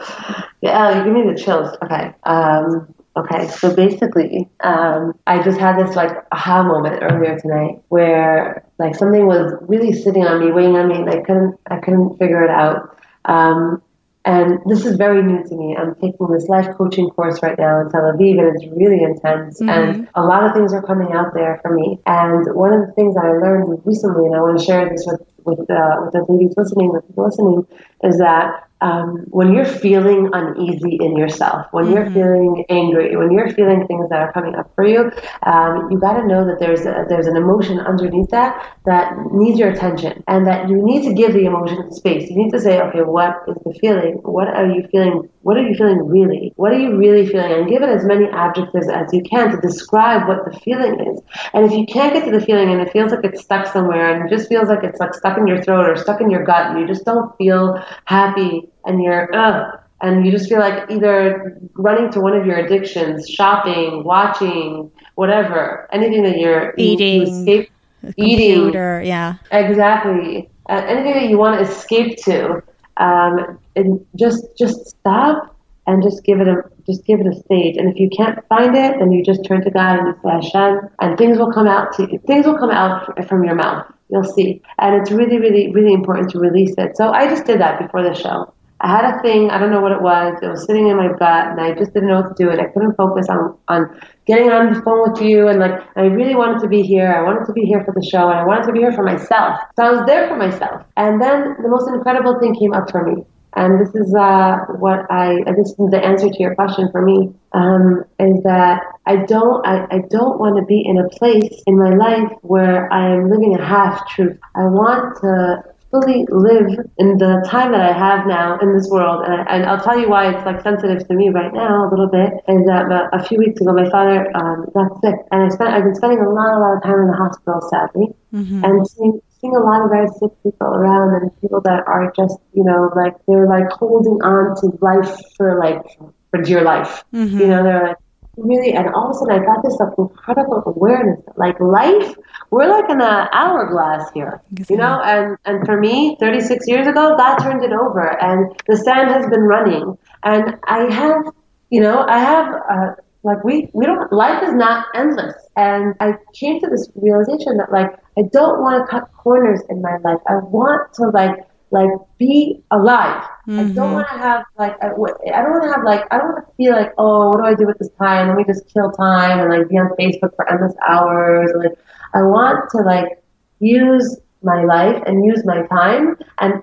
Yeah, 0.61 0.97
you 0.97 1.03
give 1.03 1.13
me 1.13 1.31
the 1.31 1.39
chills. 1.39 1.77
Okay. 1.83 2.13
Um, 2.23 2.93
okay. 3.15 3.47
So 3.47 3.75
basically, 3.75 4.49
um, 4.61 5.17
I 5.27 5.41
just 5.43 5.59
had 5.59 5.77
this 5.77 5.95
like 5.95 6.11
aha 6.31 6.63
moment 6.63 7.03
earlier 7.03 7.39
tonight 7.39 7.83
where 7.89 8.65
like 8.79 8.95
something 8.95 9.27
was 9.27 9.53
really 9.61 9.93
sitting 9.93 10.25
on 10.25 10.43
me, 10.43 10.51
weighing 10.51 10.75
on 10.75 10.87
me, 10.87 10.95
and 10.95 11.09
I 11.09 11.21
couldn't, 11.21 11.59
I 11.69 11.77
couldn't 11.77 12.17
figure 12.17 12.43
it 12.43 12.49
out. 12.49 12.97
Um, 13.25 13.83
and 14.25 14.59
this 14.65 14.85
is 14.85 14.95
very 14.95 15.21
new 15.21 15.43
to 15.43 15.55
me. 15.55 15.75
I'm 15.75 15.95
taking 15.95 16.27
this 16.31 16.47
life 16.47 16.67
coaching 16.77 17.09
course 17.09 17.43
right 17.43 17.57
now 17.59 17.81
in 17.81 17.91
Tel 17.91 18.01
Aviv, 18.01 18.39
and 18.39 18.55
it's 18.55 18.65
really 18.75 19.03
intense. 19.03 19.59
Mm-hmm. 19.59 19.69
And 19.69 20.07
a 20.15 20.23
lot 20.23 20.43
of 20.43 20.53
things 20.53 20.73
are 20.73 20.81
coming 20.81 21.11
out 21.11 21.33
there 21.33 21.59
for 21.61 21.75
me. 21.75 21.99
And 22.05 22.55
one 22.55 22.73
of 22.73 22.87
the 22.87 22.93
things 22.93 23.15
I 23.17 23.27
learned 23.27 23.81
recently, 23.85 24.25
and 24.25 24.35
I 24.35 24.39
want 24.39 24.59
to 24.59 24.65
share 24.65 24.89
this 24.89 25.03
with 25.05 25.21
with 25.43 25.69
uh, 25.69 25.97
with 26.01 26.13
the 26.13 26.25
ladies 26.29 26.55
listening, 26.55 26.93
with 26.93 27.05
people 27.05 27.25
listening, 27.25 27.67
is 28.03 28.17
that 28.19 28.67
um, 28.83 29.25
when 29.29 29.53
you're 29.53 29.71
feeling 29.85 30.29
uneasy 30.33 30.97
in 30.99 31.15
yourself, 31.15 31.65
when 31.71 31.85
mm-hmm. 31.85 31.93
you're 31.93 32.11
feeling 32.11 32.65
angry, 32.69 33.15
when 33.15 33.31
you're 33.31 33.49
feeling 33.49 33.87
things 33.87 34.09
that 34.09 34.19
are 34.19 34.31
coming 34.33 34.55
up 34.55 34.69
for 34.75 34.85
you, 34.85 35.11
um, 35.43 35.89
you 35.89 35.97
got 35.99 36.19
to 36.19 36.27
know 36.27 36.45
that 36.45 36.57
there's 36.59 36.81
a, 36.81 37.05
there's 37.09 37.27
an 37.27 37.37
emotion 37.37 37.79
underneath 37.79 38.29
that 38.29 38.51
that 38.85 39.13
needs 39.31 39.57
your 39.57 39.69
attention, 39.69 40.23
and 40.27 40.45
that 40.45 40.69
you 40.69 40.77
need 40.83 41.03
to 41.07 41.13
give 41.13 41.33
the 41.33 41.45
emotion 41.45 41.91
space. 41.93 42.29
You 42.29 42.35
need 42.35 42.51
to 42.51 42.59
say, 42.59 42.81
okay, 42.81 43.01
what 43.01 43.33
is 43.47 43.57
the 43.63 43.73
feeling? 43.79 44.19
What 44.23 44.49
are 44.49 44.67
you 44.67 44.87
feeling? 44.91 45.29
What 45.43 45.57
are 45.57 45.61
you 45.61 45.75
feeling 45.75 46.07
really? 46.07 46.53
What 46.55 46.71
are 46.71 46.79
you 46.79 46.97
really 46.97 47.27
feeling? 47.27 47.51
And 47.51 47.69
give 47.69 47.81
it 47.81 47.89
as 47.89 48.05
many 48.05 48.25
adjectives 48.27 48.89
as 48.89 49.13
you 49.13 49.21
can 49.21 49.51
to 49.51 49.61
describe 49.61 50.27
what 50.27 50.45
the 50.45 50.57
feeling 50.59 50.99
is. 51.01 51.21
And 51.53 51.65
if 51.65 51.73
you 51.73 51.85
can't 51.85 52.13
get 52.13 52.25
to 52.25 52.31
the 52.31 52.43
feeling 52.43 52.71
and 52.71 52.81
it 52.81 52.91
feels 52.91 53.11
like 53.11 53.25
it's 53.25 53.41
stuck 53.41 53.67
somewhere 53.67 54.13
and 54.13 54.25
it 54.25 54.35
just 54.35 54.47
feels 54.49 54.69
like 54.69 54.83
it's 54.83 54.99
like 54.99 55.13
stuck 55.13 55.37
in 55.37 55.45
your 55.45 55.61
throat 55.61 55.89
or 55.89 55.97
stuck 55.97 56.21
in 56.21 56.29
your 56.29 56.43
gut 56.45 56.71
and 56.71 56.79
you 56.79 56.87
just 56.87 57.05
don't 57.05 57.35
feel 57.37 57.83
happy 58.05 58.69
and 58.85 59.03
you're 59.03 59.33
uh, 59.35 59.77
and 60.03 60.25
you 60.25 60.31
just 60.31 60.49
feel 60.49 60.59
like 60.59 60.89
either 60.91 61.57
running 61.75 62.11
to 62.11 62.19
one 62.19 62.35
of 62.35 62.45
your 62.45 62.57
addictions, 62.57 63.27
shopping, 63.29 64.03
watching, 64.03 64.91
whatever, 65.15 65.87
anything 65.93 66.23
that 66.23 66.37
you're 66.37 66.73
eating, 66.77 67.21
escape, 67.23 67.71
eating, 68.17 68.73
yeah, 68.73 69.35
exactly, 69.51 70.49
uh, 70.69 70.83
anything 70.87 71.13
that 71.13 71.29
you 71.29 71.37
want 71.37 71.57
to 71.57 71.71
escape 71.71 72.17
to, 72.17 72.61
um, 72.97 73.59
and 73.75 74.05
just 74.15 74.45
just 74.57 74.87
stop 74.87 75.55
and 75.85 76.01
just 76.01 76.23
give 76.23 76.39
it 76.39 76.47
a 76.47 76.63
just 76.85 77.05
give 77.05 77.19
it 77.19 77.27
a 77.27 77.33
stage. 77.33 77.77
And 77.77 77.89
if 77.89 77.99
you 77.99 78.09
can't 78.15 78.39
find 78.47 78.75
it, 78.75 78.99
then 78.99 79.11
you 79.11 79.23
just 79.23 79.43
turn 79.45 79.63
to 79.63 79.71
God 79.71 79.99
and 79.99 80.07
you 80.07 80.15
say 80.23 80.29
Hashem, 80.29 80.89
and 80.99 81.17
things 81.17 81.37
will 81.37 81.51
come 81.51 81.67
out 81.67 81.93
to 81.97 82.07
you. 82.11 82.19
Things 82.27 82.45
will 82.45 82.57
come 82.57 82.71
out 82.71 83.27
from 83.27 83.43
your 83.43 83.55
mouth. 83.55 83.85
You'll 84.09 84.23
see, 84.23 84.61
and 84.79 84.95
it's 84.95 85.11
really, 85.11 85.39
really, 85.39 85.71
really 85.71 85.93
important 85.93 86.29
to 86.31 86.39
release 86.39 86.75
it. 86.77 86.95
So 86.95 87.11
I 87.11 87.27
just 87.27 87.45
did 87.45 87.59
that 87.61 87.79
before 87.79 88.03
the 88.03 88.13
show. 88.13 88.52
I 88.83 88.89
had 88.89 89.15
a 89.15 89.21
thing, 89.21 89.49
I 89.49 89.57
don't 89.59 89.71
know 89.71 89.79
what 89.79 89.93
it 89.93 90.01
was. 90.01 90.37
It 90.41 90.47
was 90.49 90.65
sitting 90.65 90.89
in 90.89 90.97
my 90.97 91.07
gut 91.07 91.47
and 91.47 91.61
I 91.61 91.73
just 91.73 91.93
didn't 91.93 92.09
know 92.09 92.19
what 92.19 92.35
to 92.35 92.43
do 92.43 92.49
and 92.49 92.59
I 92.59 92.65
couldn't 92.65 92.95
focus 92.95 93.29
on, 93.29 93.57
on 93.69 93.97
getting 94.25 94.51
on 94.51 94.73
the 94.73 94.81
phone 94.81 95.09
with 95.09 95.21
you 95.21 95.47
and 95.47 95.57
like 95.57 95.81
I 95.95 96.01
really 96.01 96.35
wanted 96.35 96.59
to 96.63 96.67
be 96.67 96.81
here. 96.81 97.09
I 97.13 97.21
wanted 97.23 97.45
to 97.45 97.53
be 97.53 97.61
here 97.61 97.81
for 97.85 97.93
the 97.93 98.05
show 98.05 98.29
and 98.29 98.37
I 98.37 98.45
wanted 98.45 98.65
to 98.65 98.73
be 98.73 98.79
here 98.79 98.91
for 98.91 99.03
myself. 99.03 99.57
So 99.77 99.85
I 99.85 99.91
was 99.91 100.05
there 100.05 100.27
for 100.27 100.35
myself. 100.35 100.83
And 100.97 101.21
then 101.21 101.55
the 101.63 101.69
most 101.69 101.87
incredible 101.87 102.37
thing 102.41 102.55
came 102.55 102.73
up 102.73 102.91
for 102.91 103.05
me. 103.05 103.23
And 103.55 103.79
this 103.79 103.93
is 103.95 104.13
uh, 104.15 104.57
what 104.79 105.05
I, 105.09 105.37
this 105.55 105.69
is 105.69 105.89
the 105.91 106.01
answer 106.03 106.29
to 106.29 106.39
your 106.39 106.55
question 106.55 106.89
for 106.91 107.03
me, 107.03 107.33
um, 107.53 108.03
is 108.19 108.41
that 108.43 108.81
I 109.05 109.17
don't, 109.17 109.65
I, 109.65 109.85
I 109.91 109.99
don't 110.09 110.39
want 110.39 110.57
to 110.57 110.65
be 110.65 110.83
in 110.83 110.97
a 110.97 111.07
place 111.07 111.61
in 111.67 111.77
my 111.77 111.95
life 111.95 112.31
where 112.41 112.91
I 112.91 113.13
am 113.13 113.29
living 113.29 113.55
a 113.55 113.63
half 113.63 114.09
truth. 114.09 114.39
I 114.55 114.65
want 114.65 115.17
to 115.21 115.72
fully 115.93 116.25
live 116.33 116.73
in 116.97 117.17
the 117.21 117.45
time 117.45 117.71
that 117.71 117.81
I 117.81 117.93
have 117.93 118.25
now 118.25 118.57
in 118.57 118.73
this 118.73 118.89
world. 118.89 119.21
And, 119.23 119.33
I, 119.33 119.41
and 119.53 119.65
I'll 119.69 119.79
tell 119.79 119.99
you 119.99 120.09
why 120.09 120.33
it's 120.33 120.43
like 120.43 120.61
sensitive 120.63 121.07
to 121.07 121.13
me 121.13 121.29
right 121.29 121.53
now 121.53 121.87
a 121.87 121.89
little 121.93 122.09
bit 122.09 122.33
is 122.49 122.65
that 122.65 122.89
a 123.13 123.23
few 123.23 123.37
weeks 123.37 123.61
ago 123.61 123.73
my 123.73 123.87
father 123.93 124.25
um, 124.35 124.65
got 124.73 124.89
sick, 125.05 125.13
and 125.29 125.43
I 125.45 125.49
spent 125.53 125.69
I've 125.69 125.83
been 125.83 125.93
spending 125.93 126.19
a 126.19 126.29
lot 126.29 126.57
a 126.57 126.59
lot 126.59 126.77
of 126.77 126.83
time 126.83 126.97
in 126.97 127.07
the 127.07 127.17
hospital 127.17 127.61
sadly, 127.69 128.07
mm-hmm. 128.33 128.65
and 128.65 128.87
seeing 128.89 129.21
seeing 129.37 129.55
a 129.55 129.61
lot 129.61 129.85
of 129.85 129.91
very 129.91 130.07
sick 130.17 130.33
people 130.41 130.67
around 130.67 131.21
and 131.21 131.29
people 131.41 131.61
that 131.61 131.85
are 131.85 132.11
just 132.17 132.37
you 132.53 132.63
know 132.63 132.89
like 132.95 133.13
they're 133.27 133.47
like 133.47 133.69
holding 133.69 134.17
on 134.25 134.57
to 134.57 134.73
life 134.81 135.13
for 135.37 135.59
like 135.61 135.85
for 136.31 136.41
dear 136.41 136.63
life. 136.63 137.03
Mm-hmm. 137.13 137.37
You 137.37 137.47
know 137.47 137.63
they're 137.63 137.87
like 137.87 137.97
really, 138.37 138.73
and 138.73 138.87
all 138.95 139.09
of 139.09 139.15
a 139.15 139.19
sudden 139.19 139.41
I 139.41 139.45
got 139.45 139.63
this 139.63 139.77
like 139.79 139.93
incredible 139.97 140.63
awareness 140.65 141.23
that 141.25 141.37
like 141.37 141.59
life, 141.59 142.15
we're 142.53 142.69
like 142.69 142.87
in 142.89 143.01
an 143.01 143.27
hourglass 143.33 144.11
here, 144.13 144.39
you 144.69 144.77
know, 144.77 145.01
and, 145.01 145.37
and 145.45 145.65
for 145.65 145.79
me, 145.79 146.15
36 146.19 146.67
years 146.67 146.85
ago, 146.85 147.15
that 147.17 147.39
turned 147.39 147.63
it 147.63 147.71
over 147.73 148.21
and 148.21 148.55
the 148.67 148.77
sand 148.77 149.09
has 149.09 149.25
been 149.25 149.41
running 149.41 149.97
and 150.23 150.55
I 150.65 150.93
have, 150.93 151.33
you 151.71 151.81
know, 151.81 152.05
I 152.07 152.19
have, 152.19 152.53
uh, 152.53 153.01
like 153.23 153.43
we, 153.43 153.71
we 153.73 153.87
don't, 153.87 154.11
life 154.13 154.43
is 154.43 154.53
not 154.53 154.85
endless. 154.93 155.33
And 155.55 155.95
I 155.99 156.13
came 156.33 156.59
to 156.59 156.67
this 156.67 156.89
realization 156.93 157.57
that 157.57 157.71
like, 157.71 157.89
I 158.19 158.23
don't 158.31 158.61
want 158.61 158.85
to 158.85 158.91
cut 158.91 159.11
corners 159.13 159.61
in 159.69 159.81
my 159.81 159.97
life. 160.03 160.19
I 160.27 160.35
want 160.35 160.93
to 160.95 161.09
like, 161.09 161.39
like 161.71 161.89
be 162.19 162.61
alive. 162.69 163.23
Mm-hmm. 163.47 163.59
I 163.59 163.63
don't 163.63 163.73
mm-hmm. 163.73 163.93
want 163.93 164.07
to 164.09 164.17
have 164.19 164.43
like 164.59 164.75
I, 164.83 164.87
I 164.87 165.41
don't 165.41 165.51
want 165.51 165.63
to 165.63 165.71
have 165.73 165.83
like 165.83 166.05
I 166.11 166.19
don't 166.19 166.27
want 166.33 166.45
to 166.45 166.53
feel 166.55 166.73
like 166.73 166.93
oh 166.99 167.29
what 167.29 167.37
do 167.37 167.45
I 167.45 167.55
do 167.55 167.65
with 167.65 167.79
this 167.79 167.89
time? 167.99 168.27
Let 168.27 168.37
me 168.37 168.43
just 168.45 168.71
kill 168.71 168.91
time 168.91 169.39
and 169.39 169.49
like 169.49 169.67
be 169.69 169.77
on 169.77 169.89
Facebook 169.99 170.35
for 170.35 170.47
endless 170.47 170.75
hours. 170.87 171.49
And, 171.51 171.63
Like 171.63 171.77
I 172.13 172.21
want 172.21 172.69
to 172.71 172.77
like 172.83 173.23
use 173.59 174.19
my 174.41 174.63
life 174.63 175.01
and 175.05 175.25
use 175.25 175.45
my 175.45 175.65
time 175.67 176.17
and 176.39 176.61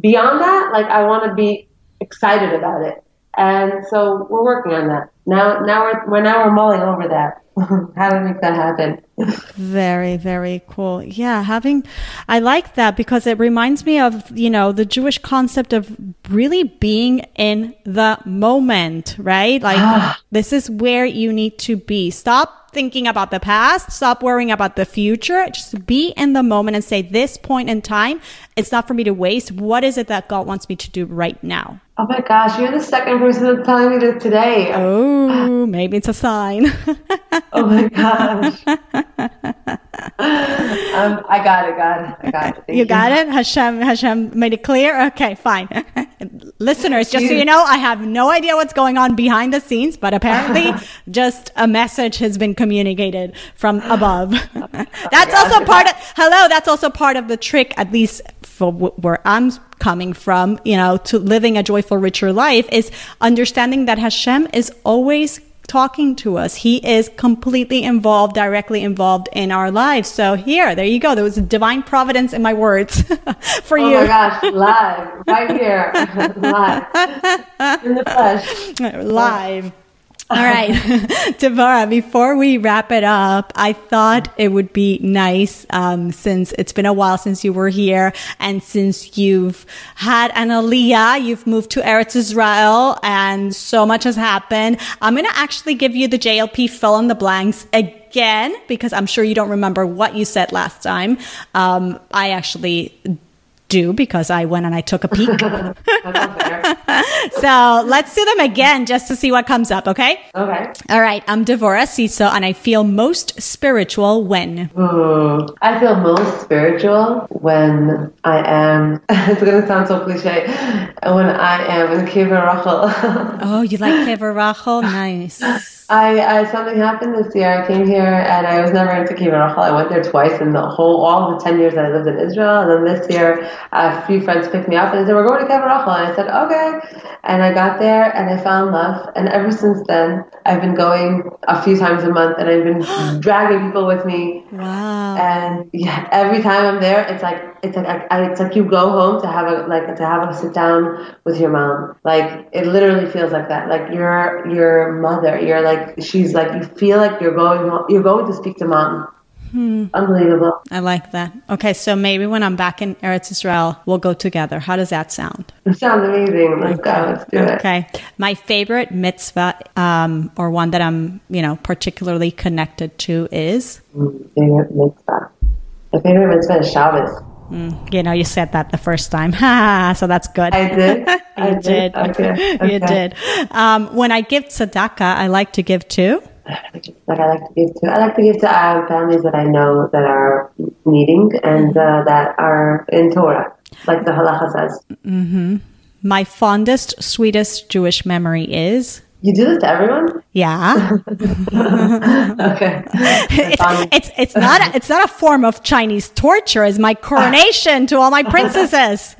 beyond 0.00 0.40
that 0.40 0.70
like 0.72 0.86
I 0.86 1.04
want 1.04 1.24
to 1.24 1.34
be 1.34 1.68
excited 2.00 2.52
about 2.52 2.82
it. 2.82 3.02
And 3.36 3.84
so 3.88 4.26
we're 4.28 4.44
working 4.44 4.72
on 4.72 4.88
that. 4.88 5.10
Now 5.26 5.60
now 5.60 5.84
we're, 5.84 6.10
we're 6.10 6.22
now 6.22 6.44
we're 6.44 6.52
mulling 6.52 6.82
over 6.82 7.08
that. 7.08 7.41
how 7.96 8.10
to 8.10 8.20
make 8.20 8.40
that 8.40 8.54
happen. 8.54 9.02
very, 9.54 10.16
very 10.16 10.62
cool. 10.68 11.02
Yeah, 11.02 11.42
having, 11.42 11.84
I 12.28 12.38
like 12.38 12.74
that 12.74 12.96
because 12.96 13.26
it 13.26 13.38
reminds 13.38 13.84
me 13.84 13.98
of, 13.98 14.36
you 14.36 14.48
know, 14.48 14.72
the 14.72 14.84
Jewish 14.86 15.18
concept 15.18 15.72
of 15.72 15.94
really 16.30 16.64
being 16.64 17.20
in 17.36 17.74
the 17.84 18.18
moment, 18.24 19.16
right? 19.18 19.60
Like, 19.60 19.78
ah. 19.78 20.20
this 20.30 20.52
is 20.52 20.70
where 20.70 21.04
you 21.04 21.32
need 21.32 21.58
to 21.60 21.76
be. 21.76 22.10
Stop 22.10 22.62
thinking 22.72 23.06
about 23.06 23.30
the 23.30 23.40
past. 23.40 23.92
Stop 23.92 24.22
worrying 24.22 24.50
about 24.50 24.76
the 24.76 24.84
future. 24.84 25.46
Just 25.52 25.86
be 25.86 26.08
in 26.16 26.32
the 26.32 26.42
moment 26.42 26.74
and 26.74 26.84
say, 26.84 27.02
this 27.02 27.36
point 27.36 27.68
in 27.68 27.82
time, 27.82 28.20
it's 28.56 28.72
not 28.72 28.88
for 28.88 28.94
me 28.94 29.04
to 29.04 29.12
waste. 29.12 29.52
What 29.52 29.84
is 29.84 29.98
it 29.98 30.08
that 30.08 30.28
God 30.28 30.46
wants 30.46 30.68
me 30.68 30.76
to 30.76 30.90
do 30.90 31.06
right 31.06 31.42
now? 31.44 31.80
Oh 31.98 32.06
my 32.08 32.20
gosh, 32.20 32.58
you're 32.58 32.72
the 32.72 32.80
second 32.80 33.18
person 33.18 33.44
that's 33.44 33.66
telling 33.66 33.90
me 33.90 33.98
this 33.98 34.22
today. 34.22 34.72
Oh, 34.74 35.66
maybe 35.66 35.98
it's 35.98 36.08
a 36.08 36.14
sign. 36.14 36.72
oh 37.52 37.66
my 37.66 37.88
gosh. 37.88 38.62
um, 40.18 41.24
I 41.28 41.40
got 41.44 41.68
it, 41.68 41.76
got 41.76 42.00
it, 42.00 42.16
I 42.22 42.30
got 42.30 42.58
it. 42.58 42.64
Thank 42.66 42.78
you 42.78 42.84
got 42.84 43.12
it? 43.12 43.28
Hashem, 43.28 43.80
Hashem 43.80 44.38
made 44.38 44.52
it 44.52 44.62
clear? 44.62 45.06
Okay, 45.08 45.34
fine. 45.34 45.68
Listeners, 46.58 47.10
just 47.10 47.26
so 47.26 47.32
you 47.32 47.44
know, 47.44 47.62
I 47.62 47.76
have 47.76 48.00
no 48.00 48.30
idea 48.30 48.56
what's 48.56 48.72
going 48.72 48.96
on 48.96 49.16
behind 49.16 49.52
the 49.52 49.60
scenes, 49.60 49.96
but 49.96 50.14
apparently 50.14 50.72
just 51.10 51.50
a 51.56 51.66
message 51.66 52.18
has 52.18 52.38
been 52.38 52.54
communicated 52.54 53.34
from 53.54 53.80
above. 53.90 54.30
that's 55.10 55.34
also 55.34 55.64
part 55.64 55.88
of, 55.88 55.94
hello, 56.16 56.48
that's 56.48 56.68
also 56.68 56.90
part 56.90 57.16
of 57.16 57.28
the 57.28 57.36
trick, 57.36 57.74
at 57.76 57.92
least 57.92 58.22
for 58.42 58.72
where 58.72 59.20
I'm 59.24 59.50
coming 59.78 60.12
from, 60.12 60.60
you 60.64 60.76
know, 60.76 60.96
to 60.96 61.18
living 61.18 61.58
a 61.58 61.62
joyful, 61.62 61.96
richer 61.96 62.32
life 62.32 62.68
is 62.70 62.90
understanding 63.20 63.86
that 63.86 63.98
Hashem 63.98 64.48
is 64.54 64.72
always 64.84 65.40
talking 65.66 66.14
to 66.16 66.36
us. 66.38 66.56
He 66.56 66.76
is 66.86 67.10
completely 67.16 67.82
involved, 67.82 68.34
directly 68.34 68.82
involved 68.82 69.28
in 69.32 69.50
our 69.50 69.70
lives. 69.70 70.08
So 70.08 70.34
here, 70.34 70.74
there 70.74 70.84
you 70.84 70.98
go. 70.98 71.14
There 71.14 71.24
was 71.24 71.36
divine 71.36 71.82
providence 71.82 72.32
in 72.32 72.42
my 72.42 72.54
words 72.54 73.02
for 73.62 73.78
oh 73.78 73.88
you. 73.88 73.96
Oh 73.96 74.00
my 74.00 74.06
gosh, 74.06 74.42
live, 74.52 75.22
right 75.26 75.50
here, 75.50 75.92
live, 76.36 77.84
in 77.84 77.94
the 77.94 78.04
flesh. 78.04 78.80
Live. 79.02 79.72
All 80.30 80.42
right, 80.42 80.70
Devora, 81.40 81.90
before 81.90 82.36
we 82.36 82.56
wrap 82.56 82.90
it 82.90 83.04
up, 83.04 83.52
I 83.54 83.74
thought 83.74 84.32
it 84.38 84.48
would 84.48 84.72
be 84.72 84.98
nice, 85.02 85.66
um, 85.70 86.10
since 86.10 86.52
it's 86.52 86.72
been 86.72 86.86
a 86.86 86.92
while 86.92 87.18
since 87.18 87.44
you 87.44 87.52
were 87.52 87.68
here 87.68 88.14
and 88.38 88.62
since 88.62 89.18
you've 89.18 89.66
had 89.94 90.30
an 90.34 90.48
aliyah, 90.48 91.22
you've 91.22 91.46
moved 91.46 91.70
to 91.72 91.80
Eretz 91.80 92.16
Israel 92.16 92.98
and 93.02 93.54
so 93.54 93.84
much 93.84 94.04
has 94.04 94.16
happened. 94.16 94.80
I'm 95.02 95.14
going 95.14 95.26
to 95.26 95.36
actually 95.36 95.74
give 95.74 95.94
you 95.94 96.08
the 96.08 96.18
JLP 96.18 96.70
fill 96.70 96.98
in 96.98 97.08
the 97.08 97.14
blanks 97.14 97.66
again 97.72 98.54
because 98.68 98.94
I'm 98.94 99.06
sure 99.06 99.24
you 99.24 99.34
don't 99.34 99.50
remember 99.50 99.84
what 99.84 100.14
you 100.16 100.24
said 100.24 100.50
last 100.50 100.82
time. 100.82 101.18
Um, 101.54 102.00
I 102.10 102.30
actually 102.30 102.98
do 103.72 103.92
because 103.94 104.28
I 104.28 104.44
went 104.44 104.66
and 104.66 104.74
I 104.74 104.82
took 104.82 105.02
a 105.02 105.08
peek. 105.08 105.30
so 107.40 107.82
let's 107.86 108.14
do 108.14 108.24
them 108.24 108.40
again 108.40 108.84
just 108.84 109.08
to 109.08 109.16
see 109.16 109.32
what 109.32 109.46
comes 109.46 109.70
up, 109.70 109.88
okay? 109.88 110.20
Okay. 110.34 110.72
All 110.90 111.00
right. 111.00 111.24
I'm 111.26 111.44
Devora 111.44 111.86
Ciso 111.86 112.30
and 112.30 112.44
I 112.44 112.52
feel 112.52 112.84
most 112.84 113.40
spiritual 113.40 114.24
when? 114.24 114.68
Mm, 114.68 115.56
I 115.62 115.80
feel 115.80 115.96
most 115.96 116.42
spiritual 116.42 117.26
when 117.30 118.12
I 118.24 118.38
am, 118.46 119.02
it's 119.08 119.40
going 119.42 119.60
to 119.60 119.66
sound 119.66 119.88
so 119.88 120.04
cliche, 120.04 120.46
when 121.02 121.26
I 121.26 121.64
am 121.66 121.98
in 121.98 122.06
Kever 122.06 122.44
Rachel. 122.46 122.92
oh, 123.42 123.62
you 123.62 123.78
like 123.78 123.94
Kever 124.06 124.34
Rachel? 124.36 124.82
Nice. 124.82 125.40
I, 125.88 126.20
I, 126.20 126.50
something 126.50 126.76
happened 126.76 127.14
this 127.14 127.34
year. 127.34 127.62
I 127.62 127.66
came 127.66 127.86
here 127.86 128.02
and 128.02 128.46
I 128.46 128.62
was 128.62 128.72
never 128.72 128.92
into 128.92 129.14
Kever 129.14 129.46
Rachel. 129.46 129.62
I 129.62 129.72
went 129.72 129.90
there 129.90 130.02
twice 130.02 130.40
in 130.40 130.52
the 130.52 130.66
whole 130.66 131.04
all 131.04 131.36
the 131.36 131.44
ten 131.44 131.58
years 131.58 131.74
that 131.74 131.84
I 131.84 131.88
lived 131.90 132.08
in 132.08 132.18
Israel. 132.18 132.60
And 132.60 132.70
then 132.70 132.94
this 132.94 133.10
year, 133.10 133.50
a 133.72 134.04
few 134.06 134.20
friends 134.20 134.48
picked 134.48 134.68
me 134.68 134.76
up 134.76 134.92
and 134.92 135.00
they 135.00 135.08
said, 135.08 135.14
"We're 135.14 135.26
going 135.26 135.46
to 135.46 135.54
Rachel." 135.54 135.90
And 135.90 136.12
I 136.12 136.14
said, 136.14 136.28
"Okay." 136.28 137.12
And 137.24 137.42
I 137.42 137.52
got 137.54 137.78
there 137.78 138.14
and 138.16 138.28
I 138.28 138.42
fell 138.42 138.66
in 138.66 138.72
love. 138.72 139.08
And 139.14 139.28
ever 139.28 139.52
since 139.52 139.86
then, 139.86 140.24
I've 140.44 140.60
been 140.60 140.74
going 140.74 141.30
a 141.46 141.62
few 141.62 141.78
times 141.78 142.02
a 142.02 142.10
month 142.10 142.36
and 142.38 142.48
I've 142.48 142.64
been 142.64 143.20
dragging 143.20 143.66
people 143.66 143.86
with 143.86 144.04
me. 144.04 144.44
Wow. 144.50 145.16
And 145.16 145.70
yeah, 145.72 146.08
every 146.10 146.42
time 146.42 146.66
I'm 146.66 146.80
there, 146.80 147.06
it's 147.06 147.22
like 147.22 147.40
it's 147.62 147.76
like 147.76 147.86
I, 148.10 148.30
it's 148.30 148.40
like 148.40 148.56
you 148.56 148.64
go 148.64 148.90
home 148.90 149.20
to 149.22 149.28
have 149.28 149.46
a 149.46 149.66
like 149.68 149.94
to 149.96 150.04
have 150.04 150.28
a 150.28 150.34
sit 150.34 150.52
down 150.52 151.14
with 151.24 151.38
your 151.40 151.50
mom. 151.50 151.96
Like 152.02 152.48
it 152.52 152.66
literally 152.66 153.08
feels 153.08 153.30
like 153.30 153.48
that. 153.48 153.68
Like 153.68 153.92
your 153.92 154.46
your 154.48 155.00
mother. 155.00 155.40
You're 155.40 155.62
like 155.62 156.02
she's 156.02 156.34
like 156.34 156.52
you 156.54 156.64
feel 156.76 156.98
like 156.98 157.20
you're 157.20 157.36
going 157.36 157.84
you're 157.88 158.02
going 158.02 158.26
to 158.26 158.32
speak 158.34 158.56
to 158.56 158.64
mom. 158.64 159.06
Hmm. 159.52 159.86
Unbelievable. 159.92 160.62
I 160.70 160.80
like 160.80 161.12
that. 161.12 161.32
Okay, 161.50 161.74
so 161.74 161.94
maybe 161.94 162.24
when 162.26 162.42
I'm 162.42 162.56
back 162.56 162.80
in 162.80 162.94
Eretz 162.96 163.30
Israel, 163.30 163.78
we'll 163.84 163.98
go 163.98 164.14
together. 164.14 164.58
How 164.58 164.76
does 164.76 164.88
that 164.88 165.12
sound? 165.12 165.52
It 165.66 165.78
sounds 165.78 166.08
amazing. 166.08 166.58
Let's 166.60 166.80
okay. 166.80 166.90
go. 166.90 167.06
Let's 167.10 167.30
do 167.30 167.38
it. 167.38 167.50
Okay. 167.58 167.86
My 168.16 168.34
favorite 168.34 168.92
mitzvah, 168.92 169.58
um, 169.76 170.32
or 170.38 170.50
one 170.50 170.70
that 170.70 170.80
I'm, 170.80 171.20
you 171.28 171.42
know, 171.42 171.56
particularly 171.62 172.30
connected 172.30 172.96
to 173.00 173.28
is? 173.30 173.82
Favorite 174.34 174.74
mitzvah. 174.74 175.30
My 175.92 176.00
favorite 176.00 176.34
mitzvah 176.34 176.60
is 176.60 176.72
Shabbos. 176.72 177.22
Mm, 177.50 177.92
you 177.92 178.02
know, 178.02 178.12
you 178.12 178.24
said 178.24 178.52
that 178.52 178.70
the 178.70 178.78
first 178.78 179.10
time, 179.10 179.32
so 179.96 180.06
that's 180.06 180.28
good. 180.28 180.54
I 180.54 180.74
did. 180.74 181.06
you 181.06 181.22
I 181.36 181.50
did. 181.50 181.62
did. 181.62 181.96
Okay. 181.96 182.30
okay. 182.54 182.72
You 182.72 182.80
did. 182.80 183.14
Um, 183.50 183.94
when 183.94 184.10
I 184.10 184.22
give 184.22 184.44
tzedakah, 184.44 185.02
I 185.02 185.26
like 185.26 185.52
to 185.54 185.62
give 185.62 185.86
to. 185.88 186.22
Like 186.44 187.20
I 187.20 187.26
like 187.26 187.48
to 187.48 187.54
give 187.54 187.74
to, 187.76 187.86
I 187.90 187.98
like 187.98 188.16
to 188.16 188.22
give 188.22 188.38
to 188.40 188.50
uh, 188.50 188.86
families 188.88 189.22
that 189.22 189.34
I 189.34 189.44
know 189.44 189.88
that 189.92 190.02
are 190.02 190.52
needing 190.84 191.30
and 191.42 191.76
uh, 191.76 192.02
that 192.04 192.34
are 192.38 192.86
in 192.92 193.12
Torah, 193.12 193.52
like 193.86 194.04
the 194.04 194.12
halacha 194.12 194.52
says. 194.52 194.84
Mm-hmm. 195.06 195.56
My 196.02 196.24
fondest, 196.24 197.00
sweetest 197.02 197.68
Jewish 197.68 198.04
memory 198.04 198.52
is. 198.52 199.02
You 199.20 199.32
do 199.32 199.44
this 199.44 199.58
to 199.58 199.68
everyone? 199.68 200.22
Yeah. 200.32 200.98
okay. 201.08 202.82
It's, 203.34 203.92
it's, 203.92 204.10
it's 204.18 204.34
not 204.34 204.60
a, 204.60 204.76
it's 204.76 204.88
not 204.88 205.04
a 205.04 205.08
form 205.08 205.44
of 205.44 205.62
Chinese 205.62 206.08
torture. 206.08 206.64
It's 206.64 206.78
my 206.78 206.94
coronation 206.94 207.86
to 207.86 207.98
all 207.98 208.10
my 208.10 208.24
princesses. 208.24 209.14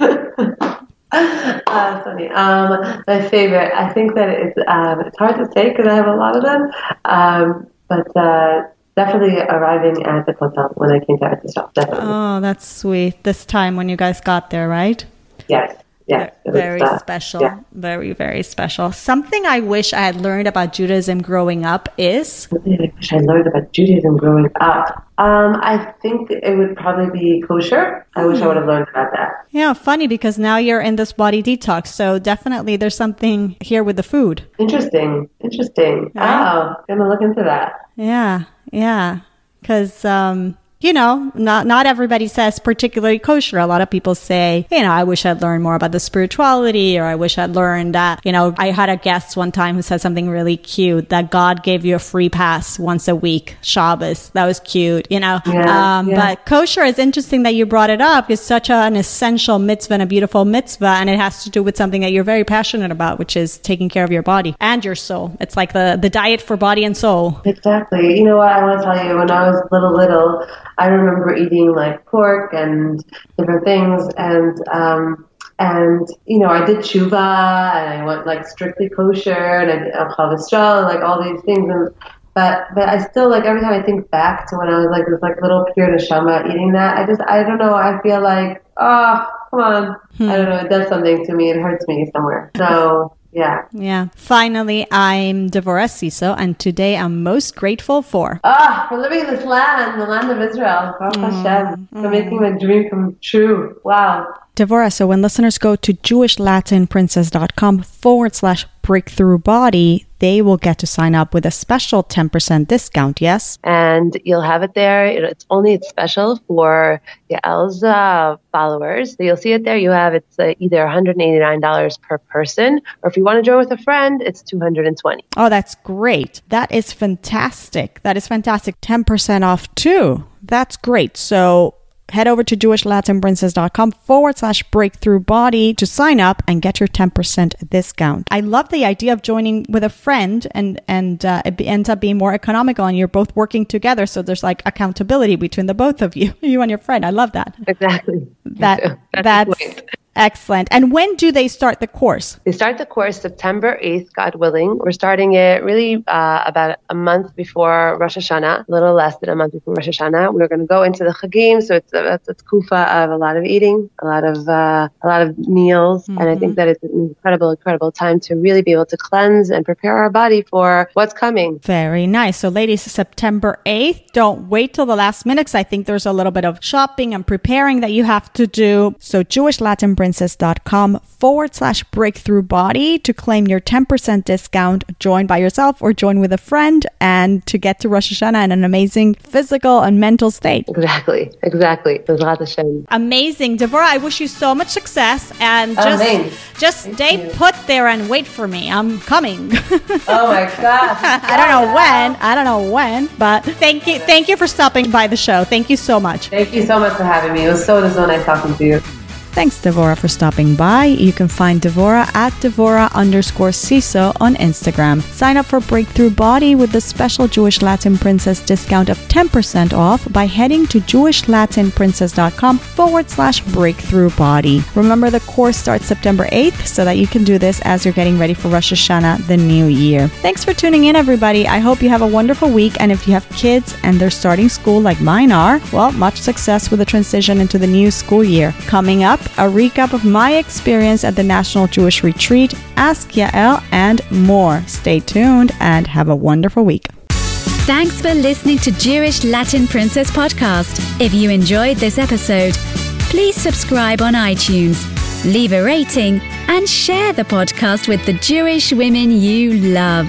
Uh, 1.12 2.00
funny. 2.04 2.28
Um, 2.28 3.02
my 3.06 3.28
favorite. 3.28 3.72
I 3.74 3.92
think 3.92 4.14
that 4.14 4.28
it's 4.28 4.58
um, 4.66 5.00
it's 5.00 5.18
hard 5.18 5.36
to 5.36 5.50
say 5.52 5.70
because 5.70 5.86
I 5.86 5.94
have 5.94 6.06
a 6.06 6.14
lot 6.14 6.36
of 6.36 6.42
them. 6.42 6.70
Um, 7.04 7.66
but 7.88 8.16
uh, 8.16 8.62
definitely 8.96 9.38
arriving 9.40 10.04
at 10.04 10.26
the 10.26 10.32
hotel 10.32 10.70
when 10.74 10.92
I 10.92 11.00
came 11.04 11.18
to 11.18 11.70
Definitely. 11.74 12.00
Oh, 12.02 12.40
that's 12.40 12.66
sweet. 12.66 13.22
This 13.24 13.44
time 13.44 13.76
when 13.76 13.88
you 13.88 13.96
guys 13.96 14.20
got 14.20 14.50
there, 14.50 14.68
right? 14.68 15.04
Yes. 15.48 15.76
Yes, 16.06 16.32
very 16.46 16.80
special. 16.98 17.40
Yeah. 17.42 17.60
Very, 17.72 18.12
very 18.12 18.42
special. 18.42 18.90
Something 18.90 19.46
I 19.46 19.60
wish 19.60 19.92
I 19.92 20.00
had 20.00 20.16
learned 20.16 20.48
about 20.48 20.72
Judaism 20.72 21.22
growing 21.22 21.64
up 21.64 21.88
is. 21.98 22.48
Something 22.50 22.78
I 22.80 22.92
wish 22.96 23.12
I 23.12 23.18
learned 23.18 23.46
about 23.46 23.72
Judaism 23.72 24.16
growing 24.16 24.50
up. 24.60 25.06
Um, 25.18 25.56
I 25.62 25.92
think 26.02 26.30
it 26.30 26.56
would 26.56 26.76
probably 26.76 27.10
be 27.10 27.42
kosher. 27.46 28.06
I 28.16 28.24
wish 28.24 28.40
I 28.40 28.46
would 28.46 28.56
have 28.56 28.66
learned 28.66 28.88
about 28.88 29.12
that. 29.12 29.46
Yeah, 29.50 29.72
funny 29.72 30.06
because 30.06 30.38
now 30.38 30.56
you're 30.56 30.80
in 30.80 30.96
this 30.96 31.12
body 31.12 31.42
detox. 31.42 31.88
So 31.88 32.18
definitely 32.18 32.76
there's 32.76 32.96
something 32.96 33.56
here 33.60 33.84
with 33.84 33.96
the 33.96 34.02
food. 34.02 34.42
Interesting. 34.58 35.28
Interesting. 35.40 36.10
Right? 36.14 36.54
Oh, 36.54 36.74
gonna 36.88 37.08
look 37.08 37.20
into 37.20 37.42
that. 37.42 37.88
Yeah, 37.96 38.44
yeah. 38.72 39.20
Because 39.60 40.04
um, 40.04 40.56
you 40.80 40.94
know, 40.94 41.30
not 41.34 41.66
not 41.66 41.84
everybody 41.84 42.26
says 42.26 42.58
particularly 42.58 43.18
kosher. 43.18 43.58
A 43.58 43.66
lot 43.66 43.82
of 43.82 43.90
people 43.90 44.14
say, 44.14 44.66
you 44.70 44.80
know, 44.80 44.90
I 44.90 45.04
wish 45.04 45.26
I'd 45.26 45.42
learned 45.42 45.62
more 45.62 45.74
about 45.74 45.92
the 45.92 46.00
spirituality, 46.00 46.98
or 46.98 47.04
I 47.04 47.16
wish 47.16 47.36
I'd 47.36 47.50
learned 47.50 47.94
that. 47.94 48.20
You 48.24 48.32
know, 48.32 48.54
I 48.56 48.70
had 48.70 48.88
a 48.88 48.96
guest 48.96 49.36
one 49.36 49.52
time 49.52 49.76
who 49.76 49.82
said 49.82 50.00
something 50.00 50.30
really 50.30 50.56
cute 50.56 51.10
that 51.10 51.30
God 51.30 51.62
gave 51.62 51.84
you 51.84 51.96
a 51.96 51.98
free 51.98 52.30
pass 52.30 52.78
once 52.78 53.08
a 53.08 53.14
week, 53.14 53.56
Shabbos. 53.60 54.30
That 54.30 54.46
was 54.46 54.60
cute, 54.60 55.06
you 55.10 55.20
know. 55.20 55.40
Yeah, 55.46 55.98
um, 55.98 56.08
yeah. 56.08 56.16
But 56.16 56.46
kosher 56.46 56.82
is 56.82 56.98
interesting 56.98 57.42
that 57.42 57.54
you 57.54 57.66
brought 57.66 57.90
it 57.90 58.00
up. 58.00 58.30
It's 58.30 58.40
such 58.40 58.70
an 58.70 58.96
essential 58.96 59.58
mitzvah 59.58 59.94
and 59.94 60.02
a 60.02 60.06
beautiful 60.06 60.46
mitzvah, 60.46 60.96
and 61.00 61.10
it 61.10 61.18
has 61.18 61.44
to 61.44 61.50
do 61.50 61.62
with 61.62 61.76
something 61.76 62.00
that 62.00 62.12
you're 62.12 62.24
very 62.24 62.44
passionate 62.44 62.90
about, 62.90 63.18
which 63.18 63.36
is 63.36 63.58
taking 63.58 63.90
care 63.90 64.04
of 64.04 64.10
your 64.10 64.22
body 64.22 64.56
and 64.60 64.82
your 64.82 64.94
soul. 64.94 65.36
It's 65.40 65.58
like 65.58 65.74
the 65.74 65.98
the 66.00 66.08
diet 66.08 66.40
for 66.40 66.56
body 66.56 66.84
and 66.84 66.96
soul. 66.96 67.42
Exactly. 67.44 68.16
You 68.16 68.24
know 68.24 68.38
what 68.38 68.50
I 68.50 68.64
want 68.64 68.80
to 68.80 68.84
tell 68.86 69.06
you? 69.06 69.18
When 69.18 69.30
I 69.30 69.50
was 69.50 69.60
little, 69.70 69.94
little. 69.94 70.46
I 70.80 70.86
remember 70.86 71.36
eating 71.36 71.74
like 71.74 72.04
pork 72.06 72.54
and 72.54 73.04
different 73.38 73.64
things, 73.64 74.10
and 74.16 74.56
um, 74.68 75.28
and 75.58 76.08
you 76.24 76.38
know 76.38 76.48
I 76.48 76.64
did 76.64 76.78
tshuva 76.78 77.74
and 77.74 78.00
I 78.00 78.04
went 78.04 78.26
like 78.26 78.46
strictly 78.46 78.88
kosher 78.88 79.30
and 79.60 79.70
I 79.70 79.78
did 79.84 79.92
al 79.92 80.82
like 80.82 81.02
all 81.02 81.22
these 81.22 81.42
things, 81.42 81.70
and 81.70 81.94
but 82.34 82.68
but 82.74 82.88
I 82.88 82.98
still 82.98 83.28
like 83.28 83.44
every 83.44 83.60
time 83.60 83.74
I 83.74 83.82
think 83.82 84.10
back 84.10 84.48
to 84.48 84.56
when 84.56 84.68
I 84.68 84.78
was 84.78 84.88
like 84.90 85.04
this 85.06 85.20
like 85.20 85.40
little 85.42 85.66
pure 85.74 85.88
neshama 85.88 86.48
eating 86.48 86.72
that, 86.72 86.96
I 86.96 87.06
just 87.06 87.20
I 87.28 87.42
don't 87.42 87.58
know 87.58 87.74
I 87.74 88.00
feel 88.02 88.22
like 88.22 88.64
oh 88.78 89.26
come 89.50 89.60
on 89.60 89.96
hmm. 90.16 90.30
I 90.30 90.36
don't 90.36 90.48
know 90.48 90.56
it 90.56 90.70
does 90.70 90.88
something 90.88 91.26
to 91.26 91.34
me 91.34 91.50
it 91.50 91.56
hurts 91.56 91.86
me 91.88 92.10
somewhere 92.12 92.50
so. 92.56 93.14
Yeah. 93.32 93.66
Yeah. 93.72 94.08
Finally, 94.14 94.86
I'm 94.90 95.50
Devorah 95.50 95.88
Siso, 95.88 96.34
and 96.36 96.58
today 96.58 96.96
I'm 96.96 97.22
most 97.22 97.54
grateful 97.54 98.02
for. 98.02 98.40
Ah, 98.44 98.86
for 98.88 98.98
living 98.98 99.20
in 99.20 99.26
this 99.26 99.44
land, 99.44 100.00
the 100.00 100.06
land 100.06 100.30
of 100.30 100.40
Israel. 100.40 100.94
Baruch 100.98 101.14
mm. 101.14 101.30
Hashem, 101.30 101.88
for 101.92 102.08
mm. 102.08 102.10
making 102.10 102.40
my 102.40 102.50
dream 102.58 102.90
come 102.90 103.16
true. 103.20 103.80
Wow. 103.84 104.34
Devorah, 104.56 104.92
so 104.92 105.06
when 105.06 105.22
listeners 105.22 105.58
go 105.58 105.76
to 105.76 105.94
jewishlatinprincess.com 105.94 107.82
forward 107.82 108.34
slash 108.34 108.66
breakthrough 108.82 109.38
body, 109.38 110.06
they 110.18 110.42
will 110.42 110.56
get 110.56 110.78
to 110.78 110.86
sign 110.86 111.14
up 111.14 111.32
with 111.32 111.46
a 111.46 111.50
special 111.50 112.04
10% 112.04 112.66
discount, 112.66 113.20
yes? 113.20 113.58
And 113.64 114.20
you'll 114.24 114.42
have 114.42 114.62
it 114.62 114.74
there. 114.74 115.06
It's 115.06 115.46
only 115.50 115.72
it's 115.72 115.88
special 115.88 116.36
for 116.46 117.00
Yael's 117.30 117.82
uh, 117.82 118.36
followers. 118.52 119.16
So 119.16 119.22
you'll 119.22 119.36
see 119.36 119.52
it 119.52 119.64
there. 119.64 119.78
You 119.78 119.90
have 119.90 120.14
it's 120.14 120.38
uh, 120.38 120.54
either 120.58 120.78
$189 120.78 122.00
per 122.02 122.18
person, 122.18 122.80
or 123.02 123.10
if 123.10 123.16
you 123.16 123.24
want 123.24 123.38
to 123.38 123.42
join 123.42 123.58
with 123.58 123.72
a 123.72 123.82
friend, 123.82 124.22
it's 124.22 124.42
220 124.42 125.24
Oh, 125.36 125.48
that's 125.48 125.74
great. 125.76 126.42
That 126.48 126.70
is 126.70 126.92
fantastic. 126.92 128.00
That 128.02 128.16
is 128.16 128.28
fantastic. 128.28 128.80
10% 128.80 129.42
off 129.42 129.74
too. 129.74 130.24
That's 130.42 130.76
great. 130.76 131.16
So 131.16 131.74
head 132.10 132.28
over 132.28 132.44
to 132.44 132.56
jewishlatinprincess.com 132.56 133.92
forward 133.92 134.38
slash 134.38 134.62
breakthrough 134.70 135.20
body 135.20 135.74
to 135.74 135.86
sign 135.86 136.20
up 136.20 136.42
and 136.46 136.62
get 136.62 136.80
your 136.80 136.88
10% 136.88 137.68
discount. 137.68 138.28
I 138.30 138.40
love 138.40 138.68
the 138.70 138.84
idea 138.84 139.12
of 139.12 139.22
joining 139.22 139.66
with 139.68 139.84
a 139.84 139.88
friend 139.88 140.46
and, 140.52 140.80
and 140.88 141.24
uh, 141.24 141.42
it 141.44 141.60
ends 141.60 141.88
up 141.88 142.00
being 142.00 142.18
more 142.18 142.32
economical 142.32 142.86
and 142.86 142.96
you're 142.96 143.08
both 143.08 143.34
working 143.36 143.66
together. 143.66 144.06
So 144.06 144.22
there's 144.22 144.42
like 144.42 144.62
accountability 144.66 145.36
between 145.36 145.66
the 145.66 145.74
both 145.74 146.02
of 146.02 146.16
you, 146.16 146.34
you 146.40 146.62
and 146.62 146.70
your 146.70 146.78
friend. 146.78 147.04
I 147.04 147.10
love 147.10 147.32
that. 147.32 147.54
Exactly. 147.66 148.26
That, 148.44 148.98
that's, 149.12 149.24
that's 149.24 149.90
Excellent. 150.20 150.68
And 150.70 150.92
when 150.92 151.16
do 151.16 151.32
they 151.32 151.48
start 151.48 151.80
the 151.80 151.86
course? 151.86 152.38
They 152.44 152.52
start 152.52 152.76
the 152.76 152.84
course 152.84 153.18
September 153.18 153.80
8th, 153.82 154.12
God 154.12 154.34
willing. 154.34 154.76
We're 154.76 154.92
starting 154.92 155.32
it 155.32 155.64
really 155.64 156.04
uh, 156.06 156.44
about 156.44 156.78
a 156.90 156.94
month 156.94 157.34
before 157.34 157.96
Rosh 157.98 158.18
Hashanah, 158.18 158.68
a 158.68 158.70
little 158.70 158.92
less 158.92 159.16
than 159.16 159.30
a 159.30 159.34
month 159.34 159.54
before 159.54 159.72
Rosh 159.72 159.88
Hashanah. 159.88 160.34
We're 160.34 160.46
going 160.46 160.60
to 160.60 160.66
go 160.66 160.82
into 160.82 161.04
the 161.04 161.14
Chagim, 161.14 161.62
so 161.62 161.76
it's 161.76 161.90
a, 161.94 162.14
it's 162.14 162.28
a 162.28 162.34
kufa 162.34 162.82
of 162.94 163.10
a 163.10 163.16
lot 163.16 163.38
of 163.38 163.44
eating, 163.44 163.88
a 164.02 164.06
lot 164.06 164.24
of 164.24 164.46
uh, 164.46 164.90
a 165.00 165.08
lot 165.08 165.22
of 165.22 165.38
meals, 165.38 166.06
mm-hmm. 166.06 166.20
and 166.20 166.28
I 166.28 166.36
think 166.36 166.50
mm-hmm. 166.50 166.56
that 166.56 166.68
it's 166.68 166.82
an 166.82 166.90
incredible, 166.92 167.50
incredible 167.50 167.90
time 167.90 168.20
to 168.20 168.34
really 168.34 168.60
be 168.60 168.72
able 168.72 168.86
to 168.86 168.98
cleanse 168.98 169.48
and 169.48 169.64
prepare 169.64 169.96
our 169.96 170.10
body 170.10 170.42
for 170.42 170.90
what's 170.92 171.14
coming. 171.14 171.60
Very 171.60 172.06
nice. 172.06 172.36
So, 172.36 172.50
ladies, 172.50 172.82
September 172.82 173.58
8th. 173.64 174.12
Don't 174.12 174.50
wait 174.50 174.74
till 174.74 174.84
the 174.84 174.96
last 174.96 175.24
minute 175.24 175.42
because 175.42 175.54
I 175.54 175.62
think 175.62 175.86
there's 175.86 176.04
a 176.04 176.12
little 176.12 176.32
bit 176.32 176.44
of 176.44 176.58
shopping 176.60 177.14
and 177.14 177.26
preparing 177.26 177.80
that 177.80 177.92
you 177.92 178.04
have 178.04 178.30
to 178.34 178.46
do. 178.46 178.94
So, 178.98 179.22
Jewish 179.22 179.62
Latin 179.62 179.94
princess.com 180.10 180.98
forward 180.98 181.54
slash 181.54 181.84
breakthrough 181.84 182.42
body 182.42 182.98
to 182.98 183.14
claim 183.14 183.46
your 183.46 183.60
10% 183.60 184.24
discount, 184.24 184.82
join 184.98 185.24
by 185.24 185.36
yourself 185.38 185.80
or 185.80 185.92
join 185.92 186.18
with 186.18 186.32
a 186.32 186.38
friend, 186.38 186.84
and 187.00 187.46
to 187.46 187.56
get 187.58 187.78
to 187.78 187.88
Rosh 187.88 188.12
Hashanah 188.12 188.42
in 188.42 188.50
an 188.50 188.64
amazing 188.64 189.14
physical 189.14 189.82
and 189.82 190.00
mental 190.00 190.32
state. 190.32 190.64
Exactly, 190.68 191.30
exactly. 191.44 192.00
Amazing. 192.88 193.58
Devorah, 193.58 193.84
I 193.84 193.98
wish 193.98 194.20
you 194.20 194.26
so 194.26 194.52
much 194.52 194.68
success 194.68 195.32
and 195.38 195.76
just, 195.76 196.02
oh, 196.02 196.32
just 196.58 196.92
stay 196.92 197.24
you. 197.24 197.30
put 197.34 197.54
there 197.68 197.86
and 197.86 198.10
wait 198.10 198.26
for 198.26 198.48
me. 198.48 198.68
I'm 198.68 198.98
coming. 199.00 199.52
oh 200.08 200.26
my 200.26 200.50
God. 200.60 200.96
I 201.32 201.36
don't 201.36 201.50
know 201.54 201.72
when. 201.72 202.16
I 202.16 202.34
don't 202.34 202.46
know 202.46 202.72
when, 202.72 203.08
but 203.16 203.44
thank 203.44 203.86
you. 203.86 204.00
Thank 204.00 204.26
you 204.26 204.36
for 204.36 204.48
stopping 204.48 204.90
by 204.90 205.06
the 205.06 205.16
show. 205.16 205.44
Thank 205.44 205.70
you 205.70 205.76
so 205.76 206.00
much. 206.00 206.30
Thank 206.30 206.52
you 206.52 206.66
so 206.66 206.80
much 206.80 206.94
for 206.96 207.04
having 207.04 207.32
me. 207.32 207.46
It 207.46 207.50
was 207.50 207.64
so, 207.64 207.78
it 207.78 207.82
was 207.82 207.94
so 207.94 208.06
nice 208.06 208.24
talking 208.24 208.56
to 208.56 208.64
you. 208.64 208.99
Thanks, 209.32 209.60
Devora, 209.60 209.96
for 209.96 210.08
stopping 210.08 210.54
by. 210.56 210.86
You 210.86 211.12
can 211.12 211.28
find 211.28 211.60
Devora 211.60 212.12
at 212.14 212.32
Devora 212.34 212.92
underscore 212.94 213.50
CISO 213.50 214.14
on 214.20 214.34
Instagram. 214.34 215.00
Sign 215.02 215.36
up 215.36 215.46
for 215.46 215.60
Breakthrough 215.60 216.10
Body 216.10 216.54
with 216.56 216.72
the 216.72 216.80
special 216.80 217.28
Jewish 217.28 217.62
Latin 217.62 217.96
Princess 217.96 218.44
discount 218.44 218.88
of 218.88 218.98
10% 219.08 219.72
off 219.72 220.12
by 220.12 220.26
heading 220.26 220.66
to 220.66 220.80
jewishlatinprincess.com 220.80 222.58
forward 222.58 223.08
slash 223.08 223.40
breakthrough 223.40 224.10
body. 224.10 224.62
Remember, 224.74 225.10
the 225.10 225.20
course 225.20 225.56
starts 225.56 225.86
September 225.86 226.26
8th 226.26 226.66
so 226.66 226.84
that 226.84 226.98
you 226.98 227.06
can 227.06 227.22
do 227.24 227.38
this 227.38 227.60
as 227.62 227.84
you're 227.84 227.94
getting 227.94 228.18
ready 228.18 228.34
for 228.34 228.48
Rosh 228.48 228.72
Hashanah, 228.72 229.26
the 229.26 229.36
new 229.36 229.66
year. 229.66 230.08
Thanks 230.08 230.44
for 230.44 230.52
tuning 230.52 230.84
in, 230.84 230.96
everybody. 230.96 231.46
I 231.46 231.60
hope 231.60 231.82
you 231.82 231.88
have 231.88 232.02
a 232.02 232.06
wonderful 232.06 232.50
week. 232.50 232.80
And 232.80 232.90
if 232.90 233.06
you 233.06 233.12
have 233.14 233.28
kids 233.30 233.76
and 233.84 233.98
they're 233.98 234.10
starting 234.10 234.48
school 234.48 234.80
like 234.80 235.00
mine 235.00 235.30
are, 235.30 235.60
well, 235.72 235.92
much 235.92 236.20
success 236.20 236.70
with 236.70 236.80
the 236.80 236.84
transition 236.84 237.40
into 237.40 237.58
the 237.58 237.66
new 237.66 237.90
school 237.90 238.24
year. 238.24 238.52
Coming 238.66 239.04
up, 239.04 239.19
a 239.38 239.48
recap 239.48 239.92
of 239.92 240.04
my 240.04 240.36
experience 240.36 241.04
at 241.04 241.16
the 241.16 241.22
National 241.22 241.66
Jewish 241.66 242.02
Retreat, 242.02 242.54
Ask 242.76 243.10
Yael, 243.10 243.62
and 243.72 244.00
more. 244.10 244.62
Stay 244.66 245.00
tuned 245.00 245.52
and 245.60 245.86
have 245.86 246.08
a 246.08 246.16
wonderful 246.16 246.64
week. 246.64 246.86
Thanks 247.66 248.00
for 248.00 248.12
listening 248.14 248.58
to 248.58 248.72
Jewish 248.72 249.22
Latin 249.22 249.66
Princess 249.66 250.10
Podcast. 250.10 251.00
If 251.00 251.14
you 251.14 251.30
enjoyed 251.30 251.76
this 251.76 251.98
episode, 251.98 252.54
please 253.10 253.36
subscribe 253.36 254.02
on 254.02 254.14
iTunes, 254.14 254.84
leave 255.24 255.52
a 255.52 255.62
rating, 255.62 256.20
and 256.48 256.68
share 256.68 257.12
the 257.12 257.24
podcast 257.24 257.86
with 257.86 258.04
the 258.06 258.14
Jewish 258.14 258.72
women 258.72 259.10
you 259.12 259.54
love. 259.54 260.08